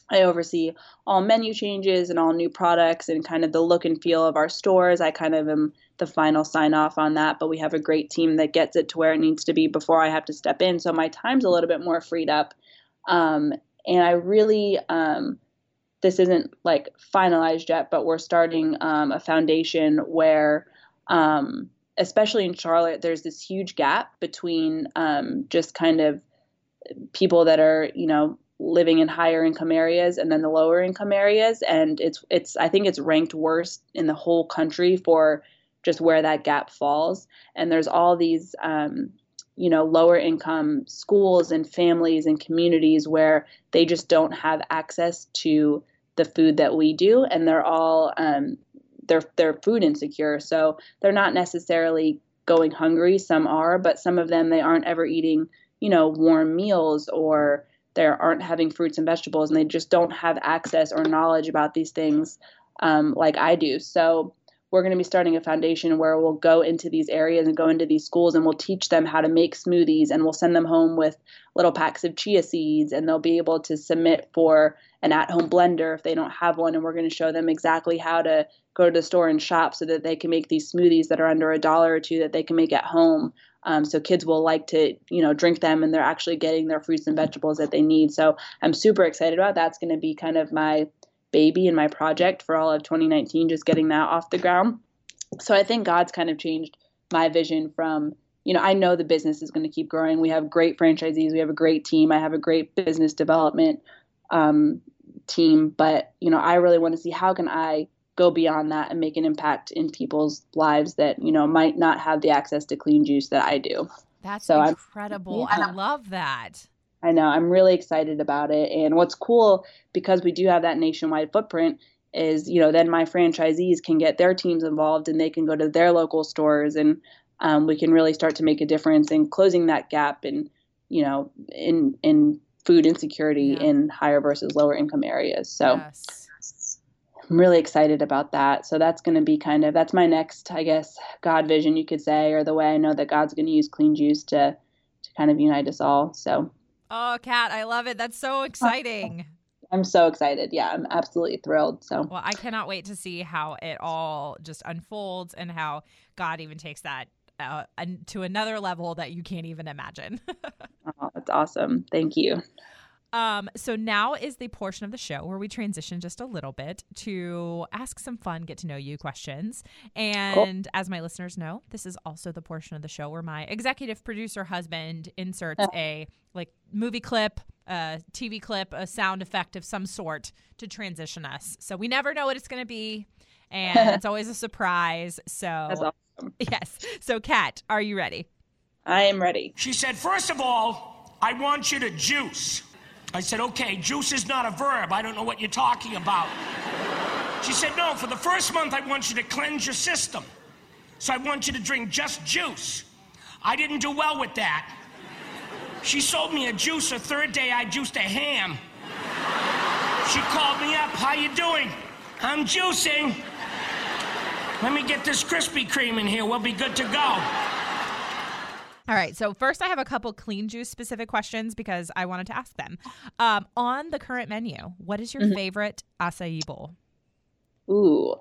I 0.10 0.24
oversee 0.24 0.74
all 1.08 1.22
menu 1.22 1.54
changes 1.54 2.10
and 2.10 2.20
all 2.20 2.34
new 2.34 2.50
products 2.50 3.10
and 3.10 3.26
kind 3.26 3.44
of 3.44 3.52
the 3.52 3.62
look 3.62 3.86
and 3.86 4.02
feel 4.02 4.26
of 4.26 4.36
our 4.36 4.50
stores. 4.50 5.02
I 5.02 5.12
kind 5.12 5.34
of 5.34 5.48
am 5.48 5.74
the 5.98 6.06
final 6.06 6.44
sign 6.44 6.74
off 6.74 6.98
on 6.98 7.16
that, 7.16 7.40
but 7.40 7.50
we 7.50 7.58
have 7.60 7.74
a 7.74 7.80
great 7.80 8.10
team 8.10 8.36
that 8.36 8.54
gets 8.54 8.76
it 8.76 8.90
to 8.90 8.98
where 8.98 9.14
it 9.14 9.20
needs 9.20 9.44
to 9.46 9.54
be 9.54 9.68
before 9.68 10.04
I 10.04 10.10
have 10.10 10.26
to 10.26 10.34
step 10.34 10.62
in. 10.62 10.80
So 10.80 10.92
my 10.92 11.08
time's 11.08 11.46
a 11.46 11.50
little 11.50 11.68
bit 11.68 11.84
more 11.84 12.02
freed 12.02 12.30
up. 12.30 12.54
Um, 13.08 13.54
and 13.88 14.04
I 14.04 14.12
really, 14.12 14.78
um, 14.90 15.40
this 16.04 16.20
isn't 16.20 16.54
like 16.64 16.90
finalized 17.16 17.70
yet, 17.70 17.90
but 17.90 18.06
we're 18.06 18.20
starting 18.20 18.76
um, 18.82 19.12
a 19.12 19.20
foundation 19.20 20.00
where, 20.00 20.68
um, 21.08 21.70
especially 21.98 22.46
in 22.46 22.54
Charlotte, 22.54 23.02
there's 23.02 23.24
this 23.24 23.42
huge 23.42 23.76
gap 23.76 24.20
between 24.20 24.90
um, 24.96 25.46
just 25.50 25.74
kind 25.74 26.02
of 26.02 26.22
people 27.14 27.46
that 27.46 27.60
are, 27.60 27.90
you 27.96 28.06
know, 28.06 28.38
living 28.60 29.00
in 29.00 29.08
higher 29.08 29.46
income 29.46 29.72
areas 29.72 30.18
and 30.18 30.32
then 30.32 30.42
the 30.42 30.50
lower 30.50 30.82
income 30.82 31.14
areas. 31.14 31.64
And 31.64 32.00
it's 32.02 32.24
it's 32.30 32.58
I 32.58 32.68
think 32.68 32.86
it's 32.86 33.00
ranked 33.00 33.34
worst 33.34 33.82
in 33.94 34.06
the 34.06 34.14
whole 34.14 34.46
country 34.46 34.98
for 34.98 35.42
just 35.84 36.02
where 36.02 36.22
that 36.22 36.44
gap 36.44 36.70
falls. 36.70 37.28
And 37.56 37.72
there's 37.72 37.88
all 37.88 38.18
these 38.18 38.56
um, 38.62 39.12
you 39.56 39.70
know 39.70 39.86
lower 39.86 40.18
income 40.18 40.84
schools 40.86 41.50
and 41.50 41.66
families 41.66 42.26
and 42.26 42.40
communities 42.40 43.08
where 43.08 43.48
they 43.72 43.86
just 43.86 44.10
don't 44.10 44.32
have 44.32 44.62
access 44.70 45.26
to 45.34 45.82
the 46.16 46.26
food 46.26 46.58
that 46.58 46.76
we 46.76 46.94
do 46.94 47.24
and 47.26 47.48
they're 47.48 47.66
all 47.66 48.14
um, 48.18 48.58
they're 49.08 49.24
they're 49.36 49.60
food 49.64 49.84
insecure 49.84 50.40
so 50.40 50.78
they're 51.02 51.12
not 51.12 51.34
necessarily 51.34 52.20
going 52.46 52.72
hungry 52.72 53.18
some 53.18 53.48
are 53.48 53.78
but 53.80 54.00
some 54.00 54.20
of 54.20 54.28
them 54.28 54.50
they 54.50 54.62
aren't 54.62 54.86
ever 54.86 55.06
eating 55.06 55.48
you 55.80 55.90
know 55.90 56.08
warm 56.08 56.56
meals 56.56 57.10
or 57.10 57.66
they 57.96 58.06
aren't 58.06 58.42
having 58.42 58.72
fruits 58.72 58.98
and 58.98 59.06
vegetables 59.06 59.50
and 59.50 59.58
they 59.58 59.66
just 59.66 59.90
don't 59.90 60.12
have 60.12 60.38
access 60.42 60.92
or 60.92 61.04
knowledge 61.04 61.48
about 61.48 61.74
these 61.74 61.92
things 61.92 62.40
um, 62.80 63.14
like 63.16 63.38
I 63.38 63.56
do. 63.56 63.80
So 63.80 64.34
we're 64.74 64.82
going 64.82 64.90
to 64.90 64.98
be 64.98 65.04
starting 65.04 65.38
a 65.38 65.42
foundation 65.42 66.00
where 66.00 66.20
we'll 66.20 66.34
go 66.34 66.62
into 66.62 66.90
these 66.90 67.08
areas 67.08 67.48
and 67.48 67.56
go 67.56 67.70
into 67.70 67.86
these 67.86 68.04
schools 68.04 68.34
and 68.34 68.44
we'll 68.44 68.56
teach 68.56 68.90
them 68.90 69.06
how 69.06 69.22
to 69.22 69.30
make 69.30 69.56
smoothies 69.56 70.10
and 70.10 70.24
we'll 70.24 70.34
send 70.34 70.56
them 70.56 70.66
home 70.66 70.98
with 70.98 71.16
little 71.56 71.72
packs 71.72 72.04
of 72.04 72.16
chia 72.16 72.42
seeds 72.42 72.92
and 72.92 73.08
they'll 73.08 73.20
be 73.20 73.38
able 73.38 73.60
to 73.60 73.78
submit 73.78 74.32
for 74.34 74.76
an 75.04 75.12
at-home 75.12 75.48
blender 75.48 75.94
if 75.94 76.02
they 76.02 76.16
don't 76.16 76.32
have 76.32 76.58
one. 76.58 76.74
And 76.74 76.84
we're 76.84 76.96
going 76.96 77.08
to 77.08 77.16
show 77.16 77.32
them 77.32 77.50
exactly 77.50 78.00
how 78.00 78.24
to 78.24 78.48
go 78.74 78.86
to 78.86 78.92
the 78.92 79.04
store 79.04 79.28
and 79.28 79.40
shop 79.40 79.76
so 79.76 79.86
that 79.86 80.02
they 80.02 80.16
can 80.16 80.32
make 80.32 80.48
these 80.48 80.72
smoothies 80.72 81.10
that 81.10 81.22
are 81.22 81.28
under 81.28 81.52
a 81.52 81.60
dollar 81.60 81.94
or 81.94 82.00
two 82.00 82.18
that 82.22 82.34
they 82.34 82.42
can 82.42 82.56
make 82.56 82.74
at 82.74 82.84
home. 82.84 83.32
Um, 83.62 83.86
so 83.86 84.00
kids 84.00 84.26
will 84.26 84.44
like 84.44 84.66
to 84.68 84.96
you 85.12 85.22
know 85.22 85.36
drink 85.36 85.60
them 85.60 85.84
and 85.84 85.94
they're 85.94 86.02
actually 86.02 86.38
getting 86.38 86.68
their 86.68 86.82
fruits 86.82 87.06
and 87.06 87.16
vegetables 87.16 87.60
that 87.60 87.70
they 87.70 87.84
need. 87.84 88.12
So 88.12 88.38
i'm 88.62 88.74
super 88.74 89.04
excited 89.04 89.38
about 89.38 89.54
that's 89.54 89.78
going 89.78 89.94
to 89.94 90.00
be 90.00 90.16
kind 90.16 90.36
of 90.36 90.52
my 90.52 90.88
baby 91.34 91.68
and 91.68 91.76
my 91.76 91.90
project 91.90 92.42
for 92.42 92.56
all 92.56 92.72
of 92.72 92.84
2019, 92.84 93.50
just 93.50 93.66
getting 93.66 93.90
that 93.90 94.08
off 94.08 94.30
the 94.30 94.38
ground. 94.38 94.80
So 95.42 95.54
I 95.54 95.64
think 95.64 95.86
God's 95.86 96.14
kind 96.14 96.30
of 96.30 96.38
changed 96.38 96.78
my 97.12 97.28
vision 97.28 97.72
from, 97.76 98.14
you 98.46 98.54
know, 98.54 98.62
I 98.62 98.74
know 98.74 98.96
the 98.96 99.04
business 99.04 99.42
is 99.42 99.52
going 99.52 99.66
to 99.66 99.70
keep 99.70 99.90
growing. 99.90 100.22
We 100.22 100.30
have 100.30 100.50
great 100.50 100.78
franchisees, 100.78 101.34
we 101.34 101.40
have 101.40 101.50
a 101.50 101.54
great 101.54 101.84
team, 101.84 102.12
I 102.14 102.20
have 102.20 102.34
a 102.34 102.38
great 102.38 102.74
business 102.76 103.14
development 103.14 103.82
um, 104.30 104.80
team, 105.28 105.70
but 105.70 106.14
you 106.22 106.30
know, 106.30 106.40
I 106.40 106.56
really 106.56 106.78
want 106.78 106.96
to 106.96 107.02
see 107.02 107.10
how 107.10 107.34
can 107.34 107.50
I 107.50 107.88
go 108.16 108.30
beyond 108.32 108.72
that 108.72 108.92
and 108.92 109.00
make 109.00 109.18
an 109.18 109.26
impact 109.26 109.72
in 109.72 109.90
people's 109.90 110.44
lives 110.56 110.96
that 110.96 111.22
you 111.22 111.32
know 111.32 111.48
might 111.48 111.78
not 111.78 112.00
have 112.00 112.22
the 112.22 112.30
access 112.30 112.66
to 112.66 112.76
clean 112.76 113.06
juice 113.06 113.30
that 113.30 113.46
I 113.46 113.58
do. 113.58 113.90
That's 114.22 114.46
so 114.46 114.62
incredible. 114.62 115.48
Yeah. 115.50 115.68
I 115.68 115.72
love 115.72 116.10
that. 116.12 116.68
I 117.04 117.12
know. 117.12 117.26
I'm 117.26 117.50
really 117.50 117.74
excited 117.74 118.22
about 118.22 118.50
it. 118.50 118.72
And 118.72 118.96
what's 118.96 119.14
cool 119.14 119.66
because 119.92 120.24
we 120.24 120.32
do 120.32 120.48
have 120.48 120.62
that 120.62 120.78
nationwide 120.78 121.34
footprint 121.34 121.80
is, 122.14 122.50
you 122.50 122.62
know, 122.62 122.72
then 122.72 122.90
my 122.90 123.04
franchisees 123.04 123.84
can 123.84 123.98
get 123.98 124.18
their 124.18 124.34
teams 124.34 124.64
involved 124.64 125.10
and 125.10 125.20
they 125.20 125.30
can 125.30 125.46
go 125.46 125.56
to 125.56 125.68
their 125.68 125.92
local 125.92 126.24
stores 126.24 126.76
and 126.76 127.02
um, 127.40 127.68
we 127.68 127.78
can 127.78 127.92
really 127.92 128.14
start 128.14 128.36
to 128.38 128.44
make 128.44 128.62
a 128.62 128.66
difference 128.66 129.12
in 129.12 129.28
closing 129.28 129.66
that 129.66 129.90
gap 129.90 130.24
in, 130.24 130.50
you 130.88 131.04
know, 131.04 131.32
in 131.50 131.98
in 132.04 132.40
food 132.64 132.86
insecurity 132.86 133.58
yeah. 133.60 133.68
in 133.68 133.90
higher 133.90 134.22
versus 134.22 134.56
lower 134.56 134.74
income 134.74 135.04
areas. 135.04 135.50
So 135.50 135.76
yes. 135.76 136.80
I'm 137.30 137.38
really 137.38 137.60
excited 137.60 138.02
about 138.02 138.32
that. 138.32 138.66
So 138.66 138.78
that's 138.78 139.02
going 139.02 139.16
to 139.16 139.22
be 139.22 139.38
kind 139.38 139.66
of 139.66 139.74
that's 139.74 139.92
my 139.92 140.06
next, 140.06 140.52
I 140.52 140.64
guess, 140.64 140.98
God 141.22 141.48
vision 141.48 141.76
you 141.76 141.86
could 141.86 142.02
say, 142.02 142.32
or 142.32 142.46
the 142.46 142.54
way 142.54 142.74
I 142.74 142.78
know 142.78 142.94
that 142.94 143.10
God's 143.10 143.34
going 143.34 143.48
to 143.48 143.52
use 143.52 143.68
clean 143.68 143.96
juice 143.96 144.24
to 144.26 144.56
to 145.04 145.10
kind 145.18 145.30
of 145.30 145.40
unite 145.40 145.68
us 145.68 145.82
all. 145.82 146.14
So 146.14 146.52
Oh, 146.96 147.18
Kat, 147.24 147.52
I 147.52 147.64
love 147.64 147.88
it. 147.88 147.98
That's 147.98 148.16
so 148.16 148.44
exciting. 148.44 149.26
I'm 149.72 149.84
so 149.84 150.06
excited. 150.06 150.54
Yeah, 150.54 150.70
I'm 150.70 150.86
absolutely 150.92 151.38
thrilled. 151.38 151.84
So, 151.84 152.04
well, 152.04 152.22
I 152.24 152.34
cannot 152.34 152.68
wait 152.68 152.86
to 152.86 152.96
see 152.96 153.24
how 153.24 153.58
it 153.64 153.80
all 153.82 154.38
just 154.44 154.62
unfolds 154.64 155.34
and 155.34 155.52
how 155.52 155.82
God 156.16 156.40
even 156.40 156.60
takes 156.60 156.82
that 156.82 157.06
uh, 157.40 157.64
to 158.08 158.22
another 158.22 158.60
level 158.60 158.94
that 158.94 159.12
you 159.12 159.24
can't 159.24 159.48
even 159.48 159.68
imagine. 159.68 160.22
oh, 161.02 161.10
that's 161.16 161.32
awesome. 161.32 161.84
Thank 161.92 162.16
you. 162.16 162.44
Um, 163.14 163.48
so 163.56 163.76
now 163.76 164.16
is 164.16 164.38
the 164.38 164.48
portion 164.48 164.86
of 164.86 164.92
the 164.92 164.98
show 164.98 165.24
where 165.24 165.38
we 165.38 165.48
transition 165.48 166.00
just 166.00 166.20
a 166.20 166.26
little 166.26 166.52
bit 166.52 166.84
to 166.96 167.68
ask 167.72 168.00
some 168.00 168.18
fun, 168.18 168.42
get 168.42 168.58
to 168.60 168.68
know 168.68 168.76
you 168.76 168.98
questions. 168.98 169.64
And 169.96 170.34
cool. 170.66 170.72
as 170.74 170.90
my 170.90 171.00
listeners 171.00 171.38
know, 171.38 171.62
this 171.70 171.86
is 171.86 171.96
also 172.06 172.32
the 172.32 172.42
portion 172.42 172.76
of 172.76 172.82
the 172.82 172.88
show 172.88 173.10
where 173.10 173.22
my 173.22 173.44
executive 173.44 174.04
producer 174.04 174.44
husband 174.44 175.10
inserts 175.16 175.64
a 175.76 176.08
like 176.34 176.50
movie 176.72 177.00
clip, 177.00 177.40
a 177.68 178.02
TV 178.12 178.42
clip, 178.42 178.74
a 178.74 178.88
sound 178.88 179.22
effect 179.22 179.56
of 179.56 179.64
some 179.64 179.86
sort 179.86 180.32
to 180.58 180.68
transition 180.68 181.24
us. 181.24 181.56
So 181.60 181.78
we 181.78 181.88
never 181.88 182.16
know 182.16 182.26
what 182.26 182.36
it's 182.36 182.48
going 182.48 182.64
to 182.64 182.68
be, 182.68 183.06
and 183.52 183.90
it's 183.92 184.06
always 184.06 184.28
a 184.28 184.34
surprise. 184.34 185.20
So 185.28 185.48
awesome. 185.48 186.34
yes. 186.40 186.80
So 187.00 187.20
Kat, 187.20 187.62
are 187.70 187.82
you 187.82 187.96
ready? 187.96 188.28
I 188.88 189.04
am 189.04 189.22
ready. 189.22 189.54
She 189.56 189.72
said, 189.72 189.96
first 189.96 190.32
of 190.32 190.42
all, 190.42 191.16
I 191.22 191.34
want 191.34 191.72
you 191.72 191.80
to 191.80 191.92
juice. 191.92 192.64
I 193.14 193.20
said, 193.20 193.40
okay, 193.40 193.76
juice 193.76 194.12
is 194.12 194.28
not 194.28 194.46
a 194.46 194.52
verb. 194.52 194.92
I 194.92 195.02
don't 195.02 195.16
know 195.16 195.24
what 195.24 195.40
you're 195.40 195.50
talking 195.50 195.96
about. 195.96 196.28
She 197.44 197.54
said, 197.54 197.72
no, 197.78 197.94
for 197.94 198.08
the 198.08 198.16
first 198.16 198.54
month, 198.54 198.74
I 198.74 198.86
want 198.88 199.10
you 199.10 199.16
to 199.18 199.24
cleanse 199.24 199.66
your 199.66 199.74
system. 199.76 200.24
So 200.98 201.14
I 201.14 201.18
want 201.18 201.46
you 201.46 201.54
to 201.54 201.60
drink 201.60 201.90
just 201.90 202.26
juice. 202.26 202.86
I 203.44 203.56
didn't 203.56 203.80
do 203.80 203.92
well 203.92 204.20
with 204.20 204.34
that. 204.36 204.74
She 205.84 206.00
sold 206.00 206.34
me 206.34 206.48
a 206.48 206.54
juice. 206.54 206.90
The 206.90 207.00
third 207.00 207.34
day, 207.34 207.52
I 207.52 207.66
juiced 207.66 207.98
a 207.98 208.00
ham. 208.00 208.58
She 210.10 210.20
called 210.32 210.62
me 210.62 210.74
up. 210.74 210.90
How 210.92 211.14
you 211.14 211.34
doing? 211.36 211.70
I'm 212.22 212.46
juicing. 212.46 213.16
Let 214.64 214.74
me 214.74 214.82
get 214.82 215.04
this 215.04 215.24
Krispy 215.24 215.70
Kreme 215.70 216.00
in 216.00 216.08
here. 216.08 216.26
We'll 216.26 216.40
be 216.40 216.54
good 216.54 216.76
to 216.78 216.84
go. 216.84 217.53
All 218.88 218.96
right. 218.96 219.16
So 219.16 219.34
first, 219.34 219.62
I 219.62 219.68
have 219.68 219.80
a 219.80 219.86
couple 219.86 220.12
clean 220.14 220.50
juice 220.50 220.70
specific 220.70 221.08
questions 221.08 221.56
because 221.56 221.90
I 221.96 222.06
wanted 222.06 222.28
to 222.28 222.36
ask 222.36 222.56
them. 222.58 222.78
Um, 223.20 223.46
on 223.56 223.92
the 223.92 224.00
current 224.00 224.30
menu, 224.30 224.58
what 224.78 225.00
is 225.00 225.14
your 225.14 225.24
mm-hmm. 225.24 225.34
favorite 225.34 225.84
acai 226.02 226.46
bowl? 226.46 226.76
Ooh, 227.70 228.16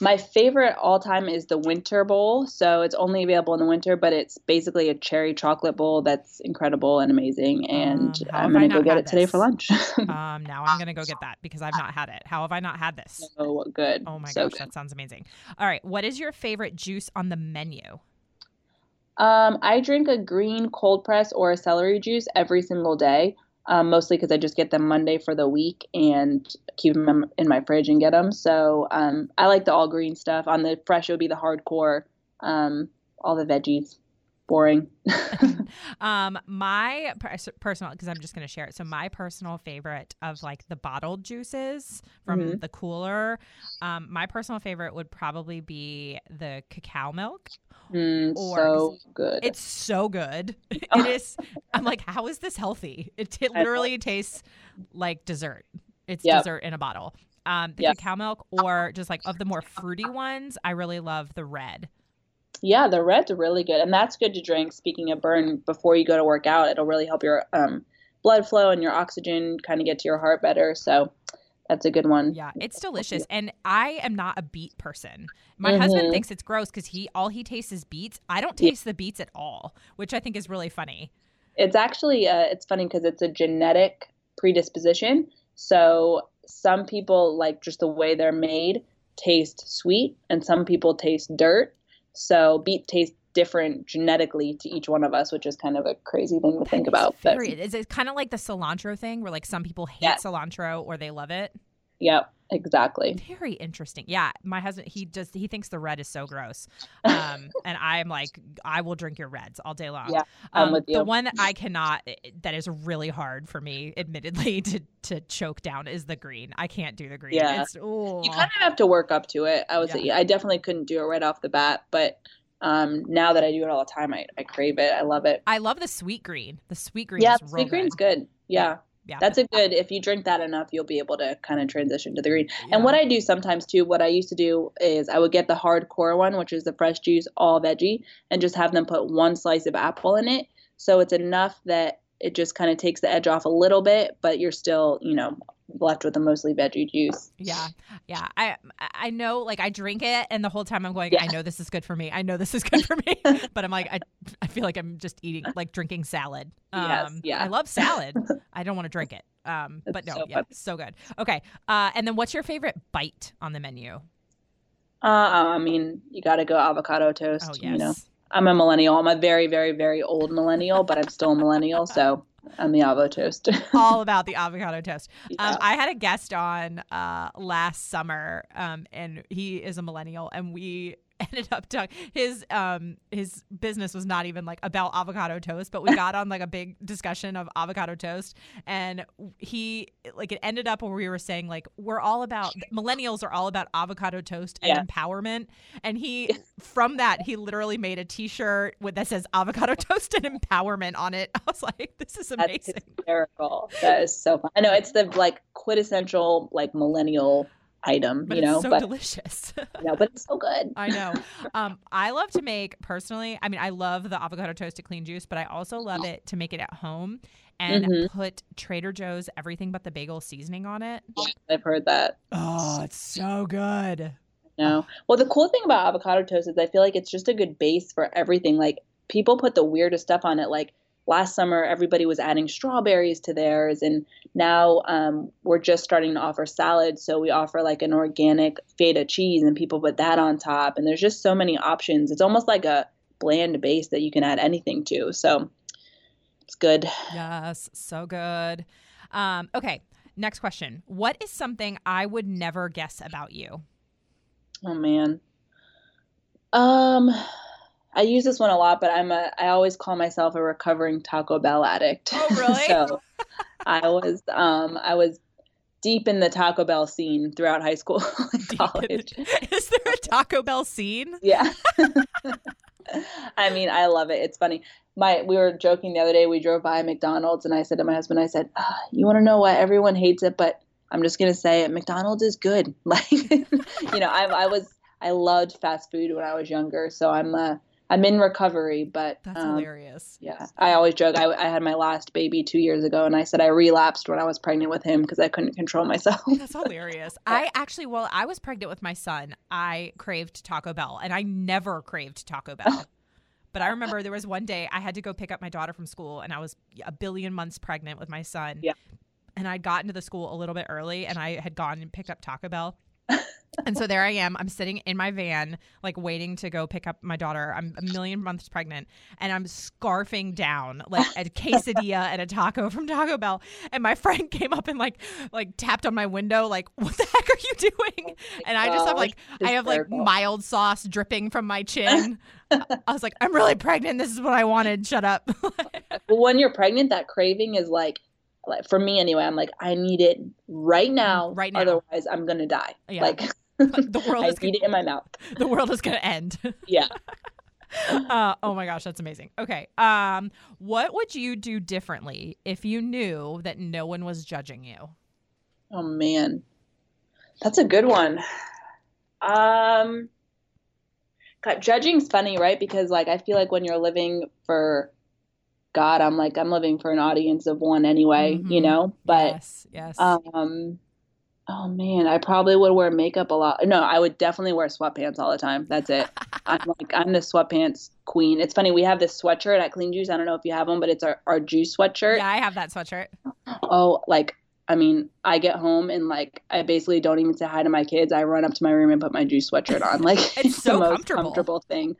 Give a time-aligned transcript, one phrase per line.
[0.00, 2.46] my favorite all time is the winter bowl.
[2.46, 6.40] So it's only available in the winter, but it's basically a cherry chocolate bowl that's
[6.40, 7.68] incredible and amazing.
[7.68, 9.10] And um, I'm gonna go get it this?
[9.10, 9.70] today for lunch.
[9.98, 12.22] um, now I'm gonna go get that because I've not had it.
[12.26, 13.28] How have I not had this?
[13.38, 14.04] Oh, good.
[14.06, 14.60] Oh my so gosh, good.
[14.60, 15.26] that sounds amazing.
[15.58, 17.98] All right, what is your favorite juice on the menu?
[19.18, 23.36] Um, I drink a green cold press or a celery juice every single day,
[23.66, 26.46] um, mostly because I just get them Monday for the week and
[26.76, 28.30] keep them in my fridge and get them.
[28.32, 30.46] So um, I like the all green stuff.
[30.46, 32.02] On the fresh, it would be the hardcore,
[32.40, 32.88] um,
[33.24, 33.96] all the veggies.
[34.48, 34.86] Boring.
[36.00, 37.12] um, my
[37.60, 38.76] personal, because I'm just going to share it.
[38.76, 42.58] So my personal favorite of like the bottled juices from mm-hmm.
[42.58, 43.40] the cooler,
[43.82, 47.50] um, my personal favorite would probably be the cacao milk.
[47.92, 49.44] Mm, or so good.
[49.44, 50.54] It's so good.
[50.70, 51.36] it is.
[51.74, 53.12] I'm like, how is this healthy?
[53.16, 54.42] It, it literally tastes
[54.92, 55.64] like dessert.
[56.06, 56.38] It's yep.
[56.38, 57.14] dessert in a bottle.
[57.46, 57.96] Um, the yes.
[57.96, 61.88] cacao milk, or just like of the more fruity ones, I really love the red.
[62.62, 64.72] Yeah, the red's really good, and that's good to drink.
[64.72, 67.84] Speaking of burn, before you go to work out, it'll really help your um,
[68.22, 70.74] blood flow and your oxygen kind of get to your heart better.
[70.74, 71.12] So
[71.68, 72.34] that's a good one.
[72.34, 73.24] Yeah, it's delicious.
[73.30, 75.26] And I am not a beet person.
[75.58, 75.80] My mm-hmm.
[75.80, 78.20] husband thinks it's gross because he all he tastes is beets.
[78.28, 78.90] I don't taste yeah.
[78.90, 81.10] the beets at all, which I think is really funny.
[81.56, 85.28] It's actually uh, it's funny because it's a genetic predisposition.
[85.54, 88.82] So some people like just the way they're made
[89.16, 91.74] taste sweet, and some people taste dirt.
[92.16, 95.94] So beet tastes different genetically to each one of us, which is kind of a
[96.04, 97.18] crazy thing to that think about.
[97.20, 100.02] Very, but, is it kind of like the cilantro thing where like some people hate
[100.02, 100.16] yeah.
[100.16, 101.52] cilantro or they love it?
[102.00, 103.16] Yep, exactly.
[103.28, 104.04] Very interesting.
[104.06, 106.68] Yeah, my husband he just he thinks the red is so gross,
[107.04, 110.12] um, and I'm like, I will drink your reds all day long.
[110.12, 110.22] Yeah,
[110.52, 110.98] I'm um, with you.
[110.98, 112.06] The one that I cannot,
[112.42, 116.52] that is really hard for me, admittedly, to to choke down is the green.
[116.56, 117.34] I can't do the green.
[117.34, 119.64] Yeah, it's, you kind of have to work up to it.
[119.68, 120.16] I would yeah.
[120.16, 122.20] I definitely couldn't do it right off the bat, but
[122.60, 124.92] um, now that I do it all the time, I, I crave it.
[124.92, 125.42] I love it.
[125.46, 126.60] I love the sweet green.
[126.68, 127.22] The sweet green.
[127.22, 128.26] Yeah, sweet green's good.
[128.48, 128.78] Yeah.
[129.06, 129.18] Yeah.
[129.20, 132.14] That's a good if you drink that enough, you'll be able to kind of transition
[132.16, 132.48] to the green.
[132.68, 132.76] Yeah.
[132.76, 135.48] And what I do sometimes too, what I used to do is I would get
[135.48, 138.00] the hardcore one, which is the fresh juice all veggie,
[138.30, 140.46] and just have them put one slice of apple in it.
[140.76, 144.16] So it's enough that it just kind of takes the edge off a little bit,
[144.20, 145.36] but you're still, you know,
[145.68, 147.32] left with a mostly veggie juice.
[147.38, 147.68] Yeah.
[148.06, 148.26] Yeah.
[148.36, 148.56] I
[148.94, 151.22] I know like I drink it and the whole time I'm going, yeah.
[151.22, 152.10] I know this is good for me.
[152.10, 153.20] I know this is good for me.
[153.54, 154.00] but I'm like, I
[154.40, 156.50] I feel like I'm just eating like drinking salad.
[156.72, 157.44] Um yes, yeah.
[157.44, 158.16] I love salad.
[158.52, 159.24] I don't want to drink it.
[159.44, 160.94] Um but no, so yeah, so good.
[161.18, 161.42] Okay.
[161.68, 164.00] Uh and then what's your favorite bite on the menu?
[165.02, 167.50] Uh I mean, you gotta go avocado toast.
[167.50, 167.62] Oh, yes.
[167.62, 167.94] You know.
[168.30, 168.96] I'm a millennial.
[168.96, 171.86] I'm a very, very, very old millennial, but I'm still a millennial.
[171.86, 172.24] So
[172.58, 173.48] I'm the avocado toast.
[173.74, 175.10] All about the avocado toast.
[175.28, 175.50] Yeah.
[175.50, 180.30] Um, I had a guest on uh, last summer, um, and he is a millennial,
[180.32, 185.38] and we ended up talking his um his business was not even like about avocado
[185.38, 188.36] toast but we got on like a big discussion of avocado toast
[188.66, 189.04] and
[189.38, 193.32] he like it ended up where we were saying like we're all about millennials are
[193.32, 194.82] all about avocado toast and yeah.
[194.82, 195.46] empowerment
[195.82, 200.24] and he from that he literally made a t-shirt with that says avocado toast and
[200.24, 201.30] empowerment on it.
[201.34, 202.74] I was like this is amazing.
[202.74, 203.70] That's hysterical.
[203.82, 204.50] That is so fun.
[204.56, 207.46] I know it's the like quintessential like millennial
[207.86, 208.60] item, but you know.
[208.60, 209.54] so but, delicious.
[209.82, 210.72] no, but it's so good.
[210.76, 211.14] I know.
[211.54, 213.38] Um, I love to make personally.
[213.40, 216.26] I mean, I love the avocado toast to clean juice, but I also love it
[216.26, 217.20] to make it at home
[217.58, 218.18] and mm-hmm.
[218.18, 221.02] put Trader Joe's everything but the bagel seasoning on it.
[221.48, 222.18] I've heard that.
[222.32, 224.12] Oh, it's so good.
[224.58, 224.86] No.
[225.06, 227.58] Well, the cool thing about avocado toast is I feel like it's just a good
[227.58, 228.56] base for everything.
[228.56, 230.72] Like people put the weirdest stuff on it, like
[231.06, 234.04] last summer everybody was adding strawberries to theirs and
[234.34, 237.02] now um, we're just starting to offer salads.
[237.02, 240.86] So we offer like an organic feta cheese and people put that on top and
[240.86, 242.10] there's just so many options.
[242.10, 242.86] It's almost like a
[243.18, 245.12] bland base that you can add anything to.
[245.12, 245.50] So
[246.42, 246.84] it's good.
[247.14, 248.64] Yes so good.
[249.12, 249.82] Um, okay
[250.16, 250.82] next question.
[250.86, 253.62] What is something i would never guess about you?
[254.64, 255.20] Oh man.
[256.52, 257.10] Um
[257.96, 261.00] I use this one a lot, but I'm a I always call myself a recovering
[261.00, 262.10] Taco Bell addict.
[262.12, 262.62] Oh, really?
[262.66, 263.00] so
[263.64, 265.18] I was um I was
[265.80, 269.14] deep in the Taco Bell scene throughout high school and college.
[269.50, 271.14] Is there a Taco Bell scene?
[271.22, 271.50] Yeah.
[273.36, 274.20] I mean, I love it.
[274.20, 274.62] It's funny.
[274.94, 276.26] My we were joking the other day.
[276.26, 279.16] We drove by McDonald's, and I said to my husband, "I said, ah, you want
[279.16, 279.56] to know what?
[279.56, 281.70] Everyone hates it, but I'm just gonna say it.
[281.70, 282.74] McDonald's is good.
[282.84, 287.10] Like, you know, I, I was I loved fast food when I was younger, so
[287.10, 287.56] I'm uh,
[287.88, 290.18] I'm in recovery, but that's um, hilarious.
[290.20, 291.16] Yeah, I always joke.
[291.16, 294.18] I, I, had my last baby two years ago, and I said I relapsed when
[294.18, 296.20] I was pregnant with him because I couldn't control myself.
[296.38, 297.16] That's hilarious.
[297.26, 301.22] I actually, while I was pregnant with my son, I craved Taco Bell, and I
[301.22, 302.86] never craved Taco Bell.
[303.52, 305.72] but I remember there was one day I had to go pick up my daughter
[305.72, 308.58] from school, and I was a billion months pregnant with my son.
[308.62, 308.72] Yeah.
[309.36, 311.92] And I'd gotten to the school a little bit early, and I had gone and
[311.92, 312.76] picked up Taco Bell
[313.64, 314.36] and so there I am.
[314.38, 317.52] I'm sitting in my van, like waiting to go pick up my daughter.
[317.56, 318.88] I'm a million months pregnant,
[319.18, 323.40] and I'm scarfing down like a quesadilla and a taco from Taco Bell.
[323.72, 325.00] And my friend came up and like
[325.32, 328.66] like tapped on my window, like, "What the heck are you doing?" Oh and I
[328.66, 332.18] just have like I have like mild sauce dripping from my chin.
[332.50, 333.98] I was like, "I'm really pregnant.
[333.98, 334.86] This is what I wanted.
[334.86, 338.00] Shut up." well, when you're pregnant, that craving is like
[338.46, 340.94] like for me anyway i'm like i need it right mm-hmm.
[340.94, 343.02] now right now otherwise i'm gonna die yeah.
[343.02, 343.22] like
[343.58, 345.08] the world I is gonna, it in my mouth.
[345.36, 346.38] The world is gonna end.
[346.66, 346.88] Yeah.
[347.90, 349.30] Uh, oh my gosh that's amazing.
[349.38, 354.64] Okay um what would you do differently if you knew that no one was judging
[354.64, 354.90] you?
[355.72, 356.42] Oh man.
[357.42, 358.20] That's a good one.
[359.20, 360.08] Um
[361.42, 362.58] God, judging's funny right?
[362.58, 364.90] Because like i feel like when you're living for
[365.76, 368.50] God, I'm like, I'm living for an audience of one anyway, mm-hmm.
[368.50, 368.94] you know?
[369.04, 369.96] But, yes, yes.
[369.98, 370.78] Um,
[371.48, 373.60] oh man, I probably would wear makeup a lot.
[373.66, 375.66] No, I would definitely wear sweatpants all the time.
[375.68, 376.08] That's it.
[376.46, 378.40] I'm like, I'm the sweatpants queen.
[378.40, 380.10] It's funny, we have this sweatshirt at Clean Juice.
[380.10, 382.18] I don't know if you have one, but it's our, our juice sweatshirt.
[382.18, 383.06] Yeah, I have that sweatshirt.
[383.62, 384.36] Oh, like,
[384.68, 387.84] I mean, I get home and like I basically don't even say hi to my
[387.84, 388.12] kids.
[388.12, 390.02] I run up to my room and put my juice sweatshirt on.
[390.02, 391.22] Like it's, it's so the most comfortable.
[391.22, 391.96] comfortable thing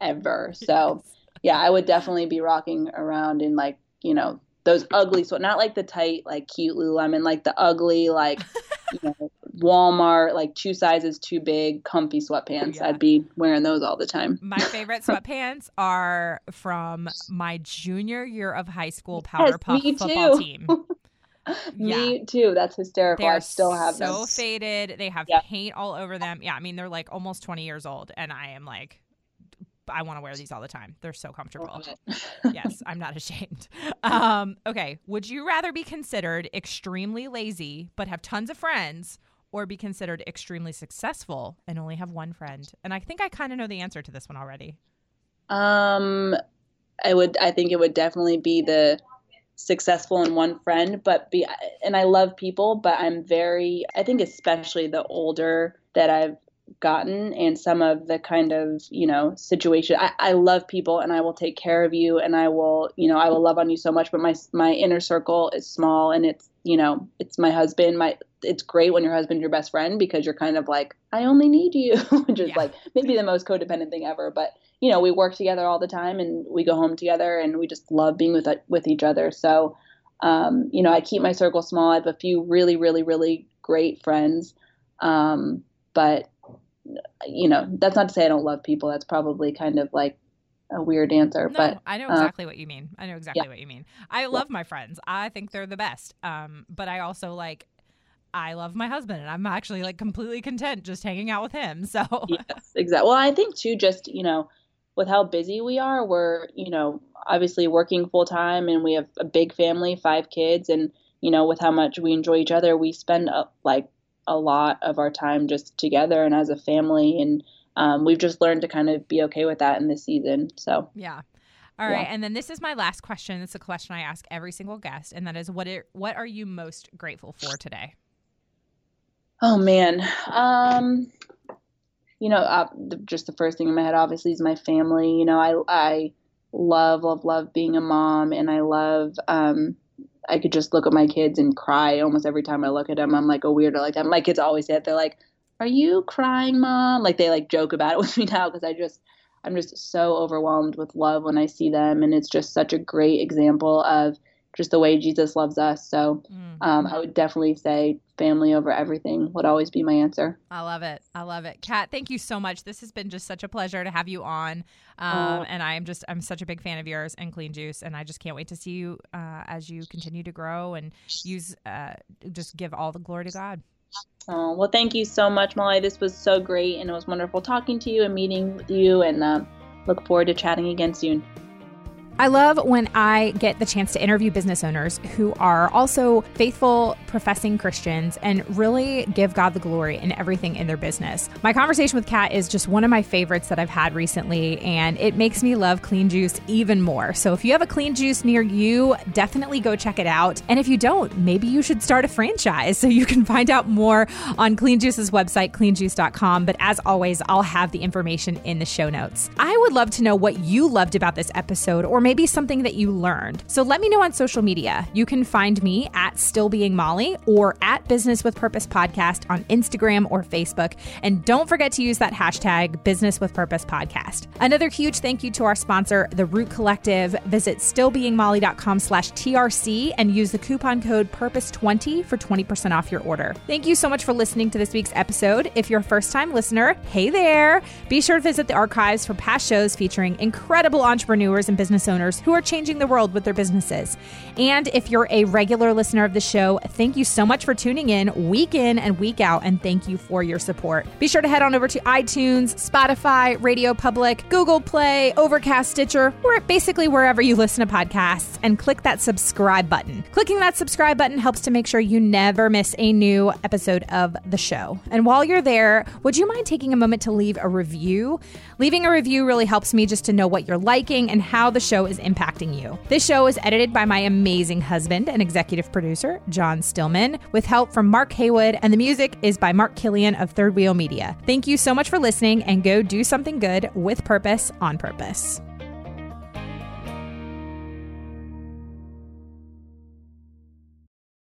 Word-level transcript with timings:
ever. 0.00 0.52
So 0.54 1.02
yes 1.04 1.14
yeah, 1.42 1.58
I 1.58 1.70
would 1.70 1.86
definitely 1.86 2.26
be 2.26 2.40
rocking 2.40 2.90
around 2.94 3.42
in 3.42 3.56
like, 3.56 3.78
you 4.02 4.14
know, 4.14 4.40
those 4.68 4.86
ugly 4.92 5.24
so 5.24 5.38
not 5.38 5.56
like 5.56 5.74
the 5.74 5.82
tight, 5.82 6.26
like 6.26 6.46
cute 6.46 6.76
Lululemon, 6.76 7.22
like 7.22 7.42
the 7.42 7.58
ugly, 7.58 8.10
like 8.10 8.38
you 8.92 8.98
know, 9.02 9.30
Walmart, 9.56 10.34
like 10.34 10.54
two 10.54 10.74
sizes 10.74 11.18
too 11.18 11.40
big, 11.40 11.84
comfy 11.84 12.20
sweatpants. 12.20 12.76
Yeah. 12.76 12.88
I'd 12.88 12.98
be 12.98 13.24
wearing 13.36 13.62
those 13.62 13.82
all 13.82 13.96
the 13.96 14.06
time. 14.06 14.38
My 14.42 14.58
favorite 14.58 15.02
sweatpants 15.06 15.70
are 15.78 16.42
from 16.50 17.08
my 17.30 17.58
junior 17.62 18.26
year 18.26 18.52
of 18.52 18.68
high 18.68 18.90
school 18.90 19.22
powderpuff 19.22 19.80
yes, 19.82 19.98
football 19.98 20.38
team. 20.38 20.66
me 21.74 22.18
yeah. 22.18 22.24
too. 22.26 22.52
That's 22.54 22.76
hysterical. 22.76 23.24
They're 23.24 23.36
I 23.36 23.38
still 23.38 23.72
have 23.72 23.94
so 23.94 24.18
them. 24.18 24.26
faded. 24.26 24.96
They 24.98 25.08
have 25.08 25.24
yeah. 25.30 25.40
paint 25.40 25.76
all 25.76 25.94
over 25.94 26.18
them. 26.18 26.40
Yeah, 26.42 26.54
I 26.54 26.60
mean 26.60 26.76
they're 26.76 26.90
like 26.90 27.08
almost 27.10 27.42
20 27.42 27.64
years 27.64 27.86
old, 27.86 28.12
and 28.18 28.30
I 28.30 28.48
am 28.48 28.66
like 28.66 29.00
I 29.90 30.02
want 30.02 30.18
to 30.18 30.22
wear 30.22 30.34
these 30.34 30.52
all 30.52 30.60
the 30.60 30.68
time. 30.68 30.96
They're 31.00 31.12
so 31.12 31.32
comfortable. 31.32 31.82
yes, 32.52 32.82
I'm 32.86 32.98
not 32.98 33.16
ashamed. 33.16 33.68
Um, 34.02 34.56
okay. 34.66 34.98
Would 35.06 35.28
you 35.28 35.46
rather 35.46 35.72
be 35.72 35.82
considered 35.82 36.48
extremely 36.54 37.28
lazy 37.28 37.90
but 37.96 38.08
have 38.08 38.22
tons 38.22 38.48
of 38.48 38.56
friends 38.56 39.18
or 39.52 39.66
be 39.66 39.76
considered 39.76 40.22
extremely 40.26 40.72
successful 40.72 41.58
and 41.66 41.78
only 41.78 41.96
have 41.96 42.10
one 42.10 42.32
friend? 42.32 42.70
And 42.84 42.94
I 42.94 43.00
think 43.00 43.20
I 43.20 43.28
kind 43.28 43.52
of 43.52 43.58
know 43.58 43.66
the 43.66 43.80
answer 43.80 44.00
to 44.02 44.10
this 44.10 44.28
one 44.28 44.36
already. 44.36 44.76
Um, 45.50 46.36
I 47.04 47.14
would, 47.14 47.36
I 47.38 47.50
think 47.50 47.72
it 47.72 47.78
would 47.78 47.94
definitely 47.94 48.38
be 48.38 48.62
the 48.62 48.98
successful 49.56 50.22
and 50.22 50.36
one 50.36 50.58
friend, 50.60 51.02
but 51.02 51.30
be, 51.30 51.46
and 51.84 51.96
I 51.96 52.04
love 52.04 52.36
people, 52.36 52.76
but 52.76 52.98
I'm 52.98 53.24
very, 53.24 53.84
I 53.94 54.04
think 54.04 54.20
especially 54.20 54.86
the 54.86 55.02
older 55.04 55.80
that 55.94 56.10
I've 56.10 56.36
gotten 56.80 57.32
and 57.34 57.58
some 57.58 57.82
of 57.82 58.06
the 58.06 58.18
kind 58.18 58.52
of 58.52 58.82
you 58.90 59.06
know 59.06 59.34
situation 59.36 59.96
I, 59.98 60.12
I 60.18 60.32
love 60.32 60.66
people 60.68 61.00
and 61.00 61.12
i 61.12 61.20
will 61.20 61.32
take 61.32 61.56
care 61.56 61.84
of 61.84 61.94
you 61.94 62.18
and 62.18 62.36
i 62.36 62.48
will 62.48 62.90
you 62.96 63.08
know 63.08 63.18
i 63.18 63.28
will 63.28 63.42
love 63.42 63.58
on 63.58 63.70
you 63.70 63.76
so 63.76 63.90
much 63.90 64.10
but 64.10 64.20
my 64.20 64.34
my 64.52 64.72
inner 64.72 65.00
circle 65.00 65.50
is 65.54 65.66
small 65.66 66.12
and 66.12 66.24
it's 66.24 66.48
you 66.64 66.76
know 66.76 67.08
it's 67.18 67.38
my 67.38 67.50
husband 67.50 67.98
my 67.98 68.16
it's 68.42 68.62
great 68.62 68.92
when 68.92 69.02
your 69.02 69.14
husband's 69.14 69.40
your 69.40 69.50
best 69.50 69.70
friend 69.70 69.98
because 69.98 70.24
you're 70.24 70.34
kind 70.34 70.56
of 70.56 70.68
like 70.68 70.94
i 71.12 71.24
only 71.24 71.48
need 71.48 71.74
you 71.74 71.96
which 72.26 72.40
is 72.40 72.50
yeah. 72.50 72.56
like 72.56 72.72
maybe 72.94 73.16
the 73.16 73.22
most 73.22 73.46
codependent 73.46 73.90
thing 73.90 74.04
ever 74.04 74.30
but 74.30 74.54
you 74.80 74.90
know 74.90 75.00
we 75.00 75.10
work 75.10 75.34
together 75.34 75.66
all 75.66 75.78
the 75.78 75.88
time 75.88 76.20
and 76.20 76.44
we 76.48 76.64
go 76.64 76.74
home 76.74 76.96
together 76.96 77.38
and 77.38 77.58
we 77.58 77.66
just 77.66 77.90
love 77.90 78.16
being 78.16 78.32
with 78.32 78.46
with 78.68 78.86
each 78.86 79.02
other 79.02 79.30
so 79.30 79.76
um, 80.20 80.68
you 80.72 80.82
know 80.82 80.92
i 80.92 81.00
keep 81.00 81.22
my 81.22 81.32
circle 81.32 81.62
small 81.62 81.92
i 81.92 81.94
have 81.94 82.06
a 82.06 82.14
few 82.14 82.42
really 82.42 82.76
really 82.76 83.02
really 83.02 83.46
great 83.62 84.02
friends 84.02 84.54
um, 85.00 85.62
but 85.94 86.28
you 87.26 87.48
know, 87.48 87.66
that's 87.70 87.96
not 87.96 88.08
to 88.08 88.14
say 88.14 88.24
I 88.24 88.28
don't 88.28 88.44
love 88.44 88.62
people. 88.62 88.88
That's 88.90 89.04
probably 89.04 89.52
kind 89.52 89.78
of 89.78 89.88
like 89.92 90.18
a 90.70 90.82
weird 90.82 91.12
answer, 91.12 91.48
no, 91.48 91.56
but 91.56 91.78
I 91.86 91.98
know 91.98 92.08
uh, 92.08 92.12
exactly 92.12 92.46
what 92.46 92.56
you 92.56 92.66
mean. 92.66 92.90
I 92.98 93.06
know 93.06 93.16
exactly 93.16 93.42
yeah. 93.44 93.48
what 93.48 93.58
you 93.58 93.66
mean. 93.66 93.86
I 94.10 94.26
love 94.26 94.46
yeah. 94.48 94.54
my 94.54 94.64
friends. 94.64 95.00
I 95.06 95.30
think 95.30 95.50
they're 95.50 95.66
the 95.66 95.76
best. 95.76 96.14
Um, 96.22 96.66
but 96.68 96.88
I 96.88 97.00
also 97.00 97.34
like 97.34 97.66
I 98.34 98.54
love 98.54 98.74
my 98.74 98.88
husband 98.88 99.20
and 99.20 99.30
I'm 99.30 99.46
actually 99.46 99.82
like 99.82 99.96
completely 99.96 100.42
content 100.42 100.82
just 100.82 101.02
hanging 101.02 101.30
out 101.30 101.42
with 101.42 101.52
him. 101.52 101.86
So 101.86 102.26
Yes, 102.28 102.72
exactly. 102.74 103.08
Well, 103.08 103.16
I 103.16 103.32
think 103.32 103.56
too 103.56 103.76
just, 103.76 104.08
you 104.08 104.22
know, 104.22 104.50
with 104.94 105.08
how 105.08 105.24
busy 105.24 105.60
we 105.60 105.78
are, 105.78 106.04
we're, 106.04 106.48
you 106.54 106.70
know, 106.70 107.00
obviously 107.26 107.66
working 107.66 108.08
full 108.08 108.26
time 108.26 108.68
and 108.68 108.84
we 108.84 108.94
have 108.94 109.08
a 109.18 109.24
big 109.24 109.54
family, 109.54 109.96
five 109.96 110.28
kids 110.28 110.68
and 110.68 110.92
you 111.20 111.30
know, 111.30 111.46
with 111.46 111.58
how 111.58 111.70
much 111.70 111.98
we 111.98 112.12
enjoy 112.12 112.36
each 112.36 112.52
other, 112.52 112.76
we 112.76 112.92
spend 112.92 113.28
uh, 113.28 113.44
like 113.64 113.88
a 114.28 114.38
lot 114.38 114.78
of 114.82 114.98
our 114.98 115.10
time 115.10 115.48
just 115.48 115.76
together 115.76 116.24
and 116.24 116.34
as 116.34 116.48
a 116.48 116.56
family 116.56 117.20
and 117.20 117.42
um, 117.76 118.04
we've 118.04 118.18
just 118.18 118.40
learned 118.40 118.62
to 118.62 118.68
kind 118.68 118.90
of 118.90 119.06
be 119.08 119.22
okay 119.22 119.44
with 119.44 119.58
that 119.58 119.80
in 119.80 119.88
this 119.88 120.04
season 120.04 120.48
so 120.56 120.90
yeah 120.94 121.22
all 121.78 121.88
right, 121.88 122.00
yeah. 122.00 122.12
and 122.12 122.24
then 122.24 122.32
this 122.32 122.50
is 122.50 122.60
my 122.60 122.74
last 122.74 123.02
question. 123.02 123.40
It's 123.40 123.54
a 123.54 123.60
question 123.60 123.94
I 123.94 124.00
ask 124.00 124.24
every 124.32 124.50
single 124.50 124.78
guest, 124.78 125.12
and 125.12 125.28
that 125.28 125.36
is, 125.36 125.48
what 125.48 125.68
are, 125.68 125.86
what 125.92 126.16
are 126.16 126.26
you 126.26 126.44
most 126.44 126.90
grateful 126.96 127.36
for 127.38 127.56
today? 127.56 127.94
Oh 129.40 129.56
man, 129.56 130.02
um, 130.26 131.12
you 132.18 132.28
know, 132.28 132.38
uh, 132.38 132.66
the, 132.76 132.96
just 132.96 133.26
the 133.26 133.32
first 133.32 133.58
thing 133.58 133.68
in 133.68 133.74
my 133.76 133.82
head, 133.82 133.94
obviously, 133.94 134.32
is 134.32 134.40
my 134.40 134.56
family. 134.56 135.12
You 135.12 135.24
know, 135.24 135.38
I 135.38 135.54
I 135.68 136.12
love 136.52 137.04
love 137.04 137.24
love 137.24 137.52
being 137.52 137.76
a 137.76 137.80
mom, 137.80 138.32
and 138.32 138.50
I 138.50 138.60
love 138.60 139.14
um, 139.28 139.76
I 140.28 140.38
could 140.38 140.52
just 140.52 140.72
look 140.74 140.86
at 140.86 140.92
my 140.92 141.06
kids 141.06 141.38
and 141.38 141.56
cry 141.56 142.00
almost 142.00 142.26
every 142.26 142.42
time 142.42 142.64
I 142.64 142.68
look 142.68 142.90
at 142.90 142.96
them. 142.96 143.14
I'm 143.14 143.26
like 143.26 143.44
a 143.44 143.48
weirdo 143.48 143.78
like 143.78 143.94
that. 143.94 144.06
My 144.06 144.20
kids 144.20 144.38
always 144.38 144.66
say 144.66 144.74
it. 144.74 144.84
They're 144.84 144.94
like, 144.94 145.18
"Are 145.60 145.66
you 145.66 146.02
crying, 146.06 146.60
mom?" 146.60 147.02
Like 147.02 147.16
they 147.18 147.30
like 147.30 147.48
joke 147.48 147.72
about 147.72 147.92
it 147.92 147.98
with 148.00 148.16
me 148.16 148.26
now 148.26 148.48
because 148.48 148.64
I 148.64 148.72
just 148.72 149.00
I'm 149.44 149.54
just 149.56 149.76
so 149.76 150.16
overwhelmed 150.16 150.76
with 150.76 150.94
love 150.94 151.22
when 151.24 151.38
I 151.38 151.46
see 151.46 151.70
them, 151.70 152.02
and 152.02 152.12
it's 152.14 152.28
just 152.28 152.52
such 152.52 152.72
a 152.72 152.78
great 152.78 153.20
example 153.20 153.82
of 153.84 154.18
just 154.58 154.72
the 154.72 154.78
way 154.78 154.98
Jesus 154.98 155.36
loves 155.36 155.56
us. 155.56 155.88
So 155.88 156.24
mm. 156.30 156.56
um, 156.60 156.88
I 156.88 156.98
would 156.98 157.14
definitely 157.14 157.54
say 157.54 158.00
family 158.18 158.54
over 158.54 158.72
everything 158.72 159.32
would 159.32 159.44
always 159.44 159.70
be 159.70 159.84
my 159.84 159.92
answer. 159.92 160.36
I 160.50 160.62
love 160.62 160.82
it. 160.82 161.00
I 161.14 161.22
love 161.22 161.44
it. 161.44 161.62
Kat, 161.62 161.90
thank 161.92 162.10
you 162.10 162.18
so 162.18 162.40
much. 162.40 162.64
This 162.64 162.80
has 162.80 162.90
been 162.90 163.08
just 163.08 163.24
such 163.24 163.44
a 163.44 163.48
pleasure 163.48 163.84
to 163.84 163.90
have 163.90 164.08
you 164.08 164.24
on. 164.24 164.64
Um, 164.98 165.46
and 165.48 165.62
I 165.62 165.74
am 165.74 165.84
just, 165.84 166.04
I'm 166.08 166.20
such 166.20 166.42
a 166.42 166.46
big 166.46 166.60
fan 166.60 166.78
of 166.78 166.88
yours 166.88 167.14
and 167.16 167.32
Clean 167.32 167.52
Juice. 167.52 167.82
And 167.82 167.96
I 167.96 168.02
just 168.02 168.18
can't 168.18 168.34
wait 168.34 168.48
to 168.48 168.56
see 168.56 168.72
you 168.72 168.98
uh, 169.14 169.44
as 169.46 169.70
you 169.70 169.86
continue 169.86 170.24
to 170.24 170.32
grow 170.32 170.74
and 170.74 170.90
use, 171.22 171.54
uh, 171.64 171.92
just 172.32 172.56
give 172.56 172.74
all 172.74 172.90
the 172.90 172.98
glory 172.98 173.26
to 173.26 173.30
God. 173.30 173.62
Oh, 174.26 174.56
well, 174.56 174.68
thank 174.68 174.92
you 174.92 175.04
so 175.04 175.30
much, 175.30 175.54
Molly. 175.54 175.78
This 175.78 176.00
was 176.00 176.14
so 176.14 176.40
great. 176.40 176.80
And 176.80 176.90
it 176.90 176.92
was 176.92 177.06
wonderful 177.06 177.40
talking 177.40 177.78
to 177.78 177.90
you 177.90 178.02
and 178.02 178.12
meeting 178.12 178.56
with 178.56 178.68
you. 178.68 179.02
And 179.02 179.22
uh, 179.22 179.44
look 179.86 180.04
forward 180.04 180.26
to 180.26 180.34
chatting 180.34 180.66
again 180.70 180.94
soon. 180.94 181.22
I 182.20 182.26
love 182.26 182.58
when 182.64 182.88
I 182.94 183.30
get 183.38 183.60
the 183.60 183.66
chance 183.66 183.92
to 183.92 184.02
interview 184.02 184.32
business 184.32 184.64
owners 184.64 184.98
who 185.16 185.34
are 185.34 185.70
also 185.70 186.22
faithful, 186.34 186.96
professing 187.06 187.58
Christians 187.58 188.18
and 188.22 188.44
really 188.58 189.06
give 189.14 189.34
God 189.34 189.54
the 189.54 189.60
glory 189.60 189.98
in 189.98 190.10
everything 190.18 190.56
in 190.56 190.66
their 190.66 190.76
business. 190.76 191.30
My 191.44 191.52
conversation 191.52 191.96
with 191.96 192.06
Kat 192.06 192.32
is 192.32 192.48
just 192.48 192.66
one 192.66 192.82
of 192.82 192.90
my 192.90 193.02
favorites 193.02 193.48
that 193.48 193.60
I've 193.60 193.70
had 193.70 193.94
recently, 193.94 194.58
and 194.62 194.98
it 194.98 195.14
makes 195.14 195.44
me 195.44 195.54
love 195.54 195.82
clean 195.82 196.08
juice 196.08 196.40
even 196.48 196.82
more. 196.82 197.14
So 197.14 197.34
if 197.34 197.44
you 197.44 197.52
have 197.52 197.62
a 197.62 197.66
clean 197.66 197.94
juice 197.94 198.24
near 198.24 198.42
you, 198.42 198.96
definitely 199.12 199.60
go 199.60 199.76
check 199.76 200.00
it 200.00 200.06
out. 200.08 200.42
And 200.48 200.58
if 200.58 200.66
you 200.66 200.76
don't, 200.76 201.16
maybe 201.18 201.46
you 201.46 201.62
should 201.62 201.82
start 201.82 202.04
a 202.04 202.08
franchise. 202.08 202.78
So 202.88 202.88
you 202.88 203.06
can 203.06 203.24
find 203.24 203.50
out 203.50 203.68
more 203.68 204.06
on 204.38 204.54
Clean 204.54 204.78
Juice's 204.78 205.10
website, 205.10 205.50
cleanjuice.com. 205.50 206.44
But 206.44 206.54
as 206.60 206.80
always, 206.86 207.20
I'll 207.28 207.42
have 207.42 207.72
the 207.72 207.80
information 207.80 208.36
in 208.44 208.60
the 208.60 208.64
show 208.64 208.88
notes. 208.88 209.28
I 209.36 209.56
would 209.58 209.72
love 209.72 209.90
to 209.92 210.02
know 210.04 210.14
what 210.14 210.38
you 210.38 210.68
loved 210.68 210.94
about 210.94 211.16
this 211.16 211.30
episode 211.34 211.84
or 211.84 212.00
maybe 212.08 212.26
something 212.26 212.62
that 212.62 212.72
you 212.72 212.90
learned. 212.90 213.44
So 213.48 213.60
let 213.60 213.82
me 213.82 213.90
know 213.90 214.02
on 214.02 214.14
social 214.14 214.40
media. 214.40 214.88
You 214.94 215.04
can 215.04 215.24
find 215.24 215.62
me 215.62 215.90
at 215.92 216.18
Still 216.18 216.48
Being 216.48 216.74
Molly 216.74 217.18
or 217.26 217.54
at 217.60 217.86
Business 217.86 218.24
with 218.24 218.34
Purpose 218.34 218.66
Podcast 218.66 219.28
on 219.28 219.44
Instagram 219.44 220.10
or 220.10 220.22
Facebook. 220.22 220.72
And 221.02 221.22
don't 221.26 221.46
forget 221.46 221.70
to 221.72 221.82
use 221.82 221.98
that 221.98 222.14
hashtag 222.14 222.82
Business 222.82 223.20
with 223.20 223.34
Purpose 223.34 223.66
Podcast. 223.66 224.26
Another 224.40 224.70
huge 224.70 225.00
thank 225.00 225.22
you 225.22 225.30
to 225.32 225.44
our 225.44 225.54
sponsor, 225.54 226.08
The 226.12 226.24
Root 226.24 226.48
Collective. 226.48 227.14
Visit 227.26 227.58
stillbeingmolly.com 227.58 228.78
slash 228.78 229.12
TRC 229.12 229.92
and 229.98 230.10
use 230.10 230.32
the 230.32 230.38
coupon 230.38 230.80
code 230.80 231.12
PURPOSE20 231.12 232.06
for 232.06 232.16
20% 232.16 232.70
off 232.74 232.90
your 232.90 233.02
order. 233.02 233.34
Thank 233.46 233.66
you 233.66 233.74
so 233.74 233.86
much 233.86 234.04
for 234.04 234.14
listening 234.14 234.48
to 234.52 234.56
this 234.56 234.72
week's 234.72 234.92
episode. 234.94 235.52
If 235.54 235.68
you're 235.68 235.80
a 235.80 235.84
first 235.84 236.10
time 236.10 236.32
listener, 236.32 236.72
hey 236.88 237.10
there. 237.10 237.60
Be 237.90 238.00
sure 238.00 238.16
to 238.16 238.22
visit 238.22 238.48
the 238.48 238.54
archives 238.54 239.04
for 239.04 239.12
past 239.12 239.46
shows 239.46 239.76
featuring 239.76 240.18
incredible 240.20 240.80
entrepreneurs 240.80 241.50
and 241.50 241.58
business 241.58 241.86
owners 241.86 241.97
owners 241.98 242.20
who 242.20 242.32
are 242.32 242.40
changing 242.40 242.78
the 242.78 242.86
world 242.86 243.12
with 243.12 243.24
their 243.24 243.34
businesses. 243.34 243.96
And 244.36 244.68
if 244.68 244.88
you're 244.90 245.08
a 245.10 245.24
regular 245.24 245.74
listener 245.74 246.04
of 246.04 246.14
the 246.14 246.20
show, 246.20 246.60
thank 246.62 246.96
you 246.96 247.04
so 247.04 247.26
much 247.26 247.44
for 247.44 247.54
tuning 247.54 247.88
in 247.88 248.28
week 248.28 248.54
in 248.54 248.78
and 248.78 248.98
week 249.00 249.20
out, 249.20 249.42
and 249.44 249.60
thank 249.60 249.88
you 249.88 249.98
for 249.98 250.22
your 250.22 250.38
support. 250.38 250.86
Be 251.00 251.08
sure 251.08 251.20
to 251.20 251.28
head 251.28 251.42
on 251.42 251.54
over 251.54 251.66
to 251.66 251.80
iTunes, 251.80 252.54
Spotify, 252.54 253.42
Radio 253.42 253.74
Public, 253.74 254.24
Google 254.28 254.60
Play, 254.60 255.12
Overcast, 255.16 255.72
Stitcher, 255.72 256.14
or 256.22 256.40
basically 256.42 256.86
wherever 256.86 257.20
you 257.20 257.34
listen 257.34 257.66
to 257.66 257.72
podcasts, 257.72 258.38
and 258.42 258.58
click 258.58 258.82
that 258.82 259.00
subscribe 259.00 259.68
button. 259.68 260.04
Clicking 260.12 260.38
that 260.38 260.56
subscribe 260.56 260.96
button 260.96 261.18
helps 261.18 261.40
to 261.40 261.50
make 261.50 261.66
sure 261.66 261.80
you 261.80 261.98
never 261.98 262.48
miss 262.48 262.74
a 262.78 262.92
new 262.92 263.32
episode 263.42 263.84
of 263.88 264.16
the 264.24 264.38
show. 264.38 264.78
And 264.90 265.04
while 265.04 265.24
you're 265.24 265.42
there, 265.42 265.84
would 266.04 266.16
you 266.16 266.28
mind 266.28 266.46
taking 266.46 266.72
a 266.72 266.76
moment 266.76 267.02
to 267.02 267.12
leave 267.12 267.38
a 267.40 267.48
review? 267.48 268.20
Leaving 268.60 268.84
a 268.84 268.90
review 268.90 269.24
really 269.24 269.44
helps 269.44 269.72
me 269.72 269.86
just 269.86 270.04
to 270.04 270.12
know 270.12 270.26
what 270.26 270.48
you're 270.48 270.58
liking 270.58 271.12
and 271.12 271.22
how 271.22 271.48
the 271.48 271.60
show 271.60 271.86
is 271.86 272.00
impacting 272.00 272.60
you. 272.60 272.76
This 272.88 273.06
show 273.06 273.28
is 273.28 273.38
edited 273.44 273.72
by 273.72 273.84
my 273.84 274.00
amazing 274.00 274.60
husband 274.60 275.08
and 275.08 275.22
executive 275.22 275.70
producer, 275.70 276.20
John 276.28 276.60
Stillman, 276.60 277.20
with 277.30 277.46
help 277.46 277.72
from 277.72 277.86
Mark 277.86 278.12
Haywood, 278.14 278.58
and 278.60 278.72
the 278.72 278.76
music 278.76 279.16
is 279.22 279.38
by 279.38 279.52
Mark 279.52 279.76
Killian 279.76 280.16
of 280.16 280.32
Third 280.32 280.56
Wheel 280.56 280.74
Media. 280.74 281.16
Thank 281.24 281.46
you 281.46 281.56
so 281.56 281.72
much 281.72 281.88
for 281.88 282.00
listening, 282.00 282.42
and 282.42 282.64
go 282.64 282.82
do 282.82 283.04
something 283.04 283.38
good 283.38 283.70
with 283.76 284.04
purpose 284.04 284.50
on 284.60 284.76
purpose. 284.76 285.40